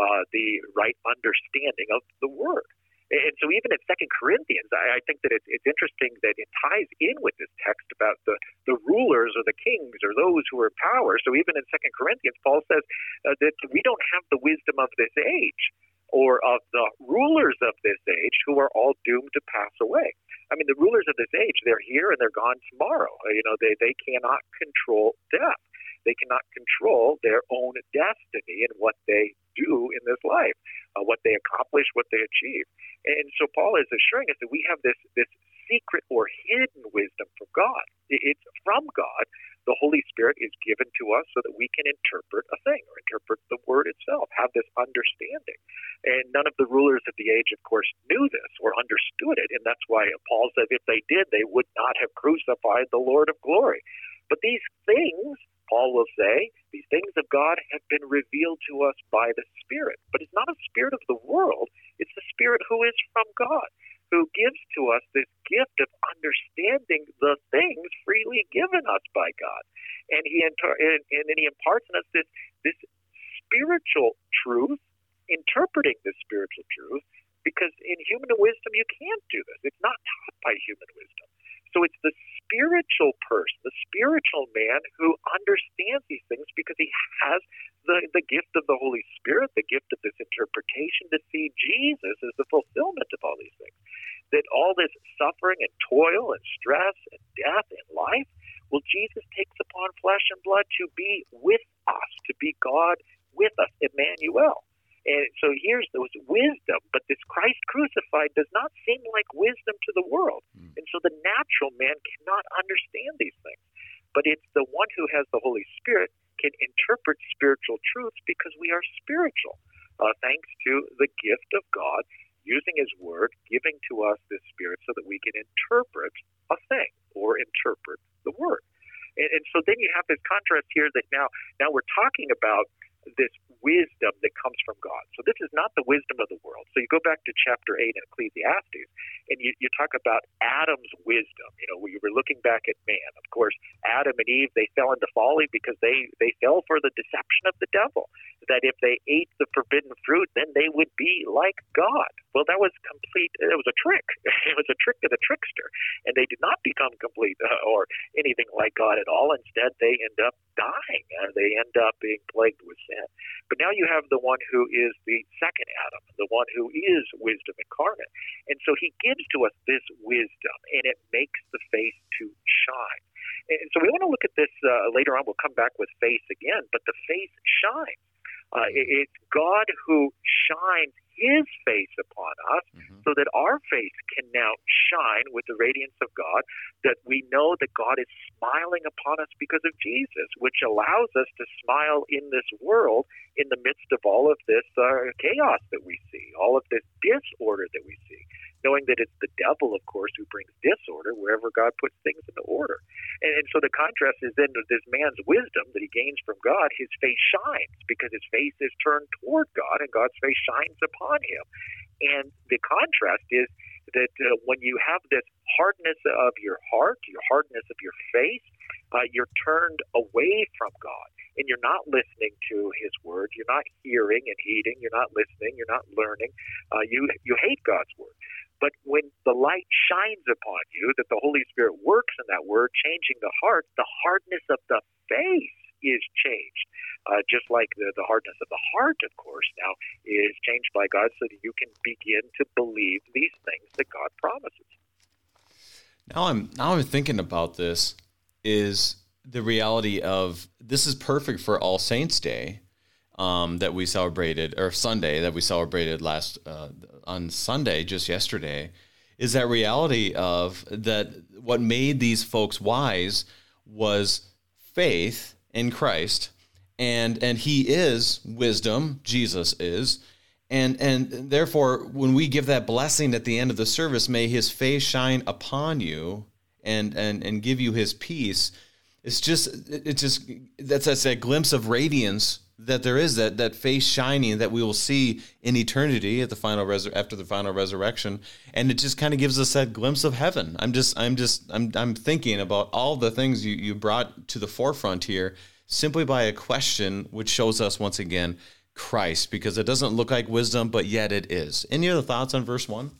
uh, 0.00 0.20
the 0.32 0.64
right 0.72 0.96
understanding 1.04 1.92
of 1.92 2.00
the 2.24 2.32
word. 2.32 2.64
And 3.12 3.36
so, 3.36 3.52
even 3.52 3.68
in 3.68 3.80
Second 3.84 4.08
Corinthians, 4.16 4.72
I, 4.72 4.96
I 4.96 5.00
think 5.04 5.20
that 5.28 5.32
it's, 5.36 5.44
it's 5.44 5.68
interesting 5.68 6.16
that 6.24 6.40
it 6.40 6.48
ties 6.56 6.88
in 7.04 7.20
with 7.20 7.36
this 7.36 7.52
text 7.60 7.84
about 7.92 8.16
the, 8.24 8.32
the 8.64 8.80
rulers 8.88 9.36
or 9.36 9.44
the 9.44 9.52
kings 9.60 10.00
or 10.00 10.16
those 10.16 10.40
who 10.48 10.56
are 10.64 10.72
in 10.72 10.76
power. 10.80 11.20
So, 11.20 11.36
even 11.36 11.52
in 11.52 11.64
Second 11.68 11.92
Corinthians, 11.92 12.36
Paul 12.40 12.64
says 12.64 12.80
uh, 13.28 13.36
that 13.44 13.54
we 13.76 13.84
don't 13.84 14.00
have 14.16 14.24
the 14.32 14.40
wisdom 14.40 14.80
of 14.80 14.88
this 14.96 15.12
age 15.20 15.64
or 16.14 16.38
of 16.46 16.62
the 16.70 16.86
rulers 17.02 17.58
of 17.58 17.74
this 17.82 17.98
age 18.06 18.38
who 18.46 18.54
are 18.62 18.70
all 18.78 18.94
doomed 19.02 19.34
to 19.34 19.42
pass 19.50 19.74
away. 19.82 20.14
I 20.46 20.54
mean, 20.54 20.70
the 20.70 20.78
rulers 20.78 21.10
of 21.10 21.18
this 21.18 21.34
age, 21.34 21.58
they're 21.66 21.82
here 21.82 22.14
and 22.14 22.18
they're 22.22 22.38
gone 22.38 22.62
tomorrow. 22.70 23.10
You 23.34 23.42
know, 23.42 23.58
they, 23.58 23.74
they 23.82 23.98
cannot 23.98 24.46
control 24.54 25.18
death. 25.34 25.58
They 26.06 26.14
cannot 26.14 26.46
control 26.54 27.18
their 27.26 27.42
own 27.50 27.74
destiny 27.90 28.62
and 28.62 28.78
what 28.78 28.94
they 29.10 29.34
do 29.58 29.90
in 29.90 30.02
this 30.06 30.20
life, 30.22 30.54
uh, 30.94 31.02
what 31.02 31.18
they 31.26 31.34
accomplish, 31.34 31.90
what 31.98 32.06
they 32.14 32.22
achieve. 32.22 32.68
And 33.08 33.26
so 33.34 33.50
Paul 33.50 33.74
is 33.82 33.90
assuring 33.90 34.30
us 34.30 34.38
that 34.38 34.52
we 34.54 34.62
have 34.70 34.78
this 34.86 35.00
this 35.18 35.30
secret 35.70 36.04
or 36.10 36.26
hidden 36.48 36.84
wisdom 36.92 37.28
from 37.38 37.48
God. 37.54 37.84
It's 38.10 38.44
from 38.64 38.84
God. 38.94 39.24
The 39.64 39.76
Holy 39.80 40.04
Spirit 40.12 40.36
is 40.38 40.52
given 40.60 40.86
to 41.00 41.04
us 41.16 41.24
so 41.32 41.40
that 41.40 41.56
we 41.56 41.72
can 41.72 41.88
interpret 41.88 42.44
a 42.52 42.58
thing 42.68 42.84
or 42.84 43.00
interpret 43.00 43.40
the 43.48 43.60
word 43.64 43.88
itself, 43.88 44.28
have 44.36 44.52
this 44.52 44.68
understanding. 44.76 45.56
And 46.04 46.28
none 46.36 46.44
of 46.44 46.52
the 46.60 46.68
rulers 46.68 47.04
of 47.08 47.16
the 47.16 47.32
age, 47.32 47.48
of 47.56 47.64
course, 47.64 47.88
knew 48.12 48.28
this 48.28 48.52
or 48.60 48.76
understood 48.76 49.40
it. 49.40 49.48
And 49.56 49.64
that's 49.64 49.88
why 49.88 50.04
Paul 50.28 50.52
says 50.52 50.68
if 50.68 50.84
they 50.84 51.00
did, 51.08 51.32
they 51.32 51.48
would 51.48 51.68
not 51.80 51.96
have 51.96 52.12
crucified 52.12 52.92
the 52.92 53.00
Lord 53.00 53.32
of 53.32 53.40
glory. 53.40 53.80
But 54.28 54.44
these 54.44 54.62
things 54.84 55.40
Paul 55.68 55.94
will 55.96 56.08
say, 56.18 56.52
these 56.72 56.84
things 56.90 57.12
of 57.16 57.24
God 57.32 57.56
have 57.72 57.80
been 57.88 58.04
revealed 58.04 58.60
to 58.68 58.84
us 58.84 58.96
by 59.10 59.32
the 59.36 59.44
Spirit. 59.64 59.96
But 60.12 60.20
it's 60.20 60.34
not 60.36 60.48
a 60.48 60.64
spirit 60.68 60.92
of 60.92 61.00
the 61.08 61.20
world, 61.24 61.68
it's 61.98 62.12
the 62.14 62.28
Spirit 62.36 62.60
who 62.68 62.84
is 62.84 62.94
from 63.12 63.24
God, 63.38 63.68
who 64.14 64.30
gives 64.30 64.62
to 64.78 64.94
us 64.94 65.02
this 65.10 65.26
gift 65.50 65.74
of 65.82 65.90
understanding 66.14 67.02
the 67.18 67.34
things 67.50 67.90
freely 68.06 68.46
given 68.54 68.86
us 68.86 69.02
by 69.10 69.34
God. 69.42 69.62
And 70.14 70.22
he 70.22 70.46
and, 70.46 70.54
and 70.54 71.24
then 71.26 71.34
he 71.34 71.50
imparts 71.50 71.90
in 71.90 71.98
us 71.98 72.06
this 72.14 72.28
this 72.62 72.78
spiritual 73.42 74.14
truth, 74.46 74.78
interpreting 75.26 75.98
this 76.06 76.14
spiritual 76.22 76.62
truth, 76.70 77.02
because 77.42 77.74
in 77.82 77.98
human 78.06 78.30
wisdom 78.38 78.70
you 78.78 78.86
can't 78.86 79.24
do 79.34 79.42
this. 79.50 79.74
It's 79.74 79.82
not 79.82 79.98
taught 79.98 80.36
by 80.46 80.54
human 80.62 80.90
wisdom. 80.94 81.28
So 81.74 81.82
it's 81.82 81.98
the 82.06 82.14
spiritual 82.46 83.18
person, 83.26 83.58
the 83.66 83.74
spiritual 83.90 84.46
man 84.54 84.78
who 84.94 85.18
understands 85.34 86.06
these 86.06 86.22
things 86.30 86.46
because 86.54 86.78
he 86.78 86.86
has 87.26 87.42
the, 87.90 88.06
the 88.14 88.22
gift 88.30 88.54
of 88.54 88.62
the 88.70 88.78
Holy 88.78 89.02
Spirit, 89.18 89.50
the 89.58 89.66
gift 89.66 89.90
of 89.90 89.98
this 90.06 90.14
interpretation 90.22 91.10
to 91.10 91.18
see 91.34 91.50
Jesus 91.58 92.16
as 92.22 92.34
the 92.38 92.46
fulfillment 92.46 93.10
of 93.10 93.20
all 93.26 93.34
these 93.42 93.58
things. 93.58 93.74
That 94.30 94.46
all 94.54 94.72
this 94.78 94.94
suffering 95.18 95.58
and 95.60 95.74
toil 95.90 96.32
and 96.32 96.44
stress 96.54 96.96
and 97.10 97.22
death 97.34 97.68
in 97.74 97.86
life, 97.90 98.30
well, 98.70 98.82
Jesus 98.86 99.26
takes 99.34 99.54
upon 99.58 99.90
flesh 99.98 100.24
and 100.30 100.40
blood 100.46 100.64
to 100.80 100.86
be 100.94 101.26
with 101.34 101.62
us, 101.90 102.10
to 102.30 102.34
be 102.38 102.54
God 102.62 102.96
with 103.34 103.52
us, 103.58 103.70
Emmanuel. 103.82 104.62
And 105.04 105.28
so 105.36 105.52
here's 105.60 105.88
those 105.92 106.12
wisdom, 106.24 106.80
but 106.88 107.04
this 107.12 107.20
Christ 107.28 107.60
crucified 107.68 108.32
does 108.32 108.48
not 108.56 108.72
seem 108.88 109.04
like 109.12 109.28
wisdom 109.36 109.76
to 109.76 109.92
the 109.92 110.06
world. 110.08 110.40
Mm. 110.56 110.72
And 110.80 110.86
so 110.88 110.96
the 111.04 111.12
natural 111.20 111.76
man 111.76 111.92
cannot 111.92 112.44
understand 112.56 113.20
these 113.20 113.36
things. 113.44 113.60
But 114.16 114.24
it's 114.24 114.48
the 114.56 114.64
one 114.72 114.88
who 114.96 115.04
has 115.12 115.28
the 115.28 115.44
Holy 115.44 115.66
Spirit 115.76 116.08
can 116.40 116.56
interpret 116.56 117.20
spiritual 117.36 117.76
truths 117.92 118.16
because 118.24 118.54
we 118.56 118.72
are 118.72 118.80
spiritual, 119.04 119.60
uh, 120.00 120.14
thanks 120.24 120.48
to 120.66 120.88
the 120.96 121.10
gift 121.20 121.50
of 121.52 121.62
God 121.74 122.02
using 122.48 122.76
His 122.80 122.88
Word, 122.96 123.32
giving 123.52 123.76
to 123.92 124.08
us 124.08 124.16
this 124.32 124.40
Spirit 124.56 124.80
so 124.88 124.96
that 124.96 125.04
we 125.04 125.20
can 125.20 125.36
interpret 125.36 126.12
a 126.48 126.56
thing 126.72 126.92
or 127.12 127.36
interpret 127.36 128.00
the 128.24 128.32
Word. 128.40 128.64
And, 129.20 129.28
and 129.30 129.44
so 129.52 129.60
then 129.66 129.76
you 129.78 129.90
have 129.92 130.06
this 130.08 130.20
contrast 130.24 130.68
here 130.72 130.88
that 130.94 131.06
now 131.12 131.28
now 131.60 131.68
we're 131.70 131.86
talking 131.92 132.32
about 132.32 132.70
this 133.16 133.32
wisdom 133.64 134.12
that 134.20 134.32
comes 134.36 134.60
from 134.64 134.76
God. 134.84 135.04
So 135.16 135.24
this 135.24 135.40
is 135.40 135.48
not 135.56 135.72
the 135.72 135.84
wisdom 135.88 136.20
of 136.20 136.28
the 136.28 136.40
world. 136.44 136.68
So 136.76 136.84
you 136.84 136.88
go 136.92 137.00
back 137.00 137.24
to 137.24 137.32
chapter 137.32 137.80
8 137.80 137.96
in 137.96 138.04
Ecclesiastes, 138.12 138.88
and 139.32 139.40
you, 139.40 139.56
you 139.60 139.72
talk 139.72 139.96
about 139.96 140.28
Adam's 140.44 140.92
wisdom. 141.08 141.48
You 141.56 141.72
know, 141.72 141.78
we 141.80 141.96
were 142.04 142.12
looking 142.12 142.44
back 142.44 142.68
at 142.68 142.76
man. 142.84 143.10
Of 143.16 143.24
course, 143.32 143.56
Adam 143.88 144.16
and 144.20 144.28
Eve, 144.28 144.52
they 144.52 144.68
fell 144.76 144.92
into 144.92 145.08
folly 145.16 145.48
because 145.48 145.80
they, 145.80 146.12
they 146.20 146.36
fell 146.44 146.60
for 146.68 146.76
the 146.80 146.92
deception 146.92 147.48
of 147.48 147.56
the 147.60 147.70
devil, 147.72 148.12
that 148.52 148.60
if 148.62 148.76
they 148.84 149.00
ate 149.08 149.32
the 149.40 149.48
forbidden 149.56 149.96
fruit, 150.04 150.28
then 150.36 150.52
they 150.52 150.68
would 150.68 150.92
be 151.00 151.24
like 151.24 151.56
God. 151.72 152.12
Well, 152.36 152.44
that 152.50 152.60
was 152.60 152.74
complete, 152.84 153.32
it 153.40 153.56
was 153.56 153.68
a 153.68 153.76
trick. 153.80 154.04
It 154.44 154.60
was 154.60 154.68
a 154.68 154.76
trick 154.76 155.00
of 155.02 155.10
the 155.10 155.18
trickster. 155.24 155.72
And 156.04 156.12
they 156.14 156.28
did 156.28 156.38
not 156.44 156.60
become 156.62 156.92
complete 157.00 157.40
uh, 157.40 157.64
or 157.64 157.88
anything 158.14 158.46
like 158.52 158.76
God 158.76 159.00
at 159.00 159.08
all. 159.08 159.32
Instead, 159.32 159.72
they 159.80 159.96
end 159.98 160.18
up 160.20 160.36
dying. 160.54 161.06
Uh, 161.18 161.32
they 161.34 161.56
end 161.58 161.74
up 161.80 161.96
being 161.98 162.20
plagued 162.30 162.62
with 162.62 162.78
sin. 162.86 162.93
But 163.48 163.60
now 163.60 163.70
you 163.74 163.86
have 163.90 164.06
the 164.08 164.22
one 164.22 164.38
who 164.50 164.64
is 164.70 164.92
the 165.04 165.20
second 165.42 165.68
Adam, 165.88 166.02
the 166.16 166.30
one 166.30 166.46
who 166.54 166.70
is 166.72 167.04
wisdom 167.20 167.54
incarnate. 167.58 168.10
And 168.48 168.58
so 168.64 168.72
he 168.78 168.94
gives 169.02 169.24
to 169.36 169.44
us 169.44 169.54
this 169.66 169.84
wisdom, 170.00 170.58
and 170.72 170.84
it 170.88 170.98
makes 171.12 171.40
the 171.52 171.60
face 171.74 171.98
to 172.22 172.24
shine. 172.46 173.02
And 173.50 173.68
so 173.74 173.82
we 173.82 173.92
want 173.92 174.06
to 174.06 174.12
look 174.12 174.24
at 174.24 174.32
this 174.38 174.52
uh, 174.64 174.88
later 174.94 175.18
on. 175.18 175.26
We'll 175.26 175.38
come 175.42 175.52
back 175.52 175.76
with 175.76 175.92
face 176.00 176.24
again, 176.32 176.64
but 176.72 176.80
the 176.88 176.96
face 177.04 177.34
shines. 177.44 178.13
Uh, 178.54 178.70
it's 178.70 179.12
God 179.34 179.66
who 179.86 180.14
shines 180.22 180.94
his 181.14 181.46
face 181.66 181.94
upon 181.98 182.34
us 182.58 182.66
mm-hmm. 182.74 183.02
so 183.06 183.14
that 183.14 183.30
our 183.34 183.58
face 183.70 183.98
can 184.14 184.26
now 184.34 184.54
shine 184.66 185.26
with 185.30 185.46
the 185.46 185.58
radiance 185.58 185.94
of 186.02 186.10
God, 186.14 186.42
that 186.82 186.98
we 187.06 187.22
know 187.30 187.54
that 187.58 187.70
God 187.74 187.98
is 187.98 188.10
smiling 188.34 188.82
upon 188.86 189.22
us 189.22 189.30
because 189.38 189.62
of 189.62 189.74
Jesus, 189.78 190.28
which 190.38 190.62
allows 190.66 191.10
us 191.14 191.30
to 191.38 191.44
smile 191.62 192.02
in 192.10 192.30
this 192.34 192.46
world 192.58 193.06
in 193.38 193.46
the 193.50 193.58
midst 193.62 193.90
of 193.94 194.02
all 194.06 194.30
of 194.30 194.38
this 194.46 194.66
uh, 194.78 195.10
chaos 195.18 195.62
that 195.70 195.82
we 195.86 195.98
see, 196.10 196.34
all 196.38 196.58
of 196.58 196.66
this 196.70 196.84
disorder 197.02 197.66
that 197.70 197.84
we 197.86 197.98
see 198.10 198.22
knowing 198.64 198.88
that 198.88 198.98
it's 198.98 199.14
the 199.20 199.30
devil, 199.36 199.76
of 199.76 199.84
course, 199.86 200.10
who 200.16 200.24
brings 200.32 200.50
disorder 200.64 201.12
wherever 201.14 201.52
God 201.52 201.70
puts 201.78 201.94
things 202.02 202.24
into 202.24 202.42
order. 202.48 202.80
And, 203.22 203.32
and 203.38 203.46
so 203.52 203.60
the 203.60 203.72
contrast 203.72 204.18
is 204.24 204.32
then 204.34 204.50
this 204.72 204.84
man's 204.88 205.20
wisdom 205.28 205.68
that 205.76 205.84
he 205.84 205.92
gains 205.92 206.18
from 206.24 206.40
God, 206.42 206.72
his 206.74 206.90
face 206.98 207.20
shines 207.30 207.76
because 207.86 208.10
his 208.10 208.24
face 208.32 208.56
is 208.64 208.72
turned 208.80 209.06
toward 209.20 209.46
God 209.54 209.84
and 209.84 209.90
God's 209.92 210.16
face 210.18 210.38
shines 210.48 210.80
upon 210.80 211.20
him. 211.22 211.44
And 212.16 212.26
the 212.50 212.58
contrast 212.64 213.28
is 213.30 213.46
that 213.94 214.12
uh, 214.24 214.36
when 214.44 214.58
you 214.60 214.80
have 214.82 215.00
this 215.12 215.24
hardness 215.56 216.00
of 216.08 216.32
your 216.42 216.58
heart, 216.72 216.98
your 217.06 217.22
hardness 217.30 217.64
of 217.70 217.78
your 217.84 217.94
face, 218.10 218.44
uh, 218.92 219.06
you're 219.12 219.30
turned 219.44 219.80
away 219.94 220.48
from 220.58 220.72
God 220.80 221.08
and 221.36 221.44
you're 221.50 221.62
not 221.62 221.82
listening 221.86 222.34
to 222.50 222.70
His 222.78 222.92
word. 223.02 223.30
You're 223.36 223.50
not 223.50 223.66
hearing 223.82 224.22
and 224.26 224.38
heeding. 224.42 224.78
You're 224.80 224.94
not 224.94 225.10
listening. 225.14 225.58
You're 225.58 225.70
not 225.70 225.86
learning. 225.96 226.30
Uh, 226.70 226.86
you 226.88 227.06
you 227.24 227.36
hate 227.42 227.60
God's 227.66 227.90
word. 227.98 228.14
But 228.64 228.72
when 228.88 229.12
the 229.28 229.36
light 229.36 229.68
shines 229.92 230.24
upon 230.24 230.64
you, 230.72 230.88
that 230.96 231.04
the 231.12 231.20
Holy 231.20 231.44
Spirit 231.52 231.84
works 231.84 232.16
in 232.16 232.24
that 232.32 232.48
word, 232.48 232.72
changing 232.72 233.20
the 233.20 233.32
heart, 233.44 233.68
the 233.76 233.84
hardness 234.00 234.40
of 234.48 234.56
the 234.72 234.80
face 235.04 235.60
is 235.84 236.00
changed. 236.24 236.64
Uh, 237.04 237.20
just 237.28 237.44
like 237.52 237.68
the, 237.76 237.92
the 237.94 238.08
hardness 238.08 238.40
of 238.40 238.48
the 238.48 238.64
heart, 238.72 238.96
of 239.04 239.14
course, 239.20 239.44
now 239.60 239.76
is 240.08 240.32
changed 240.48 240.72
by 240.72 240.88
God 240.88 241.12
so 241.20 241.28
that 241.28 241.36
you 241.44 241.52
can 241.60 241.68
begin 241.84 242.24
to 242.40 242.48
believe 242.56 243.04
these 243.12 243.36
things 243.44 243.68
that 243.76 243.84
God 243.92 244.08
promises. 244.16 244.72
Now 246.08 246.32
I'm 246.32 246.48
now 246.56 246.72
I'm 246.72 246.82
thinking 246.84 247.20
about 247.20 247.58
this 247.58 247.94
is 248.44 248.96
the 249.28 249.42
reality 249.42 250.00
of 250.00 250.48
this 250.58 250.86
is 250.86 250.94
perfect 250.94 251.40
for 251.40 251.60
All 251.60 251.78
Saints 251.78 252.18
Day 252.18 252.60
um, 253.16 253.58
that 253.58 253.74
we 253.74 253.86
celebrated, 253.86 254.58
or 254.58 254.70
Sunday 254.70 255.20
that 255.20 255.34
we 255.34 255.40
celebrated 255.40 256.02
last 256.02 256.38
uh, 256.46 256.68
on 257.04 257.30
Sunday, 257.30 257.84
just 257.84 258.08
yesterday, 258.08 258.70
is 259.18 259.32
that 259.34 259.48
reality 259.48 260.12
of 260.14 260.64
that 260.70 261.12
what 261.40 261.60
made 261.60 262.00
these 262.00 262.24
folks 262.24 262.60
wise 262.60 263.24
was 263.66 264.28
faith 264.74 265.34
in 265.52 265.70
Christ, 265.70 266.30
and 266.78 267.22
and 267.22 267.38
He 267.38 267.62
is 267.68 268.20
wisdom. 268.24 269.00
Jesus 269.04 269.54
is. 269.60 270.00
And, 270.50 270.80
and 270.80 271.30
therefore, 271.30 271.86
when 271.86 272.12
we 272.12 272.28
give 272.28 272.46
that 272.46 272.66
blessing 272.66 273.14
at 273.14 273.24
the 273.24 273.38
end 273.38 273.50
of 273.50 273.56
the 273.56 273.64
service, 273.66 274.10
may 274.10 274.28
his 274.28 274.50
face 274.50 274.82
shine 274.82 275.22
upon 275.26 275.80
you 275.80 276.26
and, 276.62 276.94
and, 276.94 277.24
and 277.24 277.42
give 277.42 277.60
you 277.60 277.72
his 277.72 277.94
peace 277.94 278.52
it's 279.04 279.20
just 279.20 279.48
it's 279.68 280.00
just 280.00 280.28
that's 280.58 280.86
that's 280.86 281.02
that 281.02 281.20
glimpse 281.20 281.52
of 281.52 281.68
radiance 281.68 282.40
that 282.66 282.82
there 282.82 282.98
is 282.98 283.16
that 283.16 283.36
that 283.36 283.54
face 283.54 283.86
shining 283.86 284.38
that 284.38 284.50
we 284.52 284.62
will 284.62 284.74
see 284.74 285.20
in 285.42 285.56
eternity 285.56 286.20
at 286.20 286.30
the 286.30 286.36
final 286.36 286.70
after 286.94 287.16
the 287.16 287.24
final 287.24 287.52
resurrection. 287.52 288.20
And 288.52 288.70
it 288.70 288.78
just 288.78 288.98
kind 288.98 289.14
of 289.14 289.20
gives 289.20 289.38
us 289.38 289.52
that 289.52 289.72
glimpse 289.72 290.04
of 290.04 290.14
heaven. 290.14 290.56
I'm 290.58 290.72
just 290.72 290.98
i'm 290.98 291.16
just 291.16 291.50
i'm 291.50 291.72
i'm 291.74 291.94
thinking 291.94 292.40
about 292.40 292.70
all 292.72 292.96
the 292.96 293.10
things 293.10 293.44
you 293.44 293.54
you 293.54 293.74
brought 293.74 294.28
to 294.28 294.38
the 294.38 294.46
forefront 294.46 295.04
here 295.04 295.36
simply 295.66 296.04
by 296.04 296.22
a 296.22 296.32
question 296.32 297.06
which 297.10 297.28
shows 297.28 297.60
us 297.60 297.80
once 297.80 297.98
again 297.98 298.38
Christ 298.74 299.30
because 299.30 299.56
it 299.56 299.66
doesn't 299.66 299.94
look 299.94 300.10
like 300.10 300.28
wisdom 300.28 300.68
but 300.68 300.86
yet 300.86 301.12
it 301.12 301.30
is. 301.30 301.66
Any 301.70 301.88
other 301.88 302.02
thoughts 302.02 302.34
on 302.34 302.44
verse 302.44 302.68
1 302.68 302.90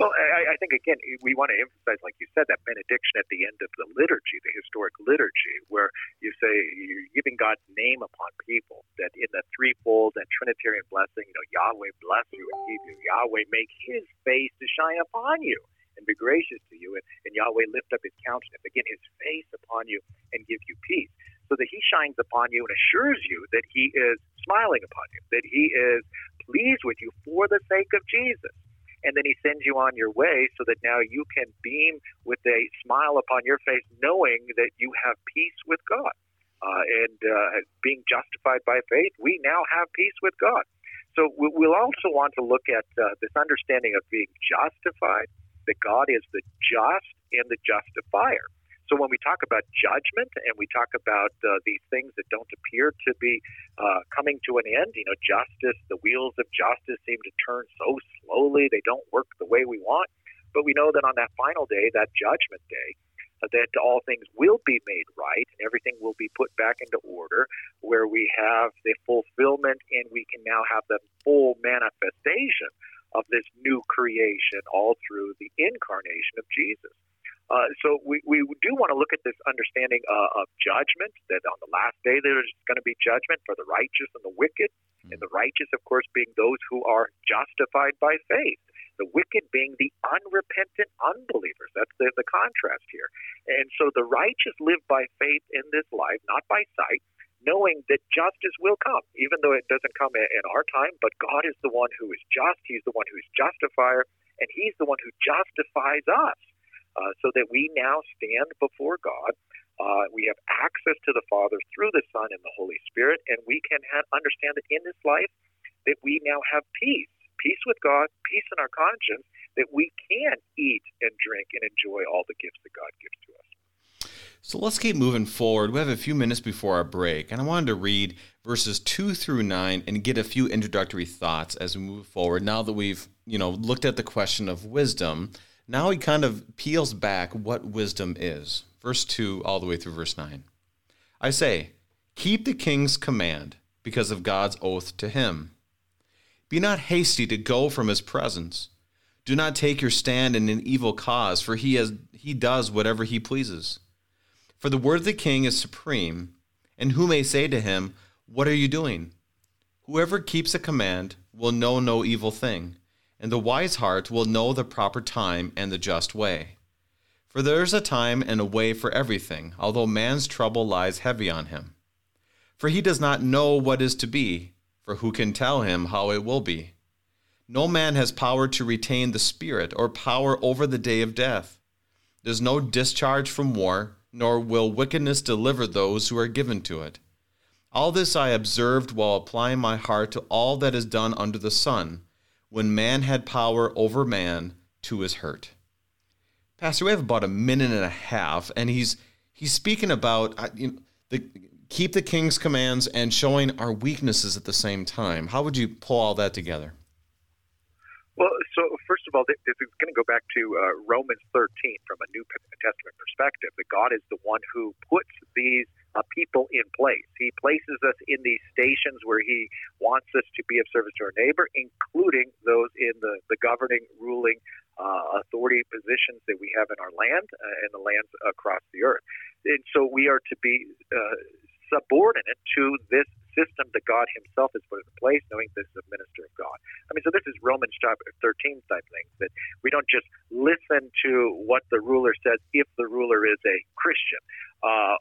well, 0.00 0.16
I, 0.16 0.56
I 0.56 0.56
think 0.56 0.72
again 0.72 0.96
we 1.20 1.36
want 1.36 1.52
to 1.52 1.58
emphasize, 1.60 2.00
like 2.00 2.16
you 2.16 2.24
said, 2.32 2.48
that 2.48 2.64
benediction 2.64 3.20
at 3.20 3.28
the 3.28 3.44
end 3.44 3.60
of 3.60 3.68
the 3.76 3.84
liturgy, 4.00 4.40
the 4.40 4.54
historic 4.56 4.96
liturgy, 5.04 5.60
where 5.68 5.92
you 6.24 6.32
say 6.40 6.48
you're 6.48 7.12
giving 7.12 7.36
God's 7.36 7.60
name 7.76 8.00
upon 8.00 8.32
people. 8.48 8.88
That 8.96 9.12
in 9.12 9.28
the 9.36 9.44
threefold 9.52 10.16
and 10.16 10.24
Trinitarian 10.40 10.88
blessing, 10.88 11.28
you 11.28 11.36
know, 11.36 11.46
Yahweh 11.52 11.92
bless 12.00 12.24
you 12.32 12.48
and 12.48 12.58
keep 12.64 12.80
you. 12.88 12.96
Yahweh 13.12 13.44
make 13.52 13.68
His 13.84 14.00
face 14.24 14.48
to 14.56 14.66
shine 14.72 14.96
upon 15.04 15.44
you 15.44 15.60
and 16.00 16.08
be 16.08 16.16
gracious 16.16 16.64
to 16.72 16.76
you, 16.80 16.96
and, 16.96 17.04
and 17.28 17.36
Yahweh 17.36 17.68
lift 17.68 17.92
up 17.92 18.00
His 18.00 18.16
countenance, 18.24 18.64
again 18.64 18.88
His 18.88 19.04
face 19.20 19.52
upon 19.52 19.84
you 19.84 20.00
and 20.32 20.48
give 20.48 20.64
you 20.64 20.80
peace. 20.88 21.12
So 21.52 21.60
that 21.60 21.68
He 21.68 21.76
shines 21.92 22.16
upon 22.16 22.56
you 22.56 22.64
and 22.64 22.72
assures 22.72 23.20
you 23.28 23.44
that 23.52 23.68
He 23.68 23.92
is 23.92 24.16
smiling 24.48 24.80
upon 24.80 25.06
you, 25.12 25.20
that 25.36 25.44
He 25.44 25.68
is 25.68 26.00
pleased 26.48 26.88
with 26.88 26.96
you 27.04 27.12
for 27.28 27.52
the 27.52 27.60
sake 27.68 27.92
of 27.92 28.00
Jesus 28.08 28.56
and 29.04 29.16
then 29.16 29.24
he 29.24 29.34
sends 29.42 29.64
you 29.64 29.78
on 29.78 29.96
your 29.96 30.10
way 30.10 30.48
so 30.56 30.64
that 30.66 30.76
now 30.84 31.00
you 31.00 31.24
can 31.32 31.48
beam 31.62 31.98
with 32.24 32.40
a 32.46 32.60
smile 32.84 33.16
upon 33.16 33.42
your 33.44 33.58
face, 33.64 33.84
knowing 34.02 34.44
that 34.56 34.70
you 34.76 34.92
have 35.04 35.16
peace 35.32 35.58
with 35.66 35.80
God. 35.88 36.12
Uh, 36.60 36.84
and 37.04 37.18
uh, 37.24 37.64
being 37.80 38.04
justified 38.04 38.60
by 38.68 38.84
faith, 38.92 39.16
we 39.16 39.40
now 39.40 39.64
have 39.72 39.88
peace 39.96 40.12
with 40.20 40.36
God. 40.36 40.60
So 41.16 41.32
we'll 41.40 41.74
also 41.74 42.12
want 42.12 42.36
to 42.36 42.44
look 42.44 42.68
at 42.68 42.84
uh, 43.00 43.16
this 43.24 43.32
understanding 43.32 43.96
of 43.96 44.04
being 44.12 44.28
justified, 44.44 45.32
that 45.66 45.80
God 45.80 46.12
is 46.12 46.20
the 46.36 46.44
just 46.60 47.16
and 47.32 47.48
the 47.48 47.56
justifier. 47.64 48.44
So 48.90 48.98
when 48.98 49.06
we 49.06 49.22
talk 49.22 49.46
about 49.46 49.62
judgment 49.70 50.34
and 50.34 50.58
we 50.58 50.66
talk 50.74 50.90
about 50.98 51.30
uh, 51.46 51.62
these 51.62 51.78
things 51.94 52.10
that 52.18 52.26
don't 52.26 52.50
appear 52.58 52.90
to 53.06 53.10
be 53.22 53.38
uh, 53.78 54.02
coming 54.10 54.42
to 54.50 54.58
an 54.58 54.66
end, 54.66 54.90
you 54.98 55.06
know, 55.06 55.14
justice, 55.22 55.78
the 55.86 55.94
wheels 56.02 56.34
of 56.42 56.50
justice 56.50 56.98
seem 57.06 57.22
to 57.22 57.32
turn 57.38 57.70
so 57.78 58.02
slowly, 58.18 58.66
they 58.66 58.82
don't 58.82 59.06
work 59.14 59.30
the 59.38 59.46
way 59.46 59.62
we 59.62 59.78
want. 59.78 60.10
But 60.50 60.66
we 60.66 60.74
know 60.74 60.90
that 60.90 61.06
on 61.06 61.14
that 61.14 61.30
final 61.38 61.70
day, 61.70 61.94
that 61.94 62.10
judgment 62.18 62.66
day, 62.66 62.98
uh, 63.38 63.48
that 63.54 63.70
all 63.78 64.02
things 64.10 64.26
will 64.34 64.58
be 64.66 64.82
made 64.82 65.06
right 65.14 65.46
and 65.54 65.62
everything 65.62 65.94
will 66.02 66.18
be 66.18 66.26
put 66.34 66.50
back 66.58 66.82
into 66.82 66.98
order, 67.06 67.46
where 67.86 68.10
we 68.10 68.26
have 68.34 68.74
the 68.82 68.98
fulfillment 69.06 69.78
and 69.94 70.10
we 70.10 70.26
can 70.34 70.42
now 70.42 70.66
have 70.66 70.82
the 70.90 70.98
full 71.22 71.54
manifestation 71.62 72.74
of 73.14 73.22
this 73.30 73.46
new 73.62 73.78
creation 73.86 74.66
all 74.74 74.98
through 75.06 75.30
the 75.38 75.50
incarnation 75.62 76.42
of 76.42 76.44
Jesus. 76.50 76.90
Uh, 77.50 77.66
so 77.82 77.98
we, 78.06 78.22
we 78.22 78.38
do 78.62 78.70
want 78.78 78.94
to 78.94 78.98
look 78.98 79.10
at 79.10 79.18
this 79.26 79.34
understanding 79.42 79.98
uh, 80.06 80.38
of 80.38 80.46
judgment, 80.62 81.10
that 81.34 81.42
on 81.50 81.58
the 81.58 81.70
last 81.74 81.98
day 82.06 82.22
there's 82.22 82.46
going 82.70 82.78
to 82.78 82.86
be 82.86 82.94
judgment 83.02 83.42
for 83.42 83.58
the 83.58 83.66
righteous 83.66 84.06
and 84.14 84.22
the 84.22 84.34
wicked. 84.38 84.70
Mm-hmm. 84.70 85.10
And 85.10 85.18
the 85.18 85.32
righteous, 85.34 85.66
of 85.74 85.82
course, 85.82 86.06
being 86.14 86.30
those 86.38 86.62
who 86.70 86.86
are 86.86 87.10
justified 87.26 87.98
by 87.98 88.22
faith. 88.30 88.62
The 89.02 89.10
wicked 89.10 89.50
being 89.50 89.74
the 89.82 89.90
unrepentant 90.06 90.92
unbelievers. 91.02 91.72
That's 91.74 91.90
the, 91.98 92.12
the 92.14 92.28
contrast 92.28 92.86
here. 92.92 93.10
And 93.48 93.66
so 93.80 93.90
the 93.98 94.06
righteous 94.06 94.54
live 94.62 94.84
by 94.86 95.10
faith 95.18 95.42
in 95.50 95.64
this 95.74 95.88
life, 95.90 96.20
not 96.30 96.46
by 96.46 96.62
sight, 96.78 97.02
knowing 97.42 97.80
that 97.88 98.04
justice 98.12 98.52
will 98.60 98.76
come, 98.78 99.02
even 99.16 99.40
though 99.40 99.56
it 99.56 99.64
doesn't 99.72 99.96
come 99.96 100.12
in 100.14 100.44
our 100.52 100.62
time. 100.68 100.92
But 101.00 101.16
God 101.18 101.48
is 101.48 101.56
the 101.64 101.72
one 101.72 101.90
who 101.98 102.12
is 102.12 102.22
just, 102.30 102.60
He's 102.68 102.84
the 102.84 102.94
one 102.94 103.08
who 103.08 103.18
is 103.18 103.26
justifier, 103.32 104.04
and 104.38 104.46
He's 104.52 104.76
the 104.76 104.86
one 104.86 105.00
who 105.00 105.10
justifies 105.24 106.04
us 106.06 106.38
uh, 107.00 107.12
so 107.24 107.32
that 107.32 107.48
we 107.48 107.72
now 107.72 108.04
stand 108.20 108.52
before 108.60 109.00
God. 109.00 109.32
Uh, 109.80 110.04
we 110.12 110.28
have 110.28 110.36
access 110.52 111.00
to 111.08 111.12
the 111.16 111.24
Father 111.32 111.56
through 111.72 111.88
the 111.96 112.04
Son 112.12 112.28
and 112.28 112.42
the 112.44 112.52
Holy 112.60 112.76
Spirit, 112.92 113.24
and 113.32 113.40
we 113.48 113.64
can 113.64 113.80
understand 114.12 114.52
that 114.52 114.68
in 114.68 114.84
this 114.84 115.00
life 115.08 115.32
that 115.88 115.96
we 116.04 116.20
now 116.20 116.36
have 116.52 116.60
peace, 116.76 117.08
peace 117.40 117.60
with 117.64 117.80
God, 117.80 118.12
peace 118.28 118.44
in 118.52 118.60
our 118.60 118.68
conscience, 118.68 119.24
that 119.56 119.72
we 119.72 119.88
can 120.12 120.36
eat 120.60 120.84
and 121.00 121.10
drink 121.16 121.48
and 121.56 121.64
enjoy 121.64 122.04
all 122.12 122.28
the 122.28 122.36
gifts 122.36 122.60
that 122.60 122.76
God 122.76 122.92
gives 123.00 123.16
to 123.24 123.32
us. 123.32 123.48
So 124.42 124.58
let's 124.58 124.78
keep 124.78 124.96
moving 124.96 125.26
forward. 125.26 125.70
We 125.70 125.78
have 125.78 125.88
a 125.88 125.96
few 125.96 126.14
minutes 126.14 126.40
before 126.40 126.76
our 126.76 126.84
break, 126.84 127.30
and 127.30 127.40
I 127.40 127.44
wanted 127.44 127.66
to 127.66 127.74
read 127.74 128.16
verses 128.44 128.80
two 128.80 129.14
through 129.14 129.42
nine 129.42 129.82
and 129.86 130.02
get 130.02 130.16
a 130.16 130.24
few 130.24 130.46
introductory 130.46 131.04
thoughts 131.04 131.56
as 131.56 131.76
we 131.76 131.82
move 131.82 132.06
forward. 132.06 132.42
Now 132.42 132.62
that 132.62 132.72
we've, 132.72 133.06
you 133.26 133.38
know, 133.38 133.50
looked 133.50 133.84
at 133.84 133.96
the 133.96 134.02
question 134.02 134.48
of 134.48 134.64
wisdom, 134.64 135.32
now 135.70 135.90
he 135.90 135.96
kind 135.96 136.24
of 136.24 136.56
peels 136.56 136.94
back 136.94 137.32
what 137.32 137.64
wisdom 137.64 138.16
is. 138.18 138.64
Verse 138.82 139.04
2 139.04 139.42
all 139.44 139.60
the 139.60 139.66
way 139.66 139.76
through 139.76 139.92
verse 139.92 140.16
9. 140.18 140.42
I 141.20 141.30
say, 141.30 141.70
keep 142.16 142.44
the 142.44 142.54
king's 142.54 142.96
command 142.96 143.54
because 143.84 144.10
of 144.10 144.24
God's 144.24 144.56
oath 144.60 144.96
to 144.96 145.08
him. 145.08 145.52
Be 146.48 146.58
not 146.58 146.80
hasty 146.80 147.24
to 147.28 147.36
go 147.36 147.68
from 147.68 147.86
his 147.86 148.00
presence. 148.00 148.70
Do 149.24 149.36
not 149.36 149.54
take 149.54 149.80
your 149.80 149.92
stand 149.92 150.34
in 150.34 150.48
an 150.48 150.60
evil 150.66 150.92
cause, 150.92 151.40
for 151.40 151.54
he, 151.54 151.76
has, 151.76 151.92
he 152.10 152.34
does 152.34 152.68
whatever 152.68 153.04
he 153.04 153.20
pleases. 153.20 153.78
For 154.58 154.70
the 154.70 154.78
word 154.78 155.00
of 155.00 155.04
the 155.04 155.12
king 155.12 155.44
is 155.44 155.60
supreme, 155.60 156.34
and 156.76 156.92
who 156.92 157.06
may 157.06 157.22
say 157.22 157.46
to 157.46 157.60
him, 157.60 157.94
What 158.26 158.48
are 158.48 158.54
you 158.54 158.66
doing? 158.66 159.12
Whoever 159.82 160.18
keeps 160.18 160.52
a 160.52 160.58
command 160.58 161.14
will 161.32 161.52
know 161.52 161.78
no 161.78 162.04
evil 162.04 162.32
thing 162.32 162.74
and 163.20 163.30
the 163.30 163.38
wise 163.38 163.76
heart 163.76 164.10
will 164.10 164.24
know 164.24 164.54
the 164.54 164.64
proper 164.64 165.02
time 165.02 165.52
and 165.54 165.70
the 165.70 165.78
just 165.78 166.14
way. 166.14 166.56
For 167.28 167.42
there 167.42 167.62
is 167.62 167.74
a 167.74 167.80
time 167.80 168.24
and 168.26 168.40
a 168.40 168.46
way 168.46 168.72
for 168.72 168.90
everything, 168.92 169.54
although 169.58 169.86
man's 169.86 170.26
trouble 170.26 170.66
lies 170.66 171.00
heavy 171.00 171.28
on 171.28 171.46
him. 171.46 171.74
For 172.56 172.70
he 172.70 172.80
does 172.80 172.98
not 172.98 173.22
know 173.22 173.54
what 173.54 173.82
is 173.82 173.94
to 173.96 174.06
be, 174.06 174.54
for 174.84 174.96
who 174.96 175.12
can 175.12 175.32
tell 175.34 175.62
him 175.62 175.86
how 175.86 176.10
it 176.10 176.24
will 176.24 176.40
be? 176.40 176.72
No 177.46 177.68
man 177.68 177.94
has 177.94 178.10
power 178.10 178.48
to 178.48 178.64
retain 178.64 179.12
the 179.12 179.18
Spirit 179.18 179.74
or 179.76 179.88
power 179.88 180.42
over 180.42 180.66
the 180.66 180.78
day 180.78 181.02
of 181.02 181.14
death. 181.14 181.58
There's 182.22 182.40
no 182.40 182.58
discharge 182.58 183.30
from 183.30 183.54
war, 183.54 183.96
nor 184.12 184.40
will 184.40 184.72
wickedness 184.72 185.20
deliver 185.20 185.66
those 185.66 186.08
who 186.08 186.18
are 186.18 186.26
given 186.26 186.62
to 186.62 186.82
it. 186.82 186.98
All 187.70 187.92
this 187.92 188.16
I 188.16 188.30
observed 188.30 188.92
while 188.92 189.16
applying 189.16 189.58
my 189.58 189.76
heart 189.76 190.10
to 190.12 190.20
all 190.28 190.56
that 190.56 190.74
is 190.74 190.84
done 190.84 191.14
under 191.16 191.38
the 191.38 191.50
sun 191.50 192.02
when 192.50 192.74
man 192.74 193.02
had 193.02 193.24
power 193.24 193.72
over 193.76 194.04
man 194.04 194.54
to 194.82 195.00
his 195.00 195.14
hurt. 195.14 195.50
Pastor, 196.58 196.84
we 196.84 196.90
have 196.90 197.00
about 197.00 197.24
a 197.24 197.28
minute 197.28 197.70
and 197.70 197.84
a 197.84 197.88
half, 197.88 198.50
and 198.54 198.68
he's 198.68 198.96
he's 199.32 199.52
speaking 199.52 199.90
about 199.90 200.34
uh, 200.36 200.48
you 200.54 200.68
know, 200.68 200.78
the 201.08 201.24
keep 201.70 201.92
the 201.92 202.02
king's 202.02 202.36
commands 202.36 202.86
and 202.88 203.14
showing 203.14 203.58
our 203.58 203.72
weaknesses 203.72 204.36
at 204.36 204.44
the 204.44 204.52
same 204.52 204.84
time. 204.84 205.28
How 205.28 205.42
would 205.42 205.56
you 205.56 205.68
pull 205.68 205.98
all 205.98 206.14
that 206.16 206.34
together? 206.34 206.74
Well, 208.16 208.28
so 208.54 208.62
first 208.86 209.04
of 209.08 209.14
all, 209.14 209.24
this 209.26 209.40
is 209.46 209.56
going 209.80 209.88
to 209.88 209.96
go 209.96 210.04
back 210.04 210.20
to 210.36 210.42
uh, 210.60 210.84
Romans 210.84 211.22
13 211.32 211.48
from 211.86 211.96
a 212.04 212.08
New 212.12 212.24
Testament 212.60 212.94
perspective. 213.00 213.48
That 213.56 213.68
God 213.72 213.96
is 213.96 214.02
the 214.10 214.18
one 214.22 214.40
who 214.52 214.74
puts 214.90 215.08
these 215.34 215.64
uh, 215.94 216.02
people 216.14 216.46
in 216.52 216.64
place. 216.76 217.06
He 217.18 217.32
places 217.40 217.78
us 217.86 217.98
in 218.06 218.18
these 218.22 218.42
stations 218.54 219.00
where 219.04 219.22
He 219.22 219.48
wants 219.80 220.06
us 220.14 220.26
to 220.36 220.42
be 220.46 220.58
of 220.58 220.66
service 220.72 220.94
to 220.98 221.10
our 221.10 221.16
neighbor, 221.18 221.46
including 221.54 222.30
those 222.46 222.70
in 222.78 222.94
the, 223.00 223.14
the 223.28 223.38
governing, 223.42 223.82
ruling, 223.98 224.38
uh, 224.80 225.20
authority 225.20 225.60
positions 225.68 226.22
that 226.24 226.40
we 226.40 226.48
have 226.56 226.68
in 226.72 226.78
our 226.80 226.94
land 226.96 227.26
uh, 227.36 227.62
and 227.66 227.70
the 227.76 227.82
lands 227.82 228.08
across 228.24 228.64
the 228.72 228.80
earth. 228.80 229.04
And 229.44 229.60
so 229.76 229.88
we 229.90 230.08
are 230.08 230.20
to 230.20 230.36
be 230.40 230.64
uh, 230.88 231.16
subordinate 231.68 232.40
to 232.56 232.64
this 232.90 233.06
system 233.38 233.70
that 233.72 233.84
God 233.86 234.06
Himself 234.18 234.50
has 234.58 234.64
put 234.66 234.82
in 234.82 234.90
place, 234.98 235.22
knowing 235.30 235.46
this 235.54 235.68
is 235.70 235.78
a 235.78 235.86
minister 235.86 236.26
of 236.26 236.32
God. 236.34 236.56
I 236.90 236.96
mean, 236.96 237.06
so 237.06 237.14
this 237.14 237.24
is 237.30 237.34
Romans 237.40 237.72
chapter 237.78 238.10
13 238.20 238.58
type 238.66 238.82
thing 238.90 239.06
that 239.22 239.30
we 239.62 239.70
don't 239.70 239.86
just 239.86 240.06
listen 240.34 240.90
to 241.06 241.12
what 241.46 241.62
the 241.70 241.78
ruler 241.78 242.12
says 242.26 242.42
if 242.52 242.66
the 242.74 242.90
ruler 242.90 243.22
is 243.26 243.38
a 243.46 243.58
Christian, 243.78 244.20
uh, 244.66 244.98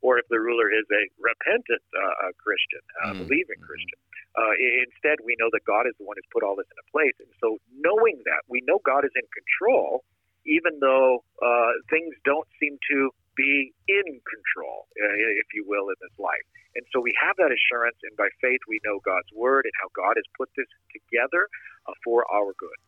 or 0.00 0.18
if 0.18 0.26
the 0.28 0.40
ruler 0.40 0.72
is 0.72 0.86
a 0.88 1.02
repentant 1.20 1.84
uh, 1.92 2.32
Christian, 2.40 2.82
uh, 3.04 3.12
mm-hmm. 3.12 3.28
believing 3.28 3.60
Christian. 3.60 4.00
Uh, 4.38 4.54
instead, 4.86 5.18
we 5.26 5.34
know 5.42 5.50
that 5.52 5.66
God 5.66 5.90
is 5.90 5.94
the 5.98 6.06
one 6.06 6.14
who's 6.16 6.30
put 6.32 6.46
all 6.46 6.54
this 6.54 6.68
into 6.70 6.86
place. 6.94 7.16
And 7.18 7.32
so, 7.42 7.58
knowing 7.74 8.22
that, 8.24 8.46
we 8.46 8.62
know 8.62 8.78
God 8.86 9.04
is 9.04 9.12
in 9.18 9.26
control, 9.34 10.06
even 10.46 10.78
though 10.80 11.26
uh, 11.42 11.72
things 11.90 12.14
don't 12.24 12.46
seem 12.62 12.78
to 12.94 13.10
be 13.36 13.74
in 13.88 14.08
control, 14.22 14.86
uh, 15.02 15.16
if 15.40 15.48
you 15.52 15.66
will, 15.66 15.90
in 15.90 15.98
this 16.00 16.14
life. 16.18 16.46
And 16.78 16.86
so 16.94 17.02
we 17.02 17.10
have 17.18 17.34
that 17.42 17.50
assurance, 17.50 17.98
and 18.06 18.14
by 18.14 18.30
faith, 18.38 18.62
we 18.70 18.78
know 18.86 19.02
God's 19.02 19.30
word 19.34 19.66
and 19.66 19.74
how 19.82 19.90
God 19.98 20.14
has 20.14 20.26
put 20.38 20.48
this 20.54 20.70
together 20.94 21.50
uh, 21.90 21.96
for 22.06 22.22
our 22.30 22.54
good. 22.54 22.78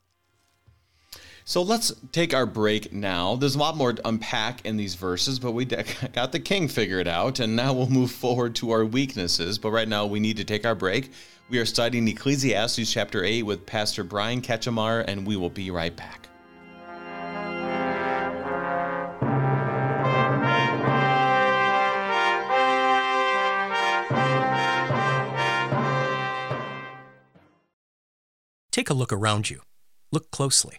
So 1.44 1.62
let's 1.62 1.92
take 2.12 2.34
our 2.34 2.46
break 2.46 2.92
now. 2.92 3.34
There's 3.34 3.56
a 3.56 3.58
lot 3.58 3.76
more 3.76 3.92
to 3.92 4.08
unpack 4.08 4.64
in 4.64 4.76
these 4.76 4.94
verses, 4.94 5.40
but 5.40 5.52
we 5.52 5.64
got 6.12 6.32
the 6.32 6.40
king 6.40 6.68
figured 6.68 7.08
out, 7.08 7.40
and 7.40 7.56
now 7.56 7.72
we'll 7.72 7.88
move 7.88 8.12
forward 8.12 8.54
to 8.56 8.70
our 8.70 8.84
weaknesses. 8.84 9.58
But 9.58 9.72
right 9.72 9.88
now, 9.88 10.06
we 10.06 10.20
need 10.20 10.36
to 10.36 10.44
take 10.44 10.64
our 10.64 10.76
break. 10.76 11.10
We 11.50 11.58
are 11.58 11.66
studying 11.66 12.06
Ecclesiastes 12.06 12.90
chapter 12.90 13.24
8 13.24 13.42
with 13.42 13.66
Pastor 13.66 14.04
Brian 14.04 14.40
Kachelmeier, 14.40 15.04
and 15.06 15.26
we 15.26 15.36
will 15.36 15.50
be 15.50 15.70
right 15.70 15.94
back. 15.94 16.28
Take 28.70 28.88
a 28.88 28.94
look 28.94 29.12
around 29.12 29.50
you. 29.50 29.60
Look 30.10 30.30
closely. 30.30 30.78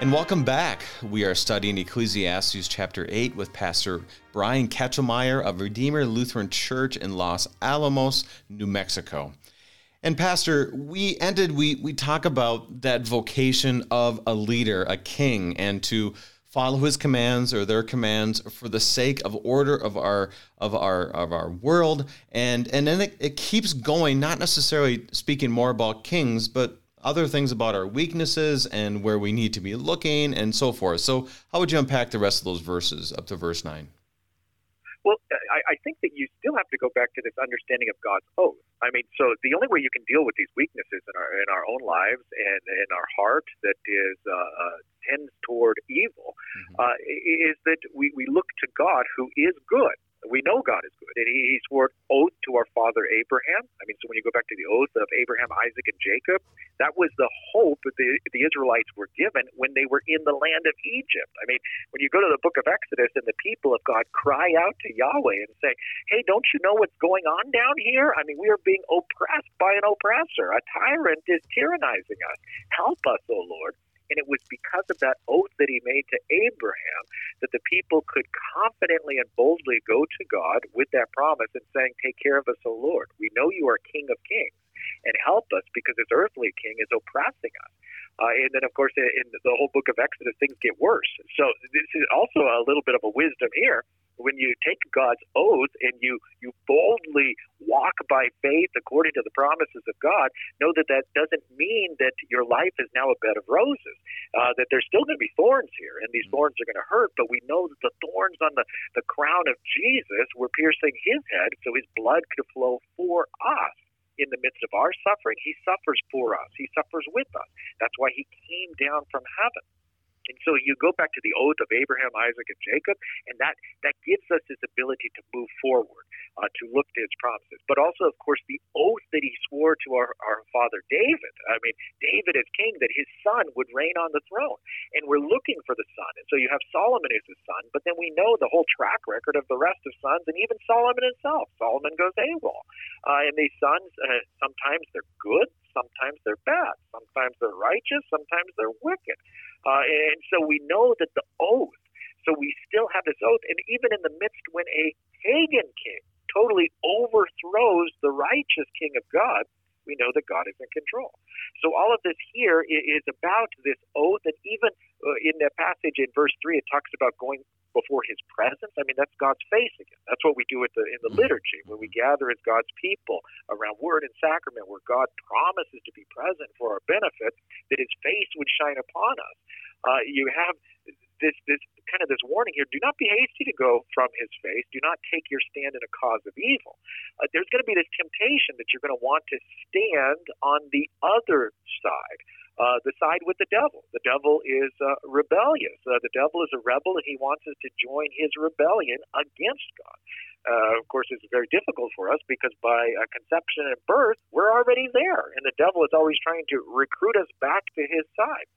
And 0.00 0.10
welcome 0.10 0.44
back. 0.44 0.82
We 1.02 1.26
are 1.26 1.34
studying 1.34 1.76
Ecclesiastes 1.76 2.68
chapter 2.68 3.04
8 3.10 3.36
with 3.36 3.52
Pastor 3.52 4.00
Brian 4.32 4.66
Kachelmeier 4.66 5.42
of 5.44 5.60
Redeemer 5.60 6.06
Lutheran 6.06 6.48
Church 6.48 6.96
in 6.96 7.18
Los 7.18 7.46
Alamos, 7.60 8.24
New 8.48 8.66
Mexico. 8.66 9.34
And 10.02 10.16
Pastor, 10.16 10.72
we 10.74 11.18
ended, 11.18 11.52
we, 11.52 11.74
we 11.74 11.92
talk 11.92 12.24
about 12.24 12.80
that 12.80 13.06
vocation 13.06 13.84
of 13.90 14.20
a 14.26 14.32
leader, 14.32 14.84
a 14.84 14.96
king, 14.96 15.54
and 15.58 15.82
to 15.82 16.14
follow 16.48 16.78
his 16.78 16.96
commands 16.96 17.52
or 17.52 17.66
their 17.66 17.82
commands 17.82 18.40
for 18.40 18.70
the 18.70 18.80
sake 18.80 19.20
of 19.26 19.36
order 19.44 19.76
of 19.76 19.98
our 19.98 20.30
of 20.56 20.74
our 20.74 21.10
of 21.10 21.32
our 21.32 21.50
world 21.50 22.10
and 22.32 22.66
and 22.74 22.88
then 22.88 23.00
it, 23.02 23.16
it 23.20 23.36
keeps 23.36 23.72
going 23.72 24.18
not 24.18 24.40
necessarily 24.40 25.06
speaking 25.12 25.48
more 25.48 25.70
about 25.70 26.02
kings 26.02 26.48
but 26.48 26.80
other 27.02 27.26
things 27.26 27.52
about 27.52 27.74
our 27.74 27.86
weaknesses 27.86 28.66
and 28.66 29.02
where 29.02 29.18
we 29.18 29.32
need 29.32 29.54
to 29.54 29.60
be 29.60 29.74
looking 29.74 30.34
and 30.34 30.54
so 30.54 30.72
forth. 30.72 31.00
So, 31.00 31.28
how 31.52 31.60
would 31.60 31.72
you 31.72 31.78
unpack 31.78 32.10
the 32.10 32.18
rest 32.18 32.40
of 32.40 32.44
those 32.44 32.60
verses 32.60 33.12
up 33.12 33.26
to 33.26 33.36
verse 33.36 33.64
9? 33.64 33.88
Well, 35.04 35.16
I, 35.32 35.72
I 35.72 35.76
think 35.82 35.96
that 36.02 36.12
you 36.14 36.28
still 36.38 36.52
have 36.56 36.68
to 36.68 36.78
go 36.78 36.92
back 36.94 37.14
to 37.14 37.22
this 37.24 37.32
understanding 37.40 37.88
of 37.88 37.96
God's 38.04 38.28
oath. 38.36 38.60
I 38.82 38.92
mean, 38.92 39.04
so 39.16 39.32
the 39.42 39.56
only 39.56 39.68
way 39.68 39.80
you 39.80 39.88
can 39.88 40.04
deal 40.04 40.24
with 40.24 40.36
these 40.36 40.52
weaknesses 40.56 41.00
in 41.00 41.14
our 41.16 41.30
in 41.40 41.48
our 41.48 41.64
own 41.64 41.80
lives 41.80 42.24
and 42.36 42.62
in 42.68 42.88
our 42.92 43.08
heart 43.16 43.44
that 43.64 43.80
is 43.88 44.16
uh, 44.28 44.36
uh, 44.36 44.76
tends 45.08 45.32
toward 45.40 45.80
evil 45.88 46.36
mm-hmm. 46.36 46.80
uh, 46.80 46.96
is 47.00 47.56
that 47.64 47.80
we, 47.96 48.12
we 48.16 48.26
look 48.28 48.46
to 48.60 48.68
God 48.76 49.04
who 49.16 49.28
is 49.36 49.56
good 49.68 49.96
we 50.28 50.44
know 50.44 50.60
God 50.60 50.84
is 50.84 50.92
good. 51.00 51.14
And 51.16 51.28
he, 51.28 51.56
he 51.56 51.58
swore 51.64 51.88
oath 52.12 52.34
to 52.44 52.56
our 52.60 52.68
father 52.76 53.08
Abraham. 53.08 53.64
I 53.80 53.88
mean, 53.88 53.96
so 54.02 54.08
when 54.10 54.20
you 54.20 54.24
go 54.26 54.34
back 54.34 54.48
to 54.52 54.58
the 54.58 54.68
oath 54.68 54.92
of 54.96 55.08
Abraham, 55.16 55.48
Isaac, 55.64 55.86
and 55.88 55.96
Jacob, 55.96 56.44
that 56.76 56.96
was 56.96 57.08
the 57.16 57.28
hope 57.52 57.80
that 57.88 57.96
the, 57.96 58.08
the 58.36 58.44
Israelites 58.44 58.88
were 58.96 59.08
given 59.16 59.48
when 59.56 59.72
they 59.72 59.88
were 59.88 60.04
in 60.04 60.20
the 60.28 60.36
land 60.36 60.64
of 60.68 60.76
Egypt. 60.84 61.32
I 61.40 61.48
mean, 61.48 61.60
when 61.92 62.04
you 62.04 62.12
go 62.12 62.20
to 62.20 62.28
the 62.28 62.40
book 62.44 62.60
of 62.60 62.68
Exodus 62.68 63.12
and 63.16 63.24
the 63.24 63.36
people 63.40 63.72
of 63.72 63.80
God 63.88 64.04
cry 64.12 64.52
out 64.60 64.76
to 64.84 64.88
Yahweh 64.92 65.40
and 65.44 65.52
say, 65.64 65.72
Hey, 66.12 66.20
don't 66.28 66.44
you 66.52 66.60
know 66.60 66.76
what's 66.76 66.96
going 67.00 67.24
on 67.24 67.52
down 67.52 67.76
here? 67.80 68.12
I 68.16 68.24
mean, 68.28 68.36
we 68.36 68.52
are 68.52 68.60
being 68.64 68.84
oppressed 68.92 69.52
by 69.56 69.72
an 69.72 69.84
oppressor. 69.88 70.52
A 70.52 70.60
tyrant 70.68 71.24
is 71.28 71.40
tyrannizing 71.56 72.20
us. 72.28 72.38
Help 72.76 73.00
us, 73.08 73.22
O 73.32 73.40
Lord. 73.48 73.76
And 74.10 74.18
it 74.18 74.28
was 74.28 74.42
because 74.50 74.84
of 74.90 74.98
that 74.98 75.18
oath 75.28 75.54
that 75.58 75.70
he 75.70 75.80
made 75.86 76.04
to 76.10 76.18
Abraham 76.30 77.02
that 77.40 77.52
the 77.52 77.62
people 77.70 78.04
could 78.06 78.26
confidently 78.54 79.18
and 79.18 79.30
boldly 79.36 79.80
go 79.86 80.04
to 80.04 80.24
God 80.26 80.66
with 80.74 80.90
that 80.92 81.12
promise 81.14 81.50
and 81.54 81.64
saying, 81.74 81.94
Take 82.02 82.18
care 82.18 82.38
of 82.38 82.48
us, 82.48 82.58
O 82.66 82.74
Lord. 82.74 83.10
We 83.18 83.30
know 83.34 83.50
you 83.50 83.68
are 83.68 83.78
King 83.92 84.06
of 84.10 84.18
kings 84.26 84.56
and 85.04 85.14
help 85.24 85.46
us 85.56 85.64
because 85.74 85.96
this 85.96 86.10
earthly 86.12 86.52
king 86.60 86.76
is 86.78 86.88
oppressing 86.92 87.54
us. 87.64 87.72
Uh, 88.20 88.32
and 88.36 88.50
then, 88.52 88.64
of 88.64 88.72
course, 88.76 88.92
in 88.96 89.26
the 89.32 89.54
whole 89.56 89.72
book 89.72 89.88
of 89.88 89.96
Exodus, 89.96 90.36
things 90.40 90.56
get 90.60 90.76
worse. 90.76 91.08
So 91.40 91.48
this 91.72 91.88
is 91.96 92.04
also 92.12 92.44
a 92.44 92.64
little 92.68 92.84
bit 92.84 92.94
of 92.94 93.00
a 93.04 93.12
wisdom 93.16 93.48
here. 93.56 93.84
When 94.20 94.36
you 94.36 94.52
take 94.60 94.78
God's 94.92 95.24
oath 95.34 95.72
and 95.80 95.96
you 96.00 96.20
you 96.44 96.52
boldly 96.68 97.36
walk 97.60 97.96
by 98.08 98.28
faith 98.42 98.70
according 98.76 99.12
to 99.16 99.22
the 99.24 99.32
promises 99.32 99.84
of 99.88 99.96
God, 100.00 100.28
know 100.60 100.72
that 100.76 100.88
that 100.92 101.08
doesn't 101.16 101.44
mean 101.56 101.96
that 101.98 102.12
your 102.28 102.44
life 102.44 102.76
is 102.78 102.88
now 102.94 103.08
a 103.08 103.18
bed 103.24 103.36
of 103.40 103.44
roses. 103.48 103.96
Uh, 104.36 104.52
that 104.56 104.68
there's 104.70 104.86
still 104.86 105.04
going 105.08 105.16
to 105.16 105.24
be 105.24 105.32
thorns 105.36 105.72
here, 105.80 105.98
and 106.04 106.08
these 106.12 106.28
thorns 106.30 106.54
are 106.60 106.68
going 106.68 106.78
to 106.80 106.88
hurt. 106.88 107.10
But 107.16 107.32
we 107.32 107.40
know 107.48 107.68
that 107.68 107.80
the 107.80 107.94
thorns 108.04 108.38
on 108.44 108.52
the 108.54 108.64
the 108.94 109.06
crown 109.08 109.48
of 109.48 109.56
Jesus 109.64 110.28
were 110.36 110.52
piercing 110.52 110.92
His 111.04 111.22
head, 111.32 111.56
so 111.64 111.72
His 111.74 111.88
blood 111.96 112.22
could 112.36 112.46
flow 112.52 112.78
for 112.96 113.26
us 113.40 113.76
in 114.20 114.28
the 114.28 114.40
midst 114.44 114.60
of 114.60 114.70
our 114.76 114.92
suffering, 115.00 115.40
he 115.40 115.56
suffers 115.64 115.98
for 116.12 116.36
us. 116.36 116.52
He 116.56 116.68
suffers 116.76 117.08
with 117.16 117.28
us. 117.34 117.48
That's 117.80 117.96
why 117.96 118.12
he 118.12 118.28
came 118.28 118.76
down 118.76 119.08
from 119.08 119.24
heaven. 119.40 119.64
And 120.30 120.38
so 120.46 120.54
you 120.54 120.78
go 120.78 120.94
back 120.94 121.10
to 121.10 121.22
the 121.26 121.34
oath 121.34 121.58
of 121.58 121.66
Abraham, 121.74 122.14
Isaac, 122.14 122.46
and 122.46 122.60
Jacob, 122.62 122.94
and 123.26 123.34
that, 123.42 123.58
that 123.82 123.98
gives 124.06 124.22
us 124.30 124.38
this 124.46 124.62
ability 124.62 125.10
to 125.18 125.22
move 125.34 125.50
forward, 125.58 126.06
uh, 126.38 126.46
to 126.46 126.64
look 126.70 126.86
to 126.94 127.02
his 127.02 127.10
promises. 127.18 127.58
But 127.66 127.82
also, 127.82 128.06
of 128.06 128.14
course, 128.22 128.38
the 128.46 128.62
oath 128.78 129.02
that 129.10 129.26
he 129.26 129.34
swore 129.50 129.74
to 129.74 129.90
our, 129.98 130.14
our 130.22 130.46
father 130.54 130.86
David. 130.86 131.34
I 131.50 131.58
mean, 131.66 131.74
David 131.98 132.38
as 132.38 132.46
king, 132.54 132.78
that 132.78 132.94
his 132.94 133.10
son 133.26 133.50
would 133.58 133.66
reign 133.74 133.98
on 133.98 134.14
the 134.14 134.22
throne. 134.30 134.62
And 134.94 135.10
we're 135.10 135.22
looking 135.22 135.58
for 135.66 135.74
the 135.74 135.88
son. 135.98 136.12
And 136.14 136.26
so 136.30 136.38
you 136.38 136.46
have 136.54 136.62
Solomon 136.70 137.10
as 137.10 137.26
his 137.26 137.40
son, 137.42 137.66
but 137.74 137.82
then 137.82 137.98
we 137.98 138.14
know 138.14 138.38
the 138.38 138.50
whole 138.54 138.66
track 138.70 139.02
record 139.10 139.34
of 139.34 139.44
the 139.50 139.58
rest 139.58 139.82
of 139.82 139.92
sons, 139.98 140.22
and 140.30 140.38
even 140.38 140.54
Solomon 140.70 141.02
himself. 141.02 141.50
Solomon 141.58 141.98
goes 141.98 142.14
AWOL. 142.14 142.62
Uh, 143.02 143.26
and 143.26 143.34
these 143.34 143.54
sons, 143.58 143.90
uh, 144.06 144.22
sometimes 144.38 144.86
they're 144.94 145.10
good, 145.18 145.50
sometimes 145.72 146.18
they're 146.24 146.40
bad, 146.46 146.74
sometimes 146.90 147.34
they're 147.40 147.56
righteous, 147.56 148.02
sometimes 148.10 148.50
they're 148.56 148.74
wicked. 148.82 149.18
Uh, 149.66 149.84
and 149.84 150.18
so 150.32 150.44
we 150.44 150.60
know 150.66 150.94
that 150.98 151.10
the 151.14 151.24
oath, 151.40 151.74
so 152.24 152.36
we 152.36 152.52
still 152.68 152.88
have 152.92 153.04
this 153.08 153.18
oath, 153.24 153.40
and 153.48 153.58
even 153.68 153.92
in 153.92 154.00
the 154.04 154.14
midst 154.20 154.44
when 154.52 154.68
a 154.72 154.92
pagan 155.24 155.68
king 155.80 156.02
totally 156.32 156.70
overthrows 156.84 157.90
the 158.02 158.12
righteous 158.12 158.68
king 158.78 158.94
of 158.96 159.04
God, 159.10 159.44
we 159.86 159.96
know 159.98 160.12
that 160.14 160.26
God 160.28 160.46
is 160.46 160.54
in 160.60 160.70
control. 160.70 161.10
So 161.64 161.74
all 161.74 161.90
of 161.90 161.98
this 162.04 162.16
here 162.32 162.62
is 162.62 163.02
about 163.08 163.50
this 163.64 163.80
oath, 163.96 164.22
and 164.24 164.36
even 164.46 164.70
uh, 164.70 165.18
in 165.24 165.34
the 165.40 165.50
passage 165.58 165.98
in 165.98 166.06
verse 166.14 166.32
three, 166.44 166.60
it 166.60 166.66
talks 166.70 166.92
about 166.94 167.16
going 167.18 167.42
before 167.72 168.02
His 168.06 168.18
presence. 168.30 168.72
I 168.78 168.84
mean, 168.86 168.98
that's 168.98 169.14
God's 169.20 169.42
face 169.50 169.74
again. 169.78 170.00
That's 170.08 170.22
what 170.26 170.36
we 170.36 170.44
do 170.48 170.62
at 170.64 170.72
the, 170.76 170.84
in 170.86 171.00
the 171.02 171.14
liturgy 171.14 171.62
when 171.66 171.78
we 171.78 171.88
gather 171.90 172.30
as 172.30 172.40
God's 172.46 172.70
people 172.78 173.22
around 173.50 173.78
Word 173.80 174.02
and 174.06 174.14
Sacrament, 174.20 174.66
where 174.66 174.82
God 174.86 175.08
promises 175.24 175.80
to 175.84 175.92
be 175.94 176.06
present 176.10 176.50
for 176.58 176.78
our 176.78 176.82
benefit, 176.90 177.34
that 177.72 177.78
His 177.78 177.92
face 178.02 178.30
would 178.36 178.50
shine 178.58 178.78
upon 178.78 179.18
us 179.18 179.36
uh, 179.84 180.02
you 180.04 180.28
have 180.28 180.56
this 181.20 181.36
this 181.48 181.60
kind 181.88 182.00
of 182.04 182.08
this 182.08 182.20
warning 182.24 182.52
here: 182.56 182.68
do 182.72 182.80
not 182.84 182.96
be 183.00 183.08
hasty 183.08 183.44
to 183.48 183.56
go 183.56 183.84
from 183.96 184.08
His 184.20 184.28
face. 184.44 184.64
Do 184.72 184.80
not 184.84 185.00
take 185.08 185.28
your 185.32 185.40
stand 185.52 185.72
in 185.76 185.80
a 185.80 185.92
cause 185.92 186.24
of 186.28 186.36
evil. 186.36 186.76
Uh, 187.20 187.28
there's 187.32 187.48
going 187.48 187.64
to 187.64 187.68
be 187.68 187.76
this 187.76 187.88
temptation 187.96 188.56
that 188.60 188.68
you're 188.72 188.84
going 188.84 188.96
to 188.96 189.04
want 189.04 189.24
to 189.32 189.38
stand 189.68 190.24
on 190.44 190.60
the 190.72 190.88
other 191.00 191.52
side. 191.80 192.20
Uh, 192.60 192.76
the 192.84 192.92
side 193.00 193.24
with 193.24 193.40
the 193.40 193.48
devil. 193.48 193.88
The 193.96 194.04
devil 194.04 194.44
is 194.44 194.68
uh, 194.84 195.00
rebellious. 195.08 195.80
Uh, 195.88 195.96
the 196.04 196.12
devil 196.12 196.44
is 196.44 196.52
a 196.52 196.60
rebel, 196.60 197.00
and 197.00 197.06
he 197.08 197.16
wants 197.16 197.40
us 197.48 197.56
to 197.64 197.72
join 197.80 198.12
his 198.12 198.28
rebellion 198.36 199.00
against 199.16 199.64
God. 199.80 199.96
Uh, 200.44 200.76
of 200.76 200.84
course, 200.92 201.08
it's 201.08 201.24
very 201.32 201.48
difficult 201.48 201.88
for 201.96 202.12
us 202.12 202.20
because 202.28 202.52
by 202.60 202.92
uh, 203.00 203.08
conception 203.16 203.64
and 203.64 203.80
birth, 203.88 204.20
we're 204.28 204.52
already 204.52 204.92
there, 204.92 205.32
and 205.36 205.42
the 205.48 205.56
devil 205.56 205.88
is 205.88 205.92
always 205.96 206.20
trying 206.20 206.44
to 206.52 206.60
recruit 206.68 207.16
us 207.16 207.32
back 207.40 207.64
to 207.80 207.82
his 207.88 208.04
side. 208.12 208.48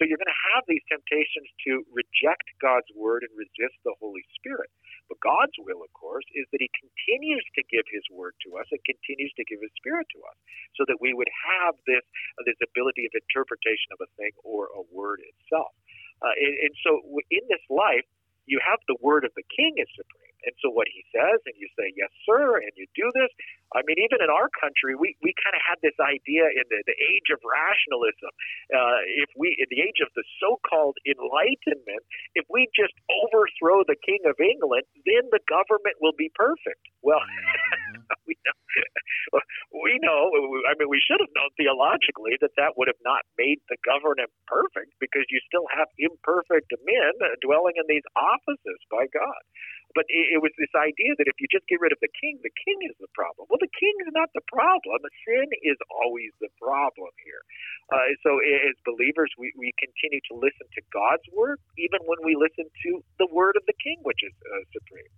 So 0.00 0.08
you're 0.08 0.16
going 0.16 0.32
to 0.32 0.44
have 0.56 0.64
these 0.64 0.80
temptations 0.88 1.44
to 1.68 1.84
reject 1.92 2.48
God's 2.56 2.88
word 2.96 3.20
and 3.20 3.28
resist 3.36 3.76
the 3.84 3.92
Holy 4.00 4.24
Spirit. 4.40 4.72
But 5.12 5.20
God's 5.20 5.52
will, 5.60 5.84
of 5.84 5.92
course, 5.92 6.24
is 6.32 6.48
that 6.48 6.64
He 6.64 6.72
continues 6.72 7.44
to 7.60 7.62
give 7.68 7.84
His 7.92 8.00
word 8.08 8.32
to 8.48 8.56
us 8.56 8.64
and 8.72 8.80
continues 8.88 9.28
to 9.36 9.44
give 9.44 9.60
His 9.60 9.74
Spirit 9.76 10.08
to 10.16 10.24
us, 10.24 10.38
so 10.80 10.88
that 10.88 11.04
we 11.04 11.12
would 11.12 11.28
have 11.28 11.76
this 11.84 12.00
uh, 12.40 12.48
this 12.48 12.56
ability 12.64 13.04
of 13.04 13.12
interpretation 13.12 13.92
of 13.92 14.00
a 14.00 14.08
thing 14.16 14.32
or 14.40 14.72
a 14.72 14.82
word 14.88 15.20
itself. 15.20 15.76
Uh, 16.24 16.32
and, 16.32 16.72
and 16.72 16.74
so, 16.80 17.04
in 17.28 17.44
this 17.52 17.62
life, 17.68 18.08
you 18.48 18.56
have 18.64 18.80
the 18.88 18.96
word 19.04 19.28
of 19.28 19.36
the 19.36 19.44
King 19.52 19.76
is 19.76 19.90
supreme. 19.92 20.29
And 20.44 20.54
so 20.62 20.72
what 20.72 20.88
he 20.88 21.04
says, 21.12 21.38
and 21.44 21.56
you 21.58 21.68
say, 21.76 21.92
yes, 21.96 22.10
sir, 22.24 22.60
and 22.60 22.72
you 22.76 22.86
do 22.96 23.08
this. 23.16 23.30
I 23.74 23.86
mean, 23.86 24.00
even 24.02 24.18
in 24.18 24.30
our 24.30 24.50
country, 24.58 24.98
we, 24.98 25.14
we 25.22 25.30
kind 25.38 25.54
of 25.54 25.62
had 25.62 25.78
this 25.80 25.94
idea 26.02 26.50
in 26.50 26.66
the, 26.68 26.80
the 26.90 26.96
age 26.96 27.28
of 27.30 27.38
rationalism. 27.44 28.32
Uh, 28.72 29.00
if 29.22 29.30
we, 29.38 29.54
in 29.56 29.68
the 29.70 29.80
age 29.80 30.02
of 30.02 30.10
the 30.18 30.26
so-called 30.42 30.98
Enlightenment, 31.06 32.02
if 32.34 32.44
we 32.50 32.66
just 32.74 32.94
overthrow 33.08 33.86
the 33.86 33.96
King 34.02 34.26
of 34.26 34.36
England, 34.42 34.84
then 35.06 35.30
the 35.30 35.42
government 35.46 35.96
will 36.02 36.16
be 36.18 36.32
perfect. 36.34 36.82
Well, 37.00 37.22
mm-hmm. 37.24 38.02
we 38.26 38.34
know, 38.42 38.56
we 39.84 39.98
know. 40.02 40.30
I 40.68 40.74
mean, 40.78 40.88
we 40.88 41.02
should 41.02 41.20
have 41.20 41.32
known 41.34 41.50
theologically 41.56 42.38
that 42.40 42.54
that 42.56 42.76
would 42.76 42.88
have 42.88 43.02
not 43.04 43.26
made 43.38 43.60
the 43.68 43.78
government 43.82 44.30
perfect 44.46 44.94
because 45.00 45.26
you 45.30 45.40
still 45.46 45.66
have 45.74 45.88
imperfect 45.98 46.70
men 46.84 47.14
dwelling 47.42 47.74
in 47.76 47.86
these 47.88 48.06
offices 48.14 48.80
by 48.90 49.06
God. 49.10 49.42
But 49.90 50.06
it, 50.06 50.38
was 50.38 50.54
this 50.54 50.70
idea 50.78 51.18
that 51.18 51.26
if 51.26 51.34
you 51.42 51.50
just 51.50 51.66
get 51.66 51.82
rid 51.82 51.90
of 51.90 51.98
the 51.98 52.12
king, 52.14 52.38
the 52.46 52.54
king 52.54 52.78
is 52.86 52.94
the 53.02 53.10
problem. 53.10 53.50
Well, 53.50 53.58
the 53.58 53.74
king 53.74 53.90
is 54.06 54.14
not 54.14 54.30
the 54.38 54.44
problem. 54.46 55.02
Sin 55.26 55.50
is 55.66 55.74
always 55.90 56.30
the 56.38 56.46
problem 56.62 57.10
here. 57.26 57.42
Uh, 57.90 58.14
so 58.22 58.38
as 58.38 58.78
believers, 58.86 59.34
we, 59.34 59.50
we 59.58 59.74
continue 59.82 60.22
to 60.30 60.38
listen 60.38 60.70
to 60.78 60.82
God's 60.94 61.26
word, 61.34 61.58
even 61.74 61.98
when 62.06 62.22
we 62.22 62.38
listen 62.38 62.70
to 62.70 62.90
the 63.18 63.26
word 63.34 63.58
of 63.58 63.66
the 63.66 63.74
king, 63.82 63.98
which 64.06 64.22
is 64.22 64.34
uh, 64.46 64.62
supreme. 64.70 65.10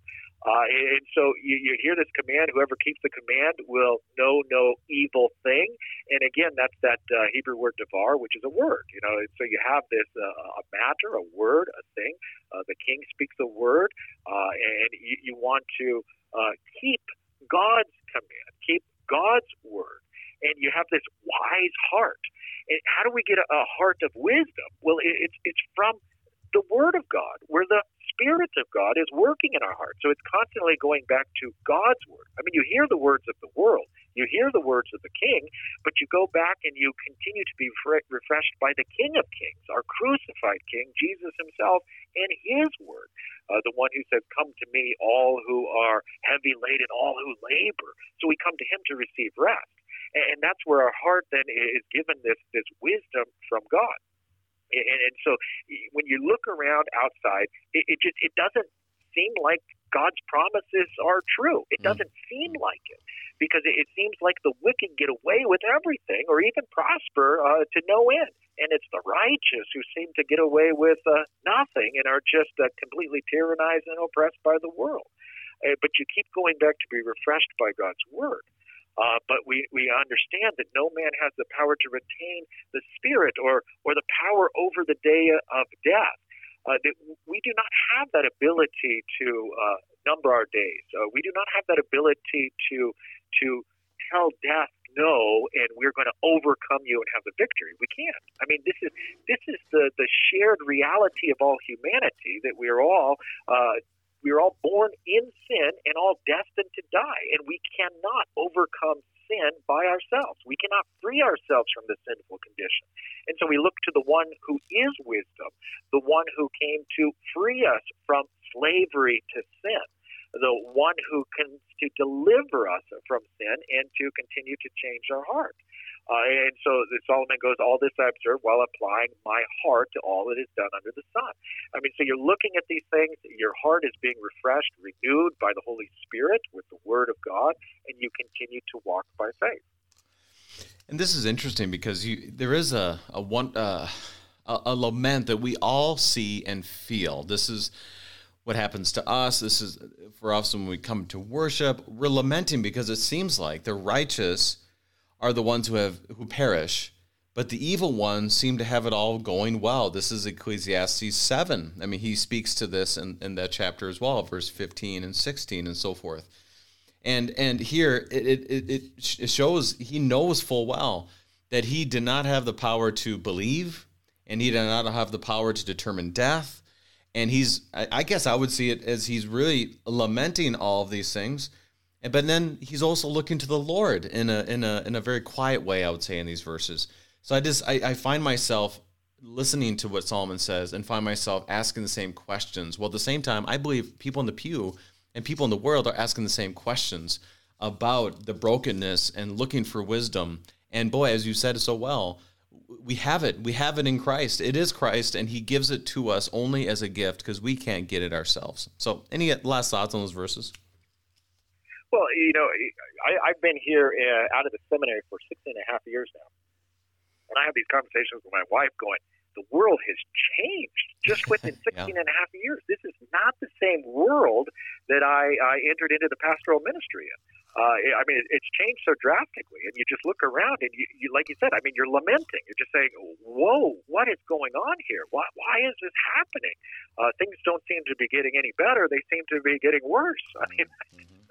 Uh, 0.43 0.67
and 0.67 1.03
so 1.15 1.31
you, 1.39 1.55
you 1.55 1.73
hear 1.79 1.95
this 1.95 2.09
command: 2.17 2.51
whoever 2.51 2.75
keeps 2.81 2.99
the 3.05 3.13
command 3.13 3.42
will 3.67 3.99
know 4.17 4.43
no 4.51 4.75
evil 4.89 5.29
thing. 5.43 5.67
And 6.11 6.21
again, 6.23 6.53
that's 6.55 6.75
that 6.83 7.01
uh, 7.11 7.27
Hebrew 7.33 7.57
word 7.57 7.75
"davar," 7.79 8.19
which 8.19 8.35
is 8.35 8.43
a 8.45 8.49
word. 8.49 8.85
You 8.93 9.01
know, 9.03 9.15
so 9.37 9.43
you 9.43 9.59
have 9.65 9.83
this 9.91 10.07
uh, 10.15 10.61
a 10.61 10.63
matter, 10.71 11.17
a 11.17 11.25
word, 11.35 11.69
a 11.73 11.83
thing. 11.95 12.13
Uh, 12.53 12.63
the 12.67 12.75
king 12.85 12.99
speaks 13.13 13.35
a 13.41 13.47
word, 13.47 13.91
uh, 14.27 14.51
and 14.53 14.89
you, 14.99 15.17
you 15.23 15.35
want 15.35 15.63
to 15.81 16.03
uh, 16.33 16.53
keep 16.81 17.01
God's 17.49 17.93
command, 18.13 18.51
keep 18.65 18.83
God's 19.09 19.49
word, 19.63 20.01
and 20.43 20.53
you 20.57 20.71
have 20.75 20.85
this 20.91 21.03
wise 21.25 21.75
heart. 21.91 22.21
And 22.69 22.79
how 22.87 23.03
do 23.03 23.11
we 23.13 23.23
get 23.27 23.37
a, 23.39 23.45
a 23.51 23.65
heart 23.77 23.99
of 24.03 24.11
wisdom? 24.15 24.69
Well, 24.81 24.97
it, 25.03 25.15
it's 25.27 25.37
it's 25.43 25.63
from 25.75 25.99
the 26.53 26.61
Word 26.69 26.95
of 26.95 27.03
God, 27.09 27.41
where 27.47 27.65
the 27.67 27.81
Spirit 28.13 28.53
of 28.61 28.69
God 28.69 28.95
is 29.01 29.09
working 29.11 29.57
in 29.57 29.61
our 29.65 29.73
hearts. 29.73 29.99
So 30.05 30.13
it's 30.13 30.23
constantly 30.29 30.77
going 30.77 31.03
back 31.09 31.25
to 31.41 31.51
God's 31.65 32.01
Word. 32.05 32.29
I 32.37 32.45
mean, 32.45 32.53
you 32.53 32.63
hear 32.69 32.85
the 32.85 32.99
words 33.01 33.25
of 33.25 33.37
the 33.41 33.49
world, 33.57 33.89
you 34.13 34.29
hear 34.29 34.53
the 34.53 34.63
words 34.63 34.89
of 34.93 35.01
the 35.01 35.13
King, 35.17 35.49
but 35.81 35.97
you 35.97 36.05
go 36.13 36.29
back 36.29 36.61
and 36.63 36.77
you 36.77 36.93
continue 37.01 37.45
to 37.45 37.57
be 37.57 37.69
refreshed 37.85 38.55
by 38.61 38.71
the 38.77 38.85
King 38.93 39.17
of 39.17 39.25
Kings, 39.33 39.65
our 39.73 39.83
crucified 39.89 40.61
King, 40.69 40.93
Jesus 40.95 41.33
Himself, 41.41 41.81
and 42.13 42.29
His 42.45 42.69
Word. 42.79 43.09
Uh, 43.49 43.59
the 43.65 43.75
one 43.75 43.89
who 43.97 44.05
says, 44.13 44.21
Come 44.37 44.53
to 44.53 44.67
me, 44.71 44.93
all 45.01 45.41
who 45.43 45.65
are 45.67 46.05
heavy 46.29 46.53
laden, 46.53 46.89
all 46.93 47.17
who 47.17 47.33
labor. 47.41 47.91
So 48.21 48.29
we 48.29 48.37
come 48.39 48.55
to 48.55 48.67
Him 48.69 48.79
to 48.93 48.95
receive 48.95 49.33
rest. 49.35 49.73
And 50.13 50.37
that's 50.45 50.61
where 50.69 50.85
our 50.85 50.93
heart 50.93 51.25
then 51.33 51.45
is 51.49 51.81
given 51.89 52.21
this, 52.21 52.37
this 52.53 52.67
wisdom 52.85 53.25
from 53.49 53.65
God. 53.73 53.97
And, 54.73 54.99
and 55.05 55.15
so 55.21 55.37
when 55.93 56.05
you 56.09 56.17
look 56.25 56.49
around 56.49 56.89
outside, 56.97 57.47
it, 57.73 57.85
it 57.87 57.97
just 58.01 58.17
it 58.21 58.33
doesn't 58.33 58.69
seem 59.13 59.33
like 59.39 59.61
God's 59.93 60.17
promises 60.25 60.89
are 61.05 61.21
true. 61.37 61.63
It 61.69 61.79
mm. 61.81 61.87
doesn't 61.87 62.09
seem 62.27 62.57
like 62.57 62.81
it 62.89 63.01
because 63.37 63.61
it, 63.63 63.77
it 63.77 63.87
seems 63.93 64.17
like 64.19 64.41
the 64.41 64.57
wicked 64.65 64.97
get 64.97 65.13
away 65.13 65.45
with 65.45 65.61
everything 65.69 66.25
or 66.27 66.41
even 66.41 66.65
prosper 66.73 67.39
uh, 67.45 67.63
to 67.63 67.79
no 67.85 68.09
end. 68.09 68.33
And 68.57 68.69
it's 68.73 68.89
the 68.93 69.01
righteous 69.05 69.65
who 69.73 69.81
seem 69.97 70.09
to 70.17 70.25
get 70.25 70.41
away 70.41 70.73
with 70.73 71.01
uh, 71.05 71.25
nothing 71.45 71.97
and 71.97 72.05
are 72.09 72.21
just 72.25 72.53
uh, 72.61 72.69
completely 72.81 73.21
tyrannized 73.29 73.85
and 73.85 73.97
oppressed 74.01 74.41
by 74.41 74.57
the 74.61 74.73
world. 74.73 75.05
Uh, 75.61 75.77
but 75.81 75.93
you 75.97 76.05
keep 76.09 76.27
going 76.33 76.57
back 76.59 76.75
to 76.77 76.89
be 76.89 77.01
refreshed 77.01 77.53
by 77.61 77.71
God's 77.77 78.01
word. 78.11 78.43
Uh, 78.97 79.17
but 79.27 79.41
we, 79.49 79.65
we 79.73 79.89
understand 79.89 80.53
that 80.57 80.69
no 80.77 80.93
man 80.93 81.09
has 81.17 81.33
the 81.37 81.47
power 81.55 81.73
to 81.73 81.87
retain 81.89 82.45
the 82.73 82.81
spirit 82.97 83.33
or, 83.41 83.65
or 83.83 83.97
the 83.97 84.05
power 84.21 84.53
over 84.53 84.85
the 84.85 84.97
day 85.01 85.33
of 85.33 85.65
death. 85.81 86.19
Uh, 86.63 86.79
we 87.27 87.41
do 87.43 87.51
not 87.57 87.71
have 87.91 88.07
that 88.15 88.23
ability 88.23 89.03
to 89.19 89.27
uh, 89.27 89.79
number 90.07 90.31
our 90.31 90.47
days. 90.53 90.85
Uh, 90.95 91.11
we 91.11 91.19
do 91.19 91.31
not 91.35 91.47
have 91.51 91.65
that 91.67 91.75
ability 91.75 92.53
to 92.71 92.93
to 93.41 93.65
tell 94.11 94.29
death 94.39 94.71
no, 94.97 95.49
and 95.57 95.67
we're 95.73 95.93
going 95.95 96.09
to 96.09 96.19
overcome 96.21 96.85
you 96.85 97.01
and 97.01 97.09
have 97.17 97.25
the 97.25 97.33
victory. 97.37 97.73
We 97.81 97.89
can't. 97.89 98.23
I 98.41 98.45
mean, 98.45 98.61
this 98.65 98.77
is 98.81 98.91
this 99.27 99.41
is 99.49 99.59
the 99.73 99.89
the 99.97 100.07
shared 100.29 100.61
reality 100.65 101.33
of 101.33 101.41
all 101.41 101.57
humanity 101.65 102.41
that 102.45 102.55
we 102.57 102.69
are 102.69 102.81
all 102.81 103.17
uh, 103.49 103.81
we 104.23 104.31
are 104.31 104.39
all 104.39 104.55
born 104.63 104.91
in 105.05 105.27
sin 105.47 105.71
and 105.85 105.95
all 105.99 106.19
destined 106.23 106.71
to 106.79 106.83
die, 106.95 107.23
and 107.35 107.43
we 107.47 107.59
cannot 107.75 108.25
overcome 108.39 109.03
sin 109.27 109.51
by 109.67 109.83
ourselves. 109.87 110.39
We 110.47 110.55
cannot 110.59 110.87
free 111.03 111.21
ourselves 111.21 111.69
from 111.75 111.85
the 111.87 111.99
sinful 112.07 112.39
condition. 112.43 112.87
And 113.27 113.35
so 113.39 113.47
we 113.47 113.59
look 113.59 113.75
to 113.87 113.93
the 113.95 114.03
one 114.07 114.27
who 114.47 114.59
is 114.71 114.93
wisdom, 115.03 115.51
the 115.91 116.03
one 116.03 116.27
who 116.35 116.47
came 116.59 116.83
to 116.99 117.11
free 117.35 117.67
us 117.67 117.83
from 118.07 118.23
slavery 118.55 119.23
to 119.35 119.39
sin, 119.63 119.85
the 120.39 120.55
one 120.73 120.97
who 121.11 121.27
can 121.35 121.59
to 121.83 121.87
deliver 121.99 122.71
us 122.71 122.85
from 123.07 123.21
sin 123.37 123.57
and 123.75 123.85
to 123.99 124.05
continue 124.15 124.55
to 124.55 124.69
change 124.79 125.11
our 125.11 125.23
heart. 125.27 125.55
Uh, 126.03 126.47
and 126.47 126.55
so 126.63 126.83
Solomon 127.07 127.39
goes, 127.39 127.55
All 127.63 127.79
this 127.79 127.95
I 127.95 128.11
observe 128.11 128.43
while 128.43 128.59
applying 128.59 129.15
my 129.23 129.39
heart 129.63 129.87
to 129.95 129.99
all 130.03 130.27
that 130.27 130.35
is 130.35 130.51
done 130.59 130.69
under 130.75 130.91
the 130.91 131.05
sun. 131.15 131.31
I 131.71 131.79
mean, 131.79 131.95
so 131.95 132.03
you're 132.03 132.19
looking 132.19 132.51
at 132.59 132.67
these 132.67 132.83
things, 132.91 133.15
your 133.39 133.55
heart 133.55 133.87
is 133.87 133.95
being 134.03 134.19
refreshed, 134.19 134.75
renewed 134.83 135.31
by 135.39 135.55
the 135.55 135.63
Holy 135.63 135.87
Spirit 136.03 136.41
with 136.51 136.67
the 136.69 136.77
Word 136.83 137.07
of 137.07 137.15
God, 137.23 137.55
and 137.87 137.95
you 137.99 138.09
continue 138.19 138.59
to 138.75 138.83
walk 138.83 139.05
by 139.17 139.31
faith. 139.39 139.63
And 140.89 140.99
this 140.99 141.15
is 141.15 141.23
interesting 141.23 141.71
because 141.71 142.05
you 142.05 142.31
there 142.35 142.53
is 142.53 142.73
a 142.73 142.99
a 143.09 143.21
one 143.21 143.55
uh, 143.55 143.87
a, 144.45 144.59
a 144.67 144.75
lament 144.75 145.27
that 145.27 145.37
we 145.37 145.55
all 145.57 145.95
see 145.97 146.43
and 146.45 146.65
feel. 146.65 147.23
This 147.23 147.49
is 147.49 147.71
what 148.43 148.55
happens 148.55 148.91
to 148.93 149.09
us. 149.09 149.39
This 149.39 149.61
is 149.61 149.77
for 150.19 150.33
us 150.33 150.53
when 150.53 150.67
we 150.67 150.77
come 150.77 151.05
to 151.07 151.19
worship. 151.19 151.87
We're 151.87 152.09
lamenting 152.09 152.61
because 152.61 152.89
it 152.89 152.97
seems 152.97 153.39
like 153.39 153.63
the 153.63 153.73
righteous 153.73 154.57
are 155.23 155.33
the 155.33 155.41
ones 155.41 155.67
who 155.67 155.75
have 155.75 156.01
who 156.17 156.25
perish, 156.25 156.93
but 157.33 157.47
the 157.47 157.65
evil 157.65 157.93
ones 157.93 158.35
seem 158.35 158.57
to 158.57 158.65
have 158.65 158.85
it 158.85 158.91
all 158.91 159.19
going 159.19 159.61
well. 159.61 159.89
This 159.89 160.11
is 160.11 160.25
Ecclesiastes 160.25 161.15
7. 161.15 161.73
I 161.81 161.85
mean, 161.85 162.01
he 162.01 162.13
speaks 162.13 162.53
to 162.55 162.67
this 162.67 162.97
in, 162.97 163.17
in 163.21 163.35
that 163.35 163.53
chapter 163.53 163.87
as 163.87 164.01
well, 164.01 164.21
verse 164.23 164.49
15 164.49 165.01
and 165.01 165.15
16 165.15 165.65
and 165.65 165.77
so 165.77 165.93
forth. 165.93 166.27
And 167.05 167.31
and 167.31 167.61
here 167.61 168.05
it, 168.11 168.27
it, 168.27 168.69
it, 168.69 168.83
it 169.19 169.29
shows 169.29 169.77
he 169.79 169.97
knows 169.97 170.41
full 170.41 170.67
well 170.67 171.07
that 171.51 171.65
he 171.65 171.85
did 171.85 172.03
not 172.03 172.25
have 172.25 172.43
the 172.43 172.53
power 172.53 172.91
to 172.91 173.17
believe 173.17 173.87
and 174.27 174.41
he 174.41 174.51
did 174.51 174.65
not 174.65 174.91
have 174.91 175.11
the 175.11 175.19
power 175.19 175.53
to 175.53 175.65
determine 175.65 176.11
death. 176.11 176.61
And 177.15 177.29
he's, 177.29 177.61
I 177.73 178.01
guess 178.01 178.25
I 178.25 178.33
would 178.33 178.51
see 178.51 178.71
it 178.71 178.83
as 178.83 179.05
he's 179.05 179.27
really 179.27 179.75
lamenting 179.85 180.55
all 180.55 180.81
of 180.81 180.89
these 180.89 181.13
things 181.13 181.51
but 182.11 182.27
then 182.27 182.57
he's 182.61 182.83
also 182.83 183.07
looking 183.07 183.37
to 183.37 183.47
the 183.47 183.59
Lord 183.59 184.05
in 184.05 184.29
a 184.29 184.43
in 184.43 184.63
a 184.63 184.83
in 184.85 184.95
a 184.95 185.01
very 185.01 185.21
quiet 185.21 185.63
way, 185.63 185.83
I 185.83 185.89
would 185.89 186.03
say, 186.03 186.19
in 186.19 186.25
these 186.25 186.41
verses. 186.41 186.87
So 187.21 187.35
I 187.35 187.39
just 187.39 187.63
I, 187.67 187.73
I 187.83 187.93
find 187.93 188.23
myself 188.23 188.81
listening 189.21 189.77
to 189.77 189.87
what 189.87 190.03
Solomon 190.03 190.37
says 190.37 190.73
and 190.73 190.85
find 190.85 191.05
myself 191.05 191.45
asking 191.47 191.83
the 191.83 191.89
same 191.89 192.11
questions. 192.11 192.77
Well, 192.77 192.87
at 192.87 192.91
the 192.91 192.99
same 192.99 193.21
time, 193.21 193.45
I 193.47 193.57
believe 193.57 193.97
people 193.99 194.19
in 194.19 194.25
the 194.25 194.33
pew 194.33 194.75
and 195.15 195.23
people 195.23 195.45
in 195.45 195.49
the 195.49 195.57
world 195.57 195.87
are 195.87 195.95
asking 195.95 196.25
the 196.25 196.29
same 196.29 196.53
questions 196.53 197.19
about 197.59 198.25
the 198.25 198.33
brokenness 198.33 199.11
and 199.11 199.37
looking 199.37 199.63
for 199.63 199.81
wisdom. 199.81 200.43
And 200.71 200.91
boy, 200.91 201.11
as 201.11 201.25
you 201.25 201.33
said 201.33 201.59
so 201.61 201.73
well, 201.73 202.19
we 202.83 202.95
have 202.95 203.23
it. 203.23 203.41
We 203.41 203.53
have 203.53 203.79
it 203.79 203.87
in 203.87 203.99
Christ. 203.99 204.41
It 204.41 204.57
is 204.57 204.71
Christ, 204.71 205.15
and 205.15 205.29
He 205.29 205.39
gives 205.39 205.71
it 205.71 205.85
to 205.87 206.09
us 206.09 206.29
only 206.33 206.67
as 206.67 206.81
a 206.81 206.89
gift 206.89 207.19
because 207.19 207.41
we 207.41 207.55
can't 207.55 207.87
get 207.87 208.01
it 208.01 208.13
ourselves. 208.13 208.69
So, 208.77 209.03
any 209.11 209.33
last 209.35 209.71
thoughts 209.71 209.93
on 209.93 210.01
those 210.01 210.11
verses? 210.11 210.51
Well, 211.93 212.09
you 212.17 212.33
know, 212.33 212.49
I, 213.05 213.29
I've 213.29 213.41
been 213.45 213.53
here 213.61 213.93
uh, 213.93 214.33
out 214.33 214.49
of 214.49 214.51
the 214.51 214.57
seminary 214.65 215.05
for 215.13 215.21
16 215.29 215.45
and 215.45 215.61
a 215.61 215.67
half 215.69 215.85
years 215.85 216.09
now. 216.17 216.25
And 217.29 217.37
I 217.37 217.45
have 217.45 217.53
these 217.53 217.69
conversations 217.69 218.25
with 218.25 218.33
my 218.33 218.41
wife 218.49 218.73
going, 218.81 218.97
the 219.37 219.45
world 219.53 219.77
has 219.85 219.99
changed 220.37 220.87
just 221.05 221.29
within 221.29 221.53
16 221.69 221.77
yeah. 221.77 221.85
and 221.85 222.09
a 222.09 222.15
half 222.17 222.33
years. 222.33 222.65
This 222.65 222.81
is 222.81 222.97
not 223.13 223.37
the 223.45 223.49
same 223.61 223.85
world 223.85 224.49
that 224.89 225.05
I, 225.05 225.37
I 225.37 225.61
entered 225.69 225.93
into 225.93 226.09
the 226.09 226.17
pastoral 226.17 226.65
ministry 226.65 227.13
in. 227.13 227.19
Uh, 227.53 228.01
I 228.01 228.03
mean, 228.09 228.17
it's 228.33 228.49
changed 228.57 228.81
so 228.81 228.97
drastically, 228.97 229.61
and 229.69 229.77
you 229.77 229.85
just 229.85 230.01
look 230.09 230.17
around, 230.25 230.57
and 230.65 230.73
you, 230.73 230.89
you, 230.97 231.13
like 231.13 231.29
you 231.29 231.37
said, 231.37 231.53
I 231.53 231.61
mean, 231.61 231.77
you're 231.77 231.89
lamenting. 231.89 232.41
You're 232.49 232.57
just 232.57 232.73
saying, 232.73 232.89
"Whoa, 233.21 233.77
what 233.85 234.09
is 234.09 234.17
going 234.25 234.57
on 234.57 234.75
here? 234.89 235.05
Why, 235.13 235.21
why 235.37 235.61
is 235.61 235.77
this 235.77 235.93
happening? 236.17 236.57
Uh, 236.97 237.13
things 237.21 237.37
don't 237.45 237.61
seem 237.69 237.85
to 237.85 237.95
be 238.01 238.09
getting 238.09 238.33
any 238.41 238.57
better; 238.57 238.89
they 238.89 238.97
seem 239.05 239.21
to 239.29 239.37
be 239.45 239.61
getting 239.61 239.85
worse." 239.85 240.25
I 240.41 240.49
mean, 240.49 240.65
mm-hmm. 240.65 241.22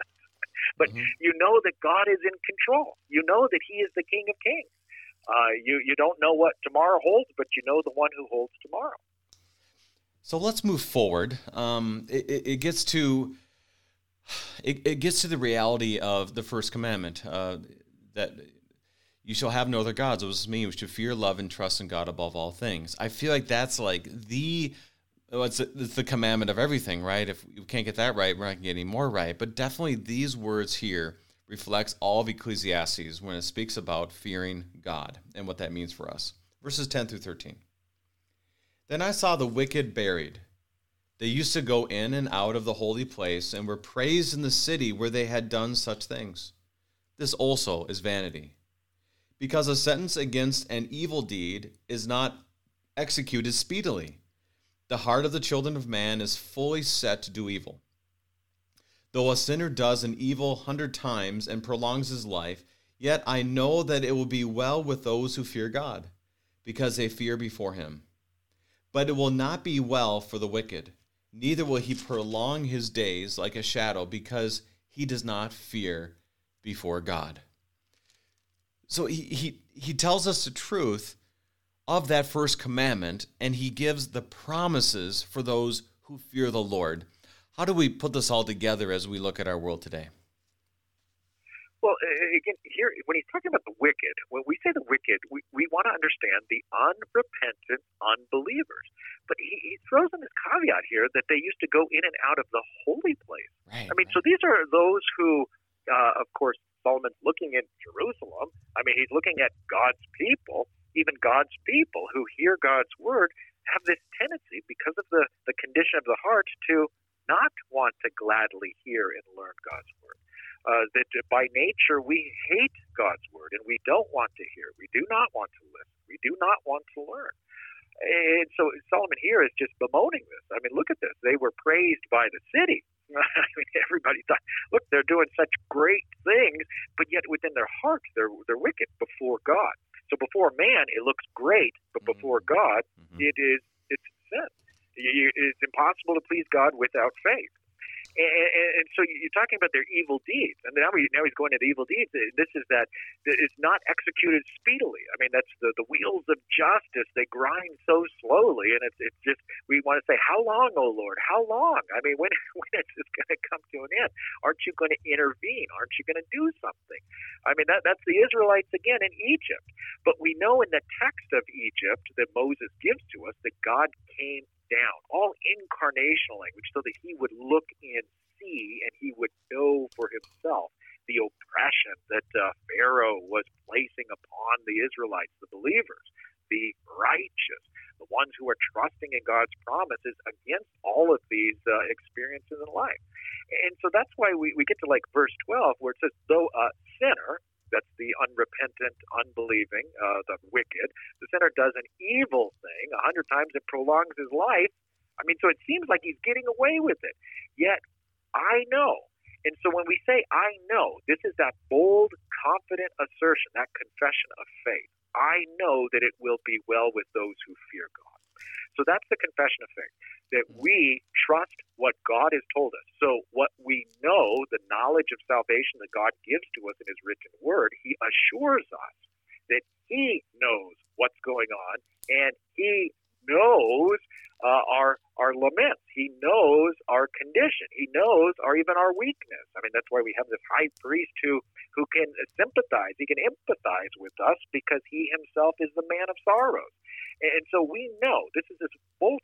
But 0.78 0.88
mm-hmm. 0.90 1.04
you 1.20 1.32
know 1.38 1.60
that 1.64 1.74
God 1.82 2.08
is 2.08 2.18
in 2.24 2.36
control. 2.44 2.96
You 3.08 3.22
know 3.26 3.48
that 3.50 3.60
He 3.68 3.78
is 3.78 3.90
the 3.96 4.02
King 4.04 4.24
of 4.28 4.36
Kings. 4.42 4.70
Uh, 5.28 5.52
you 5.64 5.80
you 5.84 5.94
don't 5.96 6.18
know 6.20 6.32
what 6.32 6.54
tomorrow 6.62 6.98
holds, 7.02 7.30
but 7.36 7.46
you 7.56 7.62
know 7.66 7.82
the 7.84 7.92
one 7.94 8.10
who 8.16 8.26
holds 8.30 8.52
tomorrow. 8.62 8.98
So 10.22 10.38
let's 10.38 10.62
move 10.62 10.80
forward. 10.80 11.38
Um, 11.52 12.06
it, 12.08 12.46
it, 12.46 12.56
gets 12.60 12.84
to 12.84 13.34
it, 14.62 14.86
it 14.86 14.94
gets 15.00 15.20
to 15.22 15.28
the 15.28 15.36
reality 15.36 15.98
of 15.98 16.36
the 16.36 16.44
first 16.44 16.70
commandment 16.70 17.26
uh, 17.26 17.58
that 18.14 18.32
you 19.24 19.34
shall 19.34 19.50
have 19.50 19.68
no 19.68 19.80
other 19.80 19.92
gods. 19.92 20.22
It 20.22 20.26
was 20.26 20.48
me. 20.48 20.64
We 20.66 20.72
should 20.72 20.90
fear, 20.90 21.14
love, 21.14 21.38
and 21.38 21.50
trust 21.50 21.80
in 21.80 21.88
God 21.88 22.08
above 22.08 22.36
all 22.36 22.52
things. 22.52 22.94
I 22.98 23.08
feel 23.08 23.32
like 23.32 23.48
that's 23.48 23.78
like 23.78 24.04
the 24.04 24.74
it's, 25.32 25.60
it's 25.60 25.94
the 25.94 26.04
commandment 26.04 26.50
of 26.50 26.58
everything, 26.58 27.02
right? 27.02 27.26
If 27.26 27.42
we 27.56 27.64
can't 27.64 27.86
get 27.86 27.96
that 27.96 28.16
right, 28.16 28.36
we're 28.36 28.44
not 28.44 28.50
going 28.50 28.58
to 28.58 28.62
get 28.64 28.70
any 28.70 28.84
more 28.84 29.08
right. 29.08 29.38
But 29.38 29.54
definitely 29.54 29.94
these 29.94 30.36
words 30.36 30.74
here 30.74 31.16
reflects 31.48 31.96
all 32.00 32.20
of 32.20 32.28
Ecclesiastes 32.28 33.22
when 33.22 33.36
it 33.36 33.42
speaks 33.42 33.78
about 33.78 34.12
fearing 34.12 34.64
God 34.82 35.18
and 35.34 35.46
what 35.46 35.56
that 35.58 35.72
means 35.72 35.92
for 35.92 36.10
us. 36.10 36.34
Verses 36.62 36.86
10 36.86 37.06
through 37.06 37.20
13. 37.20 37.56
Then 38.88 39.00
I 39.00 39.10
saw 39.10 39.36
the 39.36 39.46
wicked 39.46 39.94
buried. 39.94 40.40
They 41.18 41.26
used 41.26 41.54
to 41.54 41.62
go 41.62 41.86
in 41.86 42.12
and 42.12 42.28
out 42.30 42.54
of 42.54 42.64
the 42.64 42.74
holy 42.74 43.06
place 43.06 43.54
and 43.54 43.66
were 43.66 43.76
praised 43.78 44.34
in 44.34 44.42
the 44.42 44.50
city 44.50 44.92
where 44.92 45.10
they 45.10 45.26
had 45.26 45.48
done 45.48 45.74
such 45.74 46.04
things. 46.04 46.52
This 47.16 47.32
also 47.32 47.86
is 47.86 48.00
vanity. 48.00 48.54
Because 49.38 49.66
a 49.66 49.76
sentence 49.76 50.16
against 50.16 50.70
an 50.70 50.88
evil 50.90 51.22
deed 51.22 51.70
is 51.88 52.06
not 52.06 52.36
executed 52.96 53.54
speedily 53.54 54.18
the 54.92 54.98
heart 54.98 55.24
of 55.24 55.32
the 55.32 55.40
children 55.40 55.74
of 55.74 55.88
man 55.88 56.20
is 56.20 56.36
fully 56.36 56.82
set 56.82 57.22
to 57.22 57.30
do 57.30 57.48
evil. 57.48 57.80
Though 59.12 59.30
a 59.30 59.36
sinner 59.38 59.70
does 59.70 60.04
an 60.04 60.14
evil 60.18 60.54
hundred 60.54 60.92
times 60.92 61.48
and 61.48 61.62
prolongs 61.62 62.10
his 62.10 62.26
life, 62.26 62.62
yet 62.98 63.22
I 63.26 63.42
know 63.42 63.82
that 63.84 64.04
it 64.04 64.12
will 64.12 64.26
be 64.26 64.44
well 64.44 64.84
with 64.84 65.02
those 65.02 65.34
who 65.34 65.44
fear 65.44 65.70
God, 65.70 66.08
because 66.62 66.96
they 66.96 67.08
fear 67.08 67.38
before 67.38 67.72
him. 67.72 68.02
But 68.92 69.08
it 69.08 69.16
will 69.16 69.30
not 69.30 69.64
be 69.64 69.80
well 69.80 70.20
for 70.20 70.38
the 70.38 70.46
wicked, 70.46 70.92
neither 71.32 71.64
will 71.64 71.80
he 71.80 71.94
prolong 71.94 72.66
his 72.66 72.90
days 72.90 73.38
like 73.38 73.56
a 73.56 73.62
shadow, 73.62 74.04
because 74.04 74.60
he 74.90 75.06
does 75.06 75.24
not 75.24 75.54
fear 75.54 76.16
before 76.60 77.00
God. 77.00 77.40
So 78.88 79.06
he, 79.06 79.22
he, 79.22 79.62
he 79.72 79.94
tells 79.94 80.26
us 80.26 80.44
the 80.44 80.50
truth 80.50 81.16
of 81.88 82.08
that 82.08 82.26
first 82.26 82.58
commandment, 82.58 83.26
and 83.40 83.56
he 83.56 83.70
gives 83.70 84.08
the 84.08 84.22
promises 84.22 85.22
for 85.22 85.42
those 85.42 85.82
who 86.02 86.18
fear 86.18 86.50
the 86.50 86.62
Lord. 86.62 87.04
How 87.56 87.64
do 87.64 87.74
we 87.74 87.88
put 87.88 88.12
this 88.12 88.30
all 88.30 88.44
together 88.44 88.92
as 88.92 89.08
we 89.08 89.18
look 89.18 89.40
at 89.40 89.48
our 89.48 89.58
world 89.58 89.82
today? 89.82 90.08
Well, 91.82 91.98
again, 92.38 92.54
here, 92.62 92.94
when 93.10 93.18
he's 93.18 93.26
talking 93.34 93.50
about 93.50 93.66
the 93.66 93.74
wicked, 93.82 94.14
when 94.30 94.46
we 94.46 94.54
say 94.62 94.70
the 94.70 94.86
wicked, 94.86 95.18
we, 95.34 95.42
we 95.50 95.66
want 95.74 95.90
to 95.90 95.92
understand 95.92 96.46
the 96.46 96.62
unrepentant 96.70 97.82
unbelievers. 97.98 98.86
But 99.26 99.34
he, 99.42 99.50
he 99.66 99.74
throws 99.90 100.06
in 100.14 100.22
this 100.22 100.30
caveat 100.46 100.86
here 100.86 101.10
that 101.18 101.26
they 101.26 101.42
used 101.42 101.58
to 101.58 101.68
go 101.74 101.82
in 101.90 102.06
and 102.06 102.14
out 102.22 102.38
of 102.38 102.46
the 102.54 102.62
holy 102.86 103.18
place. 103.26 103.50
Right, 103.66 103.90
I 103.90 103.92
mean, 103.98 104.06
right. 104.06 104.14
so 104.14 104.22
these 104.22 104.38
are 104.46 104.62
those 104.70 105.02
who, 105.18 105.50
uh, 105.90 106.22
of 106.22 106.30
course, 106.38 106.54
Solomon's 106.86 107.18
looking 107.26 107.58
at 107.58 107.66
Jerusalem. 107.82 108.54
I 108.78 108.86
mean, 108.86 108.94
he's 108.94 109.10
looking 109.10 109.42
at 109.42 109.50
God's 109.66 110.02
people, 110.14 110.70
even 110.96 111.14
God's 111.22 111.54
people 111.66 112.06
who 112.12 112.24
hear 112.36 112.58
God's 112.60 112.92
word 112.98 113.32
have 113.70 113.82
this 113.86 114.00
tendency, 114.18 114.64
because 114.66 114.96
of 114.98 115.06
the, 115.14 115.24
the 115.46 115.56
condition 115.62 115.98
of 116.00 116.06
the 116.06 116.18
heart, 116.20 116.46
to 116.70 116.90
not 117.30 117.54
want 117.70 117.94
to 118.02 118.10
gladly 118.18 118.74
hear 118.82 119.14
and 119.14 119.24
learn 119.38 119.54
God's 119.62 119.92
word. 120.02 120.18
Uh, 120.62 120.86
that 120.94 121.06
by 121.26 121.46
nature 121.58 121.98
we 121.98 122.22
hate 122.50 122.76
God's 122.94 123.24
word 123.34 123.50
and 123.50 123.62
we 123.66 123.82
don't 123.82 124.06
want 124.14 124.30
to 124.38 124.46
hear. 124.54 124.70
We 124.78 124.86
do 124.94 125.02
not 125.10 125.26
want 125.34 125.50
to 125.58 125.62
listen. 125.74 125.98
We 126.06 126.18
do 126.22 126.38
not 126.38 126.62
want 126.66 126.86
to 126.94 127.00
learn. 127.02 127.34
And 128.02 128.46
so 128.58 128.70
Solomon 128.90 129.18
here 129.22 129.42
is 129.42 129.52
just 129.58 129.74
bemoaning 129.78 130.26
this. 130.26 130.44
I 130.54 130.58
mean, 130.62 130.74
look 130.74 130.90
at 130.90 130.98
this. 131.02 131.14
They 131.22 131.38
were 131.38 131.54
praised 131.62 132.02
by 132.10 132.26
the 132.30 132.42
city. 132.54 132.82
I 133.14 133.46
mean, 133.58 133.70
everybody 133.86 134.22
thought, 134.26 134.42
look, 134.72 134.82
they're 134.90 135.06
doing 135.06 135.28
such 135.38 135.50
great 135.70 136.06
things, 136.26 136.62
but 136.98 137.06
yet 137.10 137.22
within 137.28 137.52
their 137.54 137.68
hearts, 137.82 138.06
they're 138.16 138.32
they're 138.46 138.60
wicked 138.60 138.90
before 138.98 139.38
God. 139.46 139.74
So 140.12 140.20
before 140.20 140.52
man, 140.60 140.84
it 140.92 141.02
looks 141.08 141.24
great, 141.34 141.72
but 141.96 142.04
before 142.04 142.44
Mm-hmm. 142.44 142.54
God, 142.54 142.82
Mhm. 143.00 143.20
it 143.24 143.34
is 143.40 143.60
it's 143.88 144.04
sin. 144.28 144.48
It's 144.96 145.62
impossible 145.64 146.14
to 146.16 146.22
please 146.28 146.46
God 146.52 146.74
without 146.76 147.12
faith. 147.24 147.50
And, 148.12 148.28
and, 148.28 148.70
and 148.82 148.86
so 148.92 149.04
you're 149.08 149.32
talking 149.32 149.56
about 149.56 149.72
their 149.72 149.86
evil 149.88 150.20
deeds, 150.28 150.60
and 150.68 150.76
now, 150.76 150.92
we, 150.92 151.08
now 151.16 151.24
he's 151.24 151.36
going 151.36 151.52
to 151.56 151.60
the 151.60 151.68
evil 151.68 151.88
deeds. 151.88 152.12
This 152.12 152.52
is 152.52 152.64
that 152.68 152.88
it's 153.24 153.56
not 153.56 153.80
executed 153.88 154.44
speedily. 154.60 155.00
I 155.12 155.16
mean, 155.20 155.32
that's 155.32 155.48
the 155.64 155.72
the 155.80 155.86
wheels 155.88 156.24
of 156.28 156.38
justice. 156.52 157.08
They 157.16 157.26
grind 157.32 157.78
so 157.88 158.04
slowly, 158.20 158.76
and 158.76 158.82
it's 158.84 159.00
it's 159.00 159.20
just 159.24 159.40
we 159.68 159.80
want 159.84 160.00
to 160.00 160.04
say, 160.04 160.18
how 160.20 160.44
long, 160.44 160.76
oh 160.76 160.92
Lord, 160.92 161.16
how 161.24 161.44
long? 161.48 161.80
I 161.96 162.00
mean, 162.04 162.16
when 162.22 162.32
when 162.56 162.72
is 162.76 162.88
this 162.96 163.08
going 163.16 163.30
to 163.32 163.40
come 163.48 163.62
to 163.74 163.78
an 163.88 163.92
end? 164.04 164.12
Aren't 164.44 164.62
you 164.68 164.72
going 164.76 164.92
to 164.92 165.00
intervene? 165.08 165.68
Aren't 165.76 165.96
you 165.96 166.04
going 166.04 166.20
to 166.20 166.28
do 166.32 166.44
something? 166.60 167.02
I 167.48 167.56
mean, 167.56 167.66
that 167.72 167.82
that's 167.86 168.02
the 168.04 168.20
Israelites 168.20 168.70
again 168.76 169.00
in 169.00 169.12
Egypt. 169.32 169.66
But 170.04 170.20
we 170.20 170.36
know 170.38 170.60
in 170.60 170.70
the 170.70 170.84
text 171.00 171.28
of 171.32 171.44
Egypt 171.48 172.04
that 172.20 172.28
Moses 172.36 172.70
gives 172.84 173.02
to 173.16 173.26
us 173.28 173.36
that 173.44 173.56
God 173.64 173.88
came 174.18 174.44
down, 174.72 174.96
all 175.12 175.36
incarnational 175.44 176.40
language, 176.40 176.68
so 176.72 176.80
that 176.80 176.96
he 177.04 177.12
would 177.20 177.32
look 177.36 177.68
and 177.84 178.04
see 178.40 178.80
and 178.88 178.92
he 178.96 179.12
would 179.20 179.32
know 179.52 179.92
for 179.92 180.08
himself 180.08 180.72
the 181.10 181.20
oppression 181.20 181.96
that 182.08 182.28
uh, 182.38 182.54
Pharaoh 182.72 183.20
was 183.28 183.44
placing 183.68 184.08
upon 184.08 184.54
the 184.64 184.80
Israelites, 184.80 185.34
the 185.42 185.50
believers, 185.50 186.06
the 186.48 186.72
righteous, 186.86 187.64
the 187.98 188.08
ones 188.12 188.30
who 188.38 188.46
are 188.46 188.60
trusting 188.72 189.10
in 189.10 189.22
God's 189.26 189.52
promises 189.66 190.14
against 190.28 190.70
all 190.84 191.10
of 191.10 191.20
these 191.28 191.58
uh, 191.66 191.84
experiences 191.90 192.58
in 192.60 192.70
life. 192.70 193.02
And 193.66 193.74
so 193.82 193.90
that's 193.90 194.10
why 194.16 194.32
we, 194.36 194.54
we 194.56 194.64
get 194.64 194.78
to 194.84 194.88
like 194.88 195.02
verse 195.12 195.32
12, 195.48 195.80
where 195.80 195.92
it 195.92 196.00
says, 196.00 196.14
though 196.28 196.48
a 196.48 196.66
sinner, 197.00 197.42
that's 197.72 197.88
the 197.98 198.12
unrepentant, 198.22 198.96
unbelieving, 199.24 199.88
uh, 199.98 200.20
the 200.28 200.36
wicked. 200.52 200.88
The 201.24 201.28
sinner 201.32 201.50
does 201.56 201.72
an 201.74 201.88
evil 201.98 202.52
thing 202.60 202.86
a 202.94 203.02
hundred 203.02 203.26
times 203.32 203.50
and 203.56 203.64
prolongs 203.66 204.14
his 204.14 204.30
life. 204.30 204.72
I 205.18 205.24
mean, 205.24 205.36
so 205.40 205.48
it 205.48 205.60
seems 205.66 205.88
like 205.88 206.00
he's 206.04 206.20
getting 206.24 206.44
away 206.46 206.80
with 206.80 207.00
it. 207.02 207.16
Yet, 207.56 207.80
I 208.36 208.64
know. 208.72 209.08
And 209.42 209.56
so 209.64 209.74
when 209.74 209.84
we 209.90 209.98
say 210.06 210.22
I 210.30 210.54
know, 210.70 211.02
this 211.10 211.18
is 211.26 211.34
that 211.42 211.58
bold, 211.66 212.14
confident 212.46 212.94
assertion, 213.02 213.50
that 213.58 213.72
confession 213.74 214.30
of 214.38 214.46
faith. 214.62 214.90
I 215.18 215.44
know 215.58 215.90
that 215.92 216.06
it 216.06 216.14
will 216.22 216.38
be 216.46 216.62
well 216.70 216.94
with 216.94 217.10
those 217.12 217.36
who 217.44 217.52
fear 217.68 217.90
God. 217.90 218.20
So 218.78 218.86
that's 218.88 219.04
the 219.12 219.20
confession 219.20 219.60
of 219.66 219.70
faith, 219.76 219.94
that 220.32 220.48
we 220.56 221.04
trust 221.28 221.54
what 221.76 221.94
God 222.08 222.32
has 222.32 222.44
told 222.56 222.72
us. 222.72 222.88
So 222.98 223.22
what 223.30 223.52
we 223.60 223.84
know, 224.02 224.44
the 224.50 224.64
knowledge 224.72 225.12
of 225.12 225.20
salvation 225.28 225.78
that 225.84 225.92
God 225.92 226.12
gives 226.24 226.44
to 226.58 226.60
us 226.72 226.76
in 226.80 226.88
his 226.88 227.00
written 227.04 227.32
word, 227.44 227.76
he 227.84 227.94
assures 228.00 228.66
us 228.72 228.96
that 229.52 229.62
he 229.86 230.24
knows 230.40 230.74
what's 230.96 231.18
going 231.24 231.52
on 231.52 231.76
and 232.08 232.32
he 232.56 232.90
knows 233.28 234.00
uh, 234.42 234.62
our 234.66 234.98
our 235.20 235.36
laments. 235.38 235.84
He 235.94 236.10
knows 236.18 236.74
our 236.90 237.06
condition. 237.14 237.68
He 237.70 237.86
knows 237.94 238.34
our 238.42 238.58
even 238.58 238.74
our 238.74 238.90
weakness. 238.90 239.46
I 239.54 239.62
mean, 239.62 239.70
that's 239.70 239.86
why 239.92 240.02
we 240.02 240.16
have 240.18 240.26
this 240.26 240.42
high 240.50 240.72
priest 240.82 241.14
who 241.22 241.38
who 241.78 241.86
can 241.94 242.10
sympathize. 242.34 242.98
He 242.98 243.06
can 243.06 243.22
empathize 243.22 243.94
with 244.02 244.16
us 244.18 244.38
because 244.50 244.82
he 244.90 245.08
himself 245.14 245.54
is 245.62 245.70
the 245.78 245.86
man 245.86 246.10
of 246.10 246.18
sorrows. 246.26 246.74
And 247.22 247.46
so 247.54 247.62
we 247.62 247.86
know 248.02 248.26
this 248.34 248.48
is 248.50 248.58
this 248.58 248.74
bold 248.98 249.22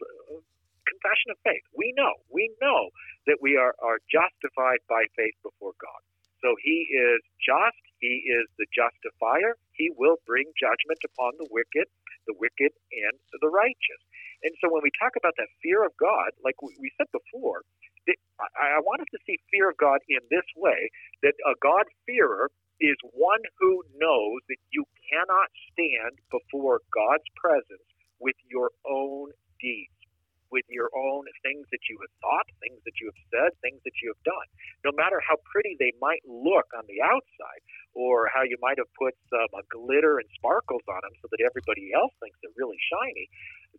confession 0.89 1.36
of 1.36 1.39
faith. 1.45 1.64
We 1.76 1.93
know, 1.97 2.16
we 2.32 2.49
know 2.64 2.89
that 3.28 3.39
we 3.45 3.61
are, 3.61 3.76
are 3.84 4.01
justified 4.09 4.80
by 4.89 5.05
faith 5.14 5.36
before 5.45 5.76
God. 5.76 6.03
So 6.41 6.55
he 6.62 6.86
is 6.89 7.20
just, 7.43 7.82
he 7.99 8.22
is 8.30 8.47
the 8.57 8.66
justifier. 8.70 9.59
He 9.74 9.91
will 9.91 10.22
bring 10.24 10.47
judgment 10.55 11.03
upon 11.03 11.34
the 11.36 11.51
wicked, 11.51 11.91
the 12.30 12.39
wicked 12.39 12.72
and 12.95 13.14
the 13.43 13.51
righteous. 13.51 14.03
And 14.47 14.55
so 14.62 14.70
when 14.70 14.86
we 14.86 14.95
talk 14.95 15.18
about 15.18 15.34
that 15.36 15.51
fear 15.62 15.82
of 15.82 15.91
God, 15.99 16.30
like 16.47 16.62
we, 16.62 16.95
said 16.95 17.11
before, 17.11 17.66
I, 18.39 18.78
I 18.78 18.80
want 18.86 19.03
us 19.03 19.11
to 19.11 19.20
see 19.26 19.36
fear 19.51 19.68
of 19.68 19.76
God 19.82 19.99
in 20.07 20.22
this 20.30 20.47
way 20.55 20.91
that 21.26 21.34
a 21.43 21.59
God-fearer 21.59 22.51
is 22.78 22.95
one 23.11 23.43
who 23.59 23.82
knows 23.99 24.39
that 24.47 24.62
you 24.70 24.86
cannot 25.11 25.51
stand 25.74 26.22
before 26.30 26.86
God's 26.95 27.26
presence 27.34 27.82
with 28.22 28.39
your 28.47 28.70
own 28.86 29.34
deeds, 29.59 29.97
with 30.51 30.64
your 30.68 30.88
own 30.94 31.24
things 31.44 31.66
that 31.70 31.84
you 31.88 31.96
have 32.01 32.14
thought, 32.20 32.49
things 32.61 32.80
that 32.84 32.96
you 33.01 33.11
have 33.12 33.22
said, 33.32 33.51
things 33.61 33.80
that 33.84 33.96
you 34.01 34.12
have 34.12 34.22
done. 34.24 34.49
No 34.84 34.92
matter 34.96 35.20
how 35.24 35.36
pretty 35.49 35.76
they 35.78 35.92
might 36.01 36.22
look 36.24 36.68
on 36.76 36.84
the 36.88 37.01
outside, 37.05 37.62
or 37.99 38.30
how 38.30 38.46
you 38.46 38.57
might 38.62 38.78
have 38.78 38.90
put 38.94 39.16
some 39.26 39.51
uh, 39.57 39.64
glitter 39.72 40.22
and 40.22 40.28
sparkles 40.38 40.84
on 40.86 41.01
them 41.03 41.14
so 41.18 41.26
that 41.34 41.42
everybody 41.42 41.90
else 41.90 42.14
thinks 42.22 42.38
they're 42.40 42.55
really 42.55 42.78
shiny, 42.78 43.26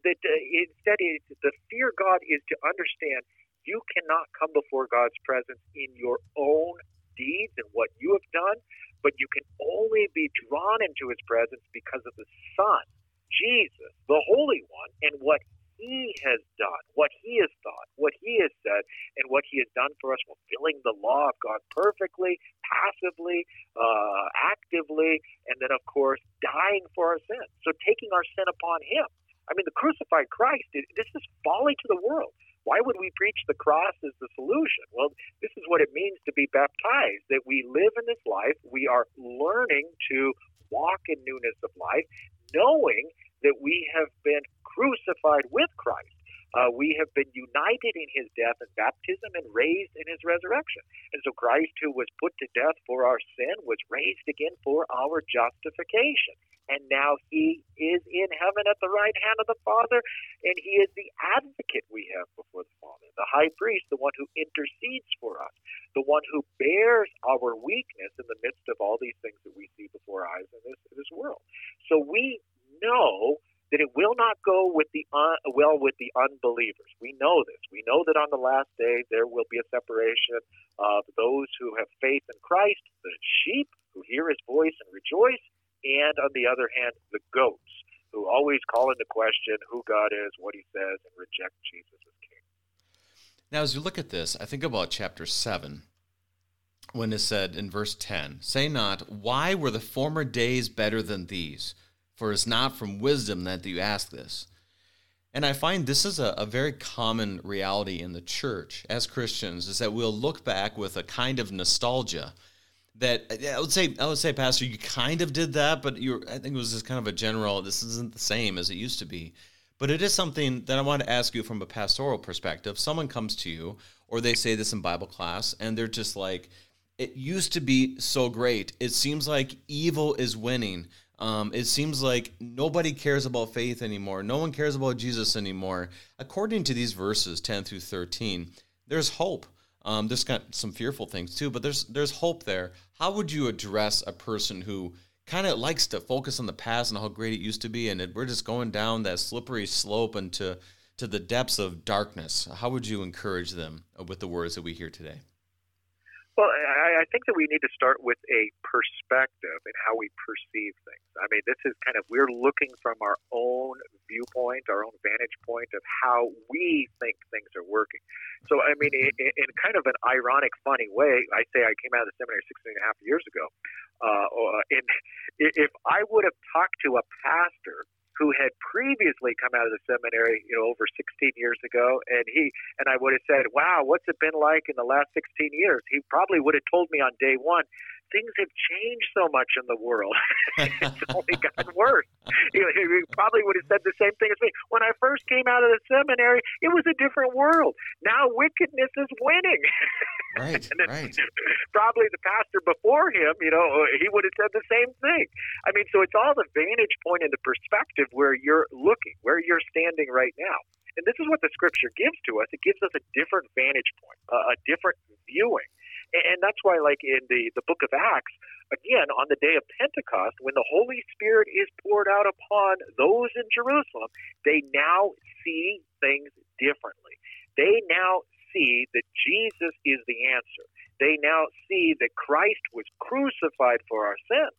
that 0.04 0.20
uh, 0.20 0.42
instead 0.60 1.00
the 1.00 1.54
fear 1.72 1.96
God 1.96 2.20
is 2.28 2.44
to 2.52 2.56
understand 2.68 3.24
you 3.64 3.80
cannot 3.94 4.28
come 4.36 4.52
before 4.52 4.90
God's 4.90 5.16
presence 5.24 5.62
in 5.76 5.92
your 5.96 6.20
own 6.36 6.76
deeds 7.16 7.54
and 7.60 7.68
what 7.72 7.92
you 8.00 8.16
have 8.16 8.28
done, 8.32 8.58
but 9.04 9.14
you 9.20 9.28
can 9.32 9.44
only 9.60 10.08
be 10.16 10.32
drawn 10.48 10.80
into 10.84 11.12
his 11.12 11.20
presence 11.28 11.64
because 11.72 12.04
of 12.08 12.16
the 12.16 12.28
Son, 12.56 12.84
Jesus, 13.32 13.94
the 14.08 14.20
Holy 14.32 14.64
One, 14.68 14.92
and 15.06 15.16
what 15.20 15.44
he 15.80 16.14
has 16.28 16.44
done, 16.60 16.84
what 16.94 17.10
he 17.24 17.40
has 17.40 17.50
thought, 17.64 17.88
what 17.96 18.14
he 18.20 18.38
has 18.44 18.52
said, 18.62 18.84
and 19.18 19.32
what 19.32 19.48
he 19.48 19.64
has 19.64 19.70
done 19.74 19.90
for 20.04 20.12
us, 20.12 20.20
fulfilling 20.28 20.84
the 20.84 20.94
law 21.00 21.32
of 21.32 21.38
God 21.40 21.64
perfectly, 21.72 22.36
passively, 22.68 23.48
uh, 23.80 24.26
actively, 24.52 25.24
and 25.48 25.56
then, 25.64 25.72
of 25.72 25.80
course, 25.88 26.20
dying 26.44 26.84
for 26.94 27.16
our 27.16 27.22
sins. 27.26 27.50
So 27.64 27.72
taking 27.88 28.12
our 28.12 28.26
sin 28.36 28.46
upon 28.46 28.84
him. 28.84 29.08
I 29.50 29.58
mean, 29.58 29.66
the 29.66 29.74
crucified 29.74 30.30
Christ, 30.30 30.68
this 30.76 31.10
is 31.16 31.24
folly 31.42 31.74
to 31.74 31.88
the 31.90 31.98
world. 32.06 32.36
Why 32.70 32.78
would 32.86 33.02
we 33.02 33.10
preach 33.18 33.40
the 33.48 33.58
cross 33.58 33.98
as 34.06 34.14
the 34.22 34.30
solution? 34.36 34.86
Well, 34.94 35.10
this 35.42 35.50
is 35.58 35.66
what 35.72 35.82
it 35.82 35.90
means 35.90 36.20
to 36.28 36.34
be 36.38 36.46
baptized 36.54 37.26
that 37.34 37.42
we 37.48 37.66
live 37.66 37.94
in 37.98 38.06
this 38.06 38.22
life, 38.30 38.60
we 38.62 38.86
are 38.86 39.10
learning 39.18 39.90
to 40.12 40.34
walk 40.70 41.02
in 41.10 41.18
newness 41.26 41.58
of 41.66 41.74
life, 41.74 42.06
knowing 42.54 43.10
that 43.42 43.58
we 43.58 43.90
have 43.96 44.12
been 44.22 44.44
crucified 44.80 45.44
with 45.52 45.68
Christ. 45.76 46.16
Uh, 46.56 46.72
we 46.74 46.98
have 46.98 47.12
been 47.14 47.30
united 47.36 47.94
in 47.94 48.10
his 48.10 48.26
death 48.34 48.58
and 48.58 48.72
baptism 48.74 49.30
and 49.38 49.46
raised 49.54 49.94
in 49.94 50.08
his 50.10 50.18
resurrection. 50.26 50.82
And 51.14 51.22
so 51.22 51.30
Christ, 51.36 51.76
who 51.78 51.94
was 51.94 52.10
put 52.18 52.34
to 52.42 52.48
death 52.58 52.74
for 52.90 53.06
our 53.06 53.22
sin, 53.38 53.54
was 53.68 53.78
raised 53.92 54.26
again 54.26 54.58
for 54.66 54.90
our 54.90 55.22
justification. 55.30 56.34
And 56.74 56.82
now 56.90 57.22
he 57.30 57.62
is 57.78 58.02
in 58.10 58.30
heaven 58.34 58.66
at 58.66 58.82
the 58.82 58.90
right 58.90 59.14
hand 59.14 59.38
of 59.42 59.50
the 59.50 59.62
Father, 59.62 60.02
and 60.42 60.58
he 60.58 60.82
is 60.82 60.90
the 60.98 61.10
advocate 61.38 61.86
we 61.94 62.10
have 62.18 62.30
before 62.34 62.66
the 62.66 62.78
Father, 62.82 63.10
the 63.14 63.30
high 63.30 63.54
priest, 63.58 63.86
the 63.94 64.02
one 64.02 64.14
who 64.18 64.26
intercedes 64.34 65.10
for 65.22 65.38
us, 65.42 65.54
the 65.94 66.06
one 66.06 66.26
who 66.34 66.42
bears 66.58 67.10
our 67.30 67.54
weakness 67.58 68.14
in 68.18 68.26
the 68.26 68.42
midst 68.42 68.66
of 68.70 68.78
all 68.82 68.98
these 68.98 69.18
things 69.22 69.38
that 69.46 69.54
we 69.54 69.70
see 69.78 69.90
before 69.94 70.26
our 70.26 70.34
eyes 70.42 70.50
in 70.50 70.62
this, 70.66 70.82
in 70.90 70.98
this 70.98 71.10
world. 71.14 71.42
So 71.90 72.02
we 72.02 72.42
know 72.82 73.42
that 73.72 73.82
it 73.82 73.94
will 73.96 74.18
not 74.18 74.42
go 74.42 74.70
with 74.74 74.88
the 74.94 75.06
un, 75.14 75.38
well 75.54 75.78
with 75.78 75.94
the 76.00 76.10
unbelievers. 76.18 76.90
We 77.02 77.14
know 77.22 77.46
this. 77.46 77.62
We 77.72 77.86
know 77.86 78.02
that 78.06 78.18
on 78.18 78.34
the 78.34 78.42
last 78.42 78.70
day 78.82 79.06
there 79.14 79.30
will 79.30 79.46
be 79.50 79.62
a 79.62 79.72
separation 79.74 80.42
of 80.82 81.06
those 81.18 81.50
who 81.62 81.78
have 81.78 81.90
faith 82.02 82.26
in 82.26 82.40
Christ, 82.42 82.82
the 83.06 83.14
sheep 83.46 83.70
who 83.94 84.02
hear 84.10 84.30
his 84.30 84.42
voice 84.50 84.74
and 84.82 84.90
rejoice, 84.90 85.44
and 85.86 86.16
on 86.18 86.34
the 86.34 86.50
other 86.50 86.70
hand, 86.74 86.94
the 87.12 87.22
goats 87.34 87.74
who 88.12 88.28
always 88.28 88.60
call 88.74 88.92
into 88.92 89.06
question 89.10 89.58
who 89.70 89.84
God 89.88 90.10
is, 90.12 90.32
what 90.40 90.56
he 90.56 90.66
says, 90.74 90.98
and 91.06 91.14
reject 91.18 91.54
Jesus 91.70 92.00
as 92.10 92.18
king. 92.26 92.44
Now, 93.52 93.62
as 93.62 93.76
you 93.76 93.82
look 93.82 93.98
at 93.98 94.10
this, 94.10 94.36
I 94.40 94.46
think 94.46 94.64
about 94.64 94.90
chapter 94.90 95.26
7 95.26 95.84
when 96.94 97.14
it 97.14 97.20
said 97.20 97.56
in 97.56 97.70
verse 97.70 97.96
10 97.96 98.38
Say 98.42 98.68
not, 98.68 99.12
Why 99.12 99.54
were 99.54 99.72
the 99.72 99.80
former 99.80 100.24
days 100.24 100.70
better 100.70 101.02
than 101.02 101.28
these? 101.28 101.76
For 102.20 102.34
it's 102.34 102.46
not 102.46 102.76
from 102.76 103.00
wisdom 103.00 103.46
that 103.46 103.66
you 103.66 103.80
ask 103.80 104.10
this. 104.10 104.48
And 105.34 105.46
I 105.46 105.54
find 105.54 105.86
this 105.86 106.04
is 106.04 106.20
a, 106.20 106.34
a, 106.38 106.46
very 106.46 106.74
common 106.74 107.40
reality 107.46 108.02
in 108.02 108.12
the 108.12 108.20
church 108.20 108.86
as 108.90 109.08
Christians 109.08 109.70
is 109.70 109.78
that 109.78 109.94
we'll 109.94 110.14
look 110.14 110.44
back 110.44 110.78
with 110.78 110.98
a 110.98 111.04
kind 111.04 111.40
of 111.40 111.54
nostalgia 111.54 112.34
that 112.96 113.32
I 113.32 113.58
would 113.58 113.72
say 113.72 113.96
I 113.98 114.08
would 114.08 114.18
say 114.18 114.34
Pastor 114.34 114.66
you 114.66 114.78
kind 114.78 115.22
of 115.22 115.32
did 115.32 115.54
that 115.54 115.82
but 115.82 115.98
you 115.98 116.22
I 116.28 116.40
think 116.40 116.56
it 116.56 116.58
was 116.58 116.74
just 116.74 116.86
kind 116.86 117.00
of 117.00 117.08
a 117.08 117.14
general 117.14 117.62
this 117.62 117.84
isn't 117.84 118.12
the 118.12 118.20
same 118.20 118.58
as 118.58 118.70
it 118.70 118.76
used 118.76 119.00
to 119.00 119.06
be. 119.06 119.34
But 119.78 119.90
it 119.90 120.02
is 120.02 120.14
something 120.14 120.66
that 120.66 120.78
I 120.78 120.82
want 120.82 121.04
to 121.04 121.10
ask 121.10 121.34
you 121.34 121.42
from 121.42 121.62
a 121.62 121.66
pastoral 121.66 122.18
perspective. 122.18 122.78
Someone 122.78 123.08
comes 123.08 123.38
to 123.38 123.50
you 123.50 123.78
or 124.10 124.20
they 124.20 124.34
say 124.34 124.56
this 124.56 124.74
in 124.74 124.82
Bible 124.82 125.08
class 125.08 125.56
and 125.62 125.78
they're 125.78 125.88
just 125.88 126.18
like 126.18 126.50
it 126.98 127.16
used 127.16 127.54
to 127.54 127.62
be 127.62 127.98
so 127.98 128.28
great. 128.28 128.74
It 128.82 128.92
seems 128.92 129.26
like 129.26 129.56
evil 129.70 130.16
is 130.16 130.36
winning 130.36 130.88
um, 131.20 131.52
it 131.54 131.66
seems 131.66 132.02
like 132.02 132.32
nobody 132.40 132.94
cares 132.94 133.26
about 133.26 133.54
faith 133.54 133.82
anymore. 133.82 134.24
No 134.24 134.38
one 134.38 134.54
cares 134.54 134.76
about 134.76 134.98
Jesus 134.98 135.36
anymore. 135.36 135.90
According 136.18 136.64
to 136.66 136.74
these 136.74 136.94
verses, 136.94 137.42
10 137.42 137.66
through 137.66 137.82
13, 137.82 138.52
there's 138.88 139.10
hope. 139.10 139.46
Um, 139.84 140.08
there's 140.08 140.24
got 140.24 140.56
some 140.56 140.72
fearful 140.72 141.06
things 141.06 141.36
too, 141.36 141.50
but 141.50 141.62
there's 141.62 141.86
there's 141.86 142.12
hope 142.12 142.44
there. 142.44 142.74
How 143.00 143.12
would 143.12 143.32
you 143.32 143.48
address 143.48 144.04
a 144.06 144.14
person 144.14 144.62
who 144.62 144.94
kind 145.26 145.46
of 145.46 145.60
likes 145.60 145.88
to 145.88 146.00
focus 146.00 146.40
on 146.40 146.46
the 146.46 146.54
past 146.54 146.92
and 146.92 147.00
how 147.00 147.08
great 147.08 147.34
it 147.34 147.40
used 147.40 147.62
to 147.62 147.70
be, 147.70 147.90
and 147.90 148.02
we're 148.14 148.26
just 148.26 148.46
going 148.46 148.72
down 148.72 149.04
that 149.04 149.20
slippery 149.20 149.66
slope 149.66 150.16
into 150.16 150.58
to 150.98 151.08
the 151.08 151.20
depths 151.20 151.60
of 151.60 151.86
darkness? 151.86 152.48
How 152.56 152.70
would 152.70 152.88
you 152.88 153.04
encourage 153.04 153.52
them 153.52 153.84
with 154.08 154.20
the 154.20 154.28
words 154.28 154.56
that 154.56 154.64
we 154.64 154.74
hear 154.74 154.90
today? 154.90 155.22
Well, 156.40 156.56
I, 156.56 157.04
I 157.04 157.06
think 157.12 157.28
that 157.28 157.36
we 157.36 157.52
need 157.52 157.60
to 157.68 157.74
start 157.76 158.00
with 158.00 158.16
a 158.32 158.48
perspective 158.64 159.60
and 159.60 159.76
how 159.84 160.00
we 160.00 160.08
perceive 160.16 160.72
things. 160.88 161.08
I 161.20 161.28
mean, 161.28 161.44
this 161.44 161.60
is 161.68 161.76
kind 161.84 162.00
of, 162.00 162.08
we're 162.08 162.32
looking 162.32 162.72
from 162.80 162.96
our 163.04 163.20
own 163.36 163.76
viewpoint, 164.08 164.72
our 164.72 164.88
own 164.88 164.96
vantage 165.04 165.36
point 165.44 165.68
of 165.76 165.84
how 165.84 166.32
we 166.48 166.88
think 167.04 167.20
things 167.28 167.52
are 167.60 167.68
working. 167.68 168.00
So, 168.48 168.64
I 168.64 168.72
mean, 168.80 168.96
in, 168.96 169.12
in 169.20 169.48
kind 169.60 169.76
of 169.76 169.84
an 169.84 170.00
ironic, 170.08 170.56
funny 170.64 170.88
way, 170.88 171.28
I 171.36 171.44
say 171.52 171.68
I 171.68 171.76
came 171.84 171.92
out 171.92 172.08
of 172.08 172.16
the 172.16 172.16
seminary 172.24 172.48
16 172.48 172.72
and 172.72 172.80
a 172.80 172.86
half 172.88 172.96
years 173.04 173.24
ago. 173.28 173.44
Uh, 174.00 174.64
and 174.80 174.88
if 175.44 175.76
I 175.92 176.08
would 176.08 176.24
have 176.24 176.40
talked 176.56 176.80
to 176.88 176.96
a 176.96 177.04
pastor 177.20 177.84
who 178.20 178.36
had 178.36 178.52
previously 178.60 179.32
come 179.40 179.56
out 179.56 179.66
of 179.66 179.72
the 179.72 179.80
seminary, 179.88 180.44
you 180.44 180.60
know, 180.60 180.68
over 180.68 180.84
16 181.00 181.32
years 181.40 181.58
ago, 181.64 182.04
and 182.12 182.28
he 182.28 182.52
and 182.78 182.92
I 182.92 183.00
would 183.00 183.16
have 183.16 183.24
said, 183.26 183.48
"Wow, 183.56 183.88
what's 183.88 184.06
it 184.08 184.20
been 184.20 184.36
like 184.36 184.68
in 184.68 184.76
the 184.76 184.84
last 184.84 185.08
16 185.16 185.50
years?" 185.56 185.82
He 185.90 186.04
probably 186.12 186.40
would 186.44 186.54
have 186.54 186.68
told 186.70 186.92
me 186.92 187.00
on 187.00 187.16
day 187.20 187.40
one, 187.40 187.64
things 188.12 188.32
have 188.38 188.52
changed 188.52 189.10
so 189.14 189.30
much 189.32 189.50
in 189.58 189.66
the 189.68 189.80
world. 189.80 190.14
it's 190.58 191.04
only 191.16 191.36
gotten 191.40 191.74
worse. 191.76 192.08
He, 192.54 192.60
he, 192.60 192.84
probably 193.14 193.42
would 193.44 193.58
have 193.58 193.68
said 193.70 193.82
the 193.86 193.96
same 193.98 194.14
thing 194.18 194.30
as 194.32 194.40
me. 194.42 194.50
When 194.70 194.84
I 194.84 194.92
first 195.00 195.26
came 195.28 195.46
out 195.48 195.64
of 195.64 195.72
the 195.74 195.82
seminary, 195.90 196.42
it 196.62 196.70
was 196.70 196.86
a 196.86 196.96
different 196.98 197.36
world. 197.36 197.76
Now 198.04 198.30
wickedness 198.30 198.92
is 198.98 199.10
winning. 199.22 199.64
Right, 200.38 200.62
right. 200.88 201.12
Probably 201.74 202.06
the 202.14 202.22
pastor 202.22 202.62
before 202.64 203.10
him, 203.10 203.34
you 203.42 203.50
know, 203.50 203.66
he 203.98 204.08
would 204.14 204.24
have 204.24 204.38
said 204.38 204.54
the 204.54 204.64
same 204.70 204.94
thing. 205.02 205.26
I 205.66 205.74
mean, 205.74 205.84
so 205.92 206.06
it's 206.06 206.14
all 206.14 206.38
the 206.38 206.46
vantage 206.54 206.96
point 207.02 207.26
and 207.26 207.34
the 207.34 207.42
perspective 207.42 208.08
where 208.14 208.38
you're 208.38 208.70
looking, 208.72 209.18
where 209.26 209.42
you're 209.42 209.60
standing 209.74 210.08
right 210.08 210.32
now. 210.38 210.60
And 210.98 211.08
this 211.08 211.16
is 211.16 211.28
what 211.32 211.40
the 211.40 211.50
scripture 211.56 211.92
gives 211.96 212.20
to 212.28 212.44
us. 212.44 212.48
It 212.52 212.60
gives 212.60 212.80
us 212.84 212.92
a 212.92 213.04
different 213.16 213.48
vantage 213.56 213.90
point, 214.04 214.20
uh, 214.32 214.54
a 214.54 214.56
different 214.68 215.00
viewing. 215.32 215.70
And 216.14 216.42
that's 216.42 216.60
why, 216.64 216.82
like 216.82 217.06
in 217.06 217.22
the, 217.30 217.52
the 217.54 217.66
book 217.70 217.86
of 217.86 217.94
Acts, 217.94 218.34
again, 218.74 219.10
on 219.14 219.30
the 219.30 219.38
day 219.42 219.54
of 219.58 219.64
Pentecost, 219.78 220.42
when 220.42 220.58
the 220.58 220.66
Holy 220.70 221.06
Spirit 221.14 221.48
is 221.54 221.70
poured 221.86 222.10
out 222.10 222.26
upon 222.26 222.82
those 222.98 223.30
in 223.38 223.46
Jerusalem, 223.54 224.10
they 224.46 224.66
now 224.74 225.14
see 225.46 225.82
things 226.02 226.34
differently. 226.58 227.18
They 227.58 227.82
now 227.90 228.26
see 228.54 228.90
that 228.94 229.06
Jesus 229.14 229.74
is 229.86 230.02
the 230.10 230.34
answer. 230.34 230.66
They 231.00 231.22
now 231.22 231.46
see 231.70 231.94
that 232.02 232.18
Christ 232.18 232.64
was 232.74 232.86
crucified 232.98 233.86
for 233.88 234.06
our 234.06 234.18
sins 234.26 234.58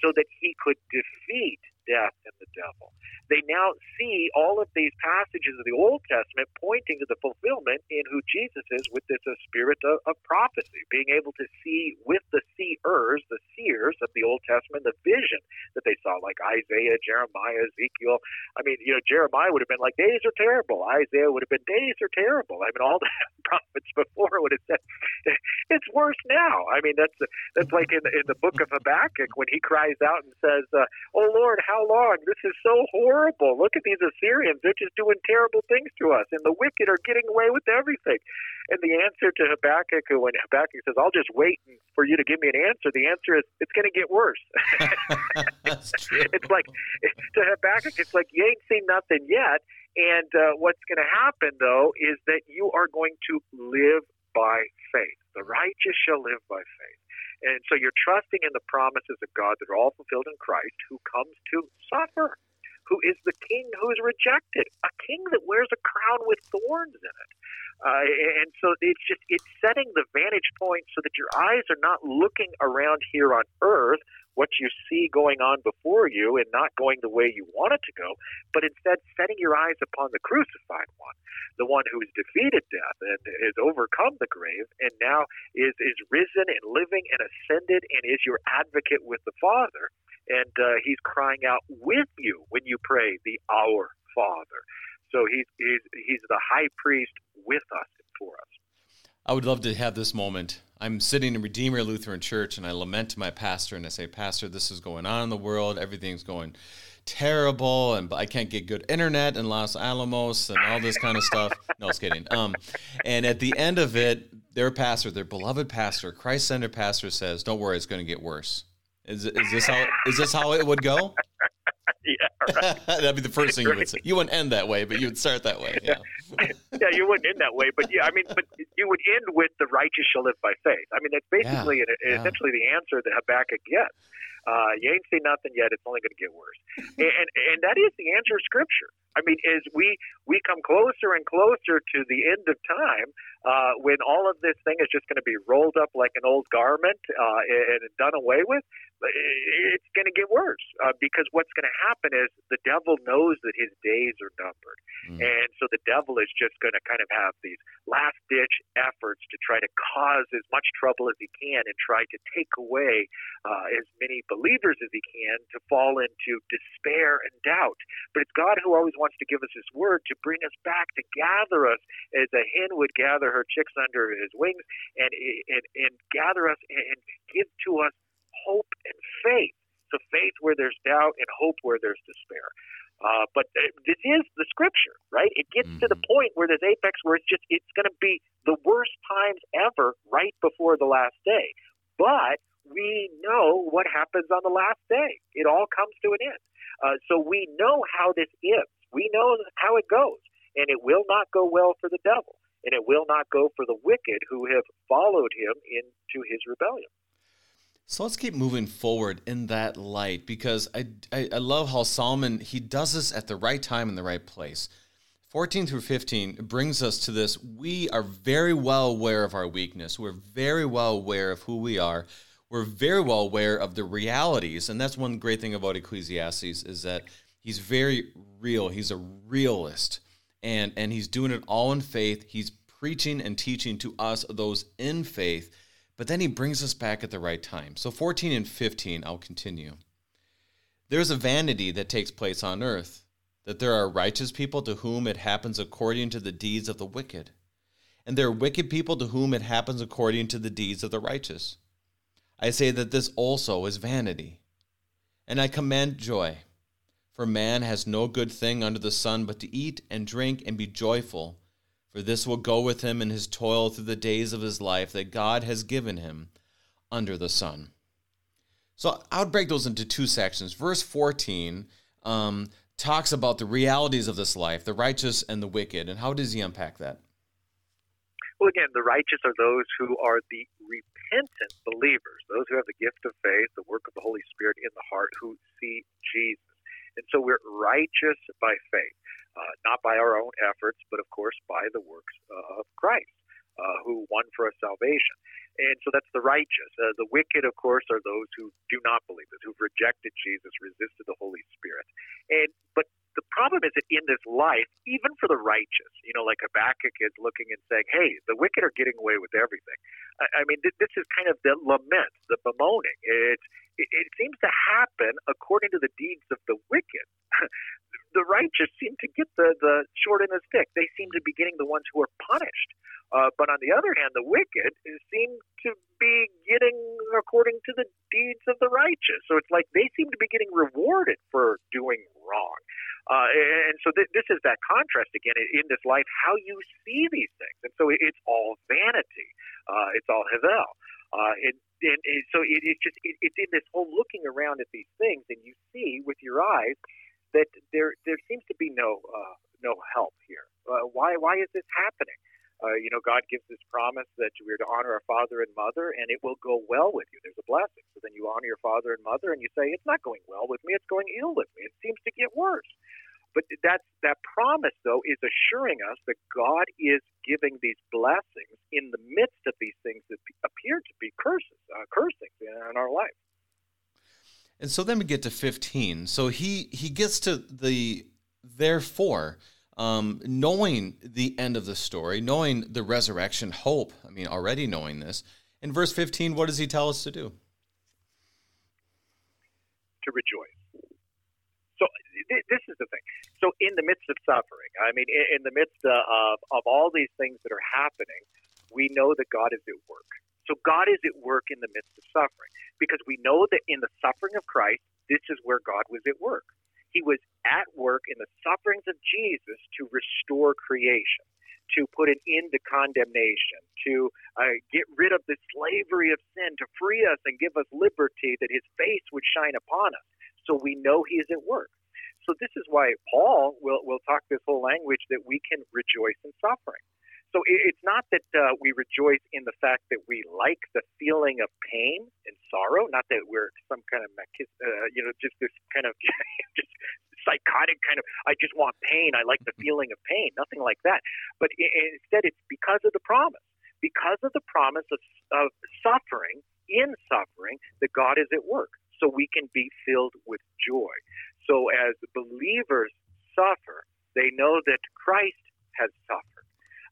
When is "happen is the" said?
151.84-152.60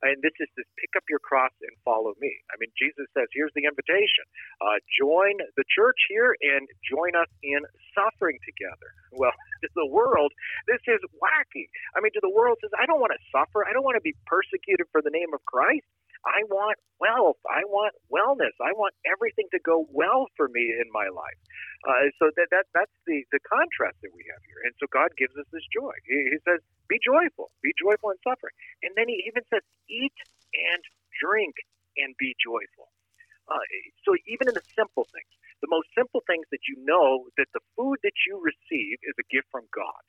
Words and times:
and 0.03 0.19
this 0.23 0.35
is 0.41 0.49
this 0.57 0.67
pick 0.81 0.93
up 0.97 1.05
your 1.07 1.23
cross 1.23 1.53
and 1.63 1.75
follow 1.85 2.17
me. 2.19 2.33
I 2.51 2.59
mean, 2.59 2.71
Jesus 2.75 3.07
says, 3.15 3.29
here's 3.31 3.55
the 3.55 3.69
invitation 3.69 4.25
uh, 4.63 4.79
join 4.99 5.39
the 5.57 5.67
church 5.71 5.99
here 6.09 6.35
and 6.41 6.67
join 6.83 7.15
us 7.15 7.31
in 7.43 7.61
suffering 7.95 8.39
together. 8.45 8.91
Well, 9.15 9.31
to 9.63 9.71
the 9.79 9.87
world, 9.87 10.35
this 10.67 10.83
is 10.91 10.99
wacky. 11.23 11.71
I 11.95 12.03
mean, 12.03 12.11
to 12.19 12.21
the 12.21 12.35
world 12.35 12.59
says, 12.59 12.75
I 12.75 12.83
don't 12.83 12.99
want 12.99 13.15
to 13.15 13.23
suffer. 13.31 13.63
I 13.63 13.71
don't 13.71 13.87
want 13.87 13.95
to 13.95 14.03
be 14.03 14.11
persecuted 14.27 14.91
for 14.91 15.07
the 15.07 15.15
name 15.15 15.31
of 15.31 15.39
Christ. 15.47 15.87
I 16.25 16.45
want 16.49 16.81
wealth. 17.01 17.41
I 17.45 17.65
want 17.69 17.93
wellness. 18.09 18.57
I 18.61 18.73
want 18.73 18.97
everything 19.05 19.49
to 19.53 19.61
go 19.61 19.85
well 19.93 20.27
for 20.37 20.49
me 20.49 20.73
in 20.73 20.89
my 20.93 21.09
life. 21.13 21.41
Uh, 21.85 22.09
so 22.17 22.33
that, 22.37 22.49
that 22.51 22.65
that's 22.73 22.97
the, 23.05 23.25
the 23.29 23.41
contrast 23.45 24.01
that 24.01 24.13
we 24.13 24.25
have 24.33 24.43
here. 24.49 24.61
And 24.65 24.73
so 24.81 24.89
God 24.89 25.13
gives 25.21 25.37
us 25.37 25.45
this 25.53 25.65
joy. 25.69 25.93
He, 26.09 26.33
he 26.33 26.39
says, 26.49 26.65
be 26.89 26.97
joyful. 27.05 27.53
Be 27.61 27.77
joyful 27.77 28.11
in 28.13 28.19
suffering. 28.25 28.57
And 28.81 28.97
then 28.97 29.09
he 29.09 29.21
even 29.29 29.45
says, 29.53 29.65
eat 29.89 30.17
and 30.57 30.81
drink 31.21 31.55
and 32.01 32.17
be 32.17 32.33
joyful. 32.41 32.89
Uh, 33.45 33.61
so 34.09 34.17
even 34.25 34.49
in 34.49 34.57
the 34.57 34.65
simple 34.73 35.05
things, 35.13 35.29
the 35.61 35.69
most 35.69 35.89
simple 35.97 36.25
things 36.29 36.45
that 36.53 36.65
you 36.69 36.77
know 36.85 37.29
that 37.37 37.49
the 37.53 37.65
food 37.77 38.01
that 38.05 38.17
you 38.29 38.41
receive 38.41 38.97
is 39.05 39.17
a 39.21 39.27
gift 39.29 39.49
from 39.53 39.69
God. 39.73 40.01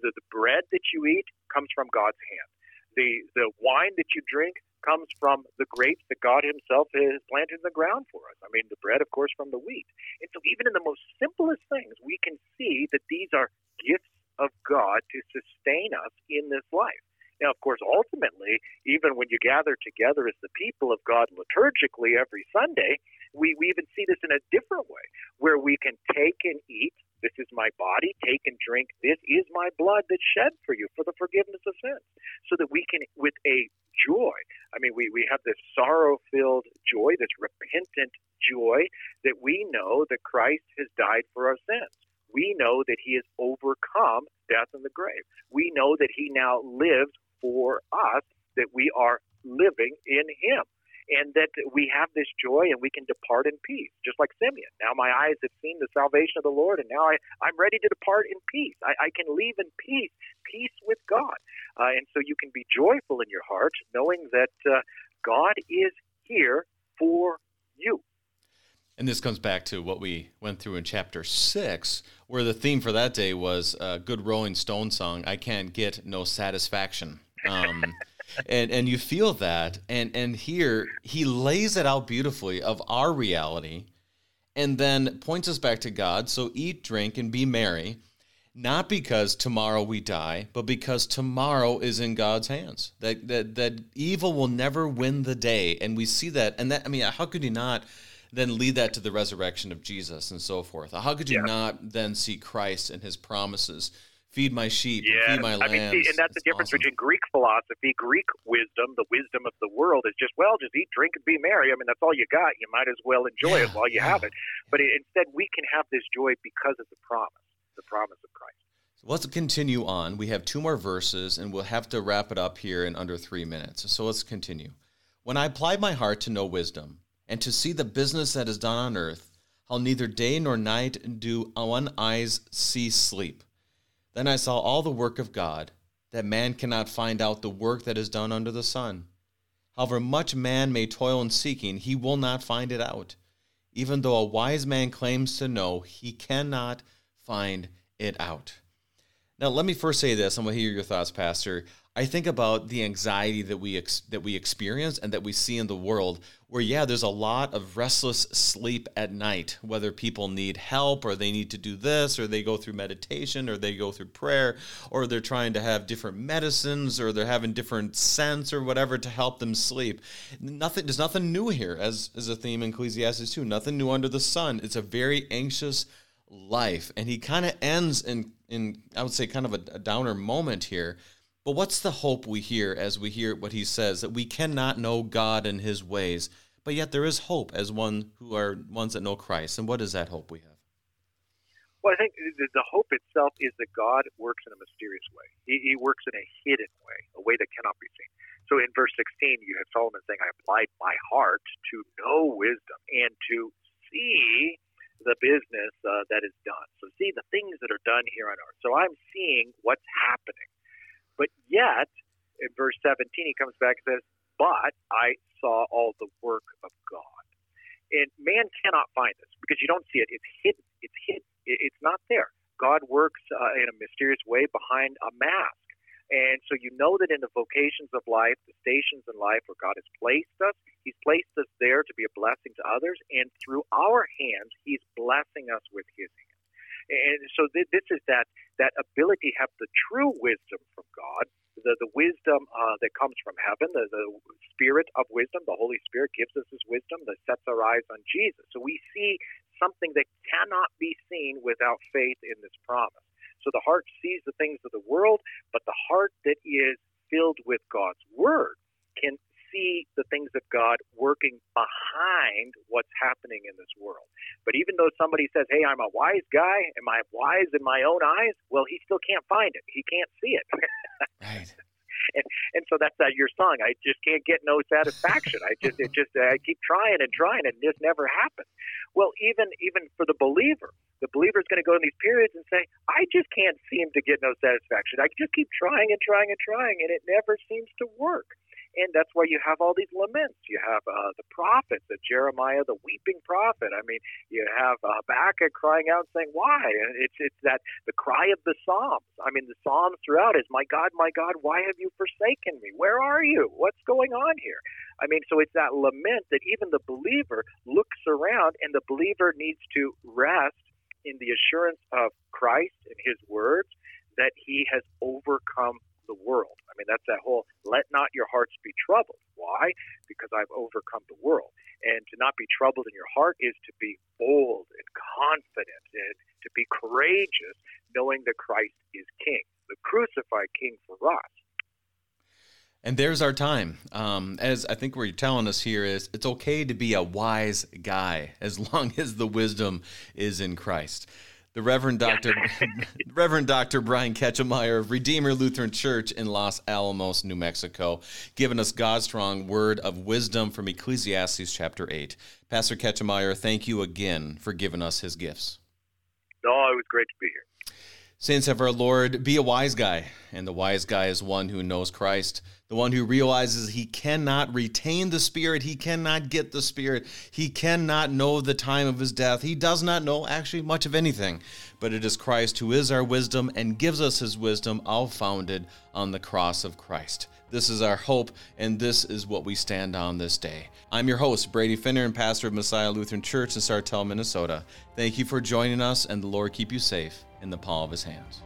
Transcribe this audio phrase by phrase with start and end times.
[0.00, 2.48] The, the bread that you eat comes from God's hand.
[2.96, 7.62] The the wine that you drink comes from the grapes that God Himself has planted
[7.62, 8.38] in the ground for us.
[8.42, 9.86] I mean, the bread, of course, from the wheat.
[10.20, 13.50] And so, even in the most simplest things, we can see that these are
[13.82, 17.04] gifts of God to sustain us in this life.
[17.42, 22.14] Now, of course, ultimately, even when you gather together as the people of God liturgically
[22.14, 23.02] every Sunday,
[23.34, 25.02] we, we even see this in a different way,
[25.42, 26.94] where we can take and eat.
[27.22, 28.14] This is my body.
[28.26, 28.90] Take and drink.
[29.02, 32.04] This is my blood that's shed for you for the forgiveness of sins.
[32.50, 33.70] So that we can, with a
[34.06, 34.36] joy,
[34.74, 38.12] I mean, we, we have this sorrow filled joy, this repentant
[38.42, 38.86] joy,
[39.24, 41.94] that we know that Christ has died for our sins.
[42.34, 45.24] We know that he has overcome death and the grave.
[45.50, 48.24] We know that he now lives for us,
[48.56, 50.64] that we are living in him
[51.08, 54.70] and that we have this joy and we can depart in peace, just like Simeon.
[54.80, 57.78] Now my eyes have seen the salvation of the Lord, and now I, I'm ready
[57.78, 58.76] to depart in peace.
[58.84, 60.12] I, I can leave in peace,
[60.46, 61.38] peace with God.
[61.78, 64.80] Uh, and so you can be joyful in your heart, knowing that uh,
[65.24, 65.92] God is
[66.24, 66.66] here
[66.98, 67.38] for
[67.76, 68.00] you.
[68.98, 72.80] And this comes back to what we went through in chapter six, where the theme
[72.80, 77.20] for that day was a good Rolling Stone song, I Can't Get No Satisfaction.
[77.48, 77.94] Um,
[78.46, 79.78] and and you feel that.
[79.88, 83.84] And and here he lays it out beautifully of our reality
[84.54, 86.28] and then points us back to God.
[86.28, 87.98] So eat drink and be merry.
[88.54, 92.92] Not because tomorrow we die but because tomorrow is in God's hands.
[93.00, 95.78] That that that evil will never win the day.
[95.78, 96.56] And we see that.
[96.58, 97.84] And that I mean how could you not
[98.32, 100.92] then lead that to the resurrection of Jesus and so forth?
[100.92, 101.52] How could you yeah.
[101.54, 103.90] not then see Christ and his promises
[104.32, 105.36] feed my sheep, yeah.
[105.36, 105.62] feed my lambs.
[105.62, 106.80] I mean, see, and that's the difference awesome.
[106.80, 110.88] between Greek philosophy, Greek wisdom, the wisdom of the world is just, well, just eat,
[110.96, 111.70] drink, and be merry.
[111.70, 112.56] I mean, that's all you got.
[112.58, 114.08] You might as well enjoy yeah, it while you yeah.
[114.08, 114.32] have it.
[114.70, 118.64] But instead, we can have this joy because of the promise, the promise of Christ.
[118.96, 120.16] So let's continue on.
[120.16, 123.16] We have two more verses, and we'll have to wrap it up here in under
[123.16, 123.90] three minutes.
[123.92, 124.72] So let's continue.
[125.24, 128.58] When I applied my heart to know wisdom, and to see the business that is
[128.58, 133.44] done on earth, how neither day nor night do one eyes see sleep
[134.14, 135.72] then I saw all the work of God,
[136.12, 139.06] that man cannot find out the work that is done under the sun.
[139.76, 143.16] However much man may toil in seeking, he will not find it out.
[143.72, 146.82] Even though a wise man claims to know, he cannot
[147.24, 148.58] find it out.
[149.38, 150.36] Now, let me first say this.
[150.36, 151.64] I'm going to hear your thoughts, Pastor.
[151.94, 155.58] I think about the anxiety that we ex- that we experience and that we see
[155.58, 160.28] in the world where yeah there's a lot of restless sleep at night whether people
[160.28, 163.74] need help or they need to do this or they go through meditation or they
[163.74, 164.56] go through prayer
[164.90, 169.10] or they're trying to have different medicines or they're having different scents or whatever to
[169.10, 170.00] help them sleep
[170.40, 174.08] nothing there's nothing new here as as a theme in Ecclesiastes 2 nothing new under
[174.08, 175.84] the sun it's a very anxious
[176.32, 176.92] life.
[176.96, 180.14] And he kind of ends in, in, I would say, kind of a, a downer
[180.14, 180.98] moment here.
[181.44, 184.78] But what's the hope we hear as we hear what he says that we cannot
[184.78, 186.30] know God and his ways,
[186.62, 189.58] but yet there is hope as one who are ones that know Christ.
[189.58, 190.52] And what is that hope we have?
[191.82, 195.26] Well, I think the hope itself is that God works in a mysterious way.
[195.50, 198.06] He, he works in a hidden way, a way that cannot be seen.
[198.46, 202.78] So in verse 16, you have Solomon saying, I applied my heart to know wisdom
[202.86, 203.50] and to
[203.90, 204.62] see
[205.02, 206.68] the business uh, that is done.
[206.78, 208.58] So see the things that are done here on earth.
[208.62, 210.50] So I'm seeing what's happening.
[211.18, 211.88] But yet,
[212.40, 214.04] in verse 17, he comes back and says,
[214.38, 217.24] But I saw all the work of God.
[217.92, 220.08] And man cannot find this because you don't see it.
[220.08, 220.64] It's hidden.
[220.80, 221.28] It's hidden.
[221.44, 222.32] It's not there.
[222.56, 225.58] God works uh, in a mysterious way behind a mask.
[226.12, 229.56] And so you know that in the vocations of life, the stations in life where
[229.56, 230.52] God has placed us,
[230.84, 233.00] He's placed us there to be a blessing to others.
[233.08, 236.32] And through our hands, He's blessing us with His hands.
[236.92, 238.28] And so th- this is that,
[238.62, 241.26] that ability have the true wisdom from God,
[241.58, 245.82] the, the wisdom uh, that comes from heaven, the, the spirit of wisdom, the Holy
[245.90, 248.46] Spirit gives us His wisdom that sets our eyes on Jesus.
[248.54, 249.18] So we see
[249.58, 253.04] something that cannot be seen without faith in this promise.
[253.42, 255.20] So the heart sees the things of the world,
[255.52, 256.78] but the heart that is
[257.10, 258.56] filled with God's word
[258.98, 259.18] can
[259.52, 264.08] see the things of God working behind what's happening in this world.
[264.48, 267.84] But even though somebody says, Hey, I'm a wise guy, am I wise in my
[267.84, 268.34] own eyes?
[268.50, 269.62] Well, he still can't find it.
[269.68, 270.46] He can't see it.
[271.20, 271.52] right.
[272.18, 272.26] And,
[272.58, 273.62] and so that's that your song.
[273.62, 275.38] I just can't get no satisfaction.
[275.46, 278.50] I just it just I keep trying and trying, and this never happens.
[278.98, 282.34] Well, even even for the believer, the believer is going to go in these periods
[282.34, 285.02] and say, I just can't seem to get no satisfaction.
[285.02, 288.26] I just keep trying and trying and trying, and it never seems to work.
[288.76, 290.40] And that's why you have all these laments.
[290.48, 293.68] You have uh, the prophets, the Jeremiah, the weeping prophet.
[293.68, 294.00] I mean,
[294.32, 298.40] you have uh, Habakkuk crying out, saying, "Why?" And it's it's that the cry of
[298.48, 299.04] the Psalms.
[299.20, 302.72] I mean, the Psalms throughout is, "My God, my God, why have you forsaken me?
[302.76, 303.52] Where are you?
[303.52, 304.60] What's going on here?"
[305.00, 309.34] I mean, so it's that lament that even the believer looks around, and the believer
[309.36, 310.56] needs to rest
[311.04, 313.68] in the assurance of Christ and His words
[314.16, 315.76] that He has overcome
[316.12, 316.60] the world.
[316.68, 319.24] I mean, that's that whole let not your hearts be troubled.
[319.32, 319.72] Why?
[320.04, 321.56] Because I've overcome the world.
[321.80, 324.86] And to not be troubled in your heart is to be bold and
[325.16, 327.56] confident and to be courageous,
[327.96, 329.42] knowing that Christ is King,
[329.72, 331.32] the crucified King for us.
[332.84, 333.78] And there's our time.
[333.92, 337.02] Um, as I think what you're telling us here is it's okay to be a
[337.02, 339.82] wise guy as long as the wisdom
[340.14, 341.08] is in Christ.
[341.54, 342.34] The Reverend Dr.
[343.12, 343.82] Reverend Dr.
[343.82, 348.00] Brian Kachelmeier of Redeemer Lutheran Church in Los Alamos, New Mexico,
[348.36, 352.16] giving us God's strong word of wisdom from Ecclesiastes chapter 8.
[352.48, 355.58] Pastor Kachelmeier, thank you again for giving us his gifts.
[356.42, 357.44] No, it was great to be here.
[358.22, 361.60] Saints of our Lord, be a wise guy, and the wise guy is one who
[361.60, 366.62] knows Christ, the one who realizes he cannot retain the Spirit, he cannot get the
[366.62, 370.86] Spirit, he cannot know the time of his death, he does not know actually much
[370.86, 371.42] of anything.
[371.80, 375.66] But it is Christ who is our wisdom and gives us his wisdom, all founded
[375.92, 377.26] on the cross of Christ.
[377.50, 380.68] This is our hope, and this is what we stand on this day.
[380.92, 384.62] I'm your host, Brady Finner, and pastor of Messiah Lutheran Church in Sartell, Minnesota.
[384.94, 387.90] Thank you for joining us, and the Lord keep you safe in the palm of
[387.90, 388.42] his hands.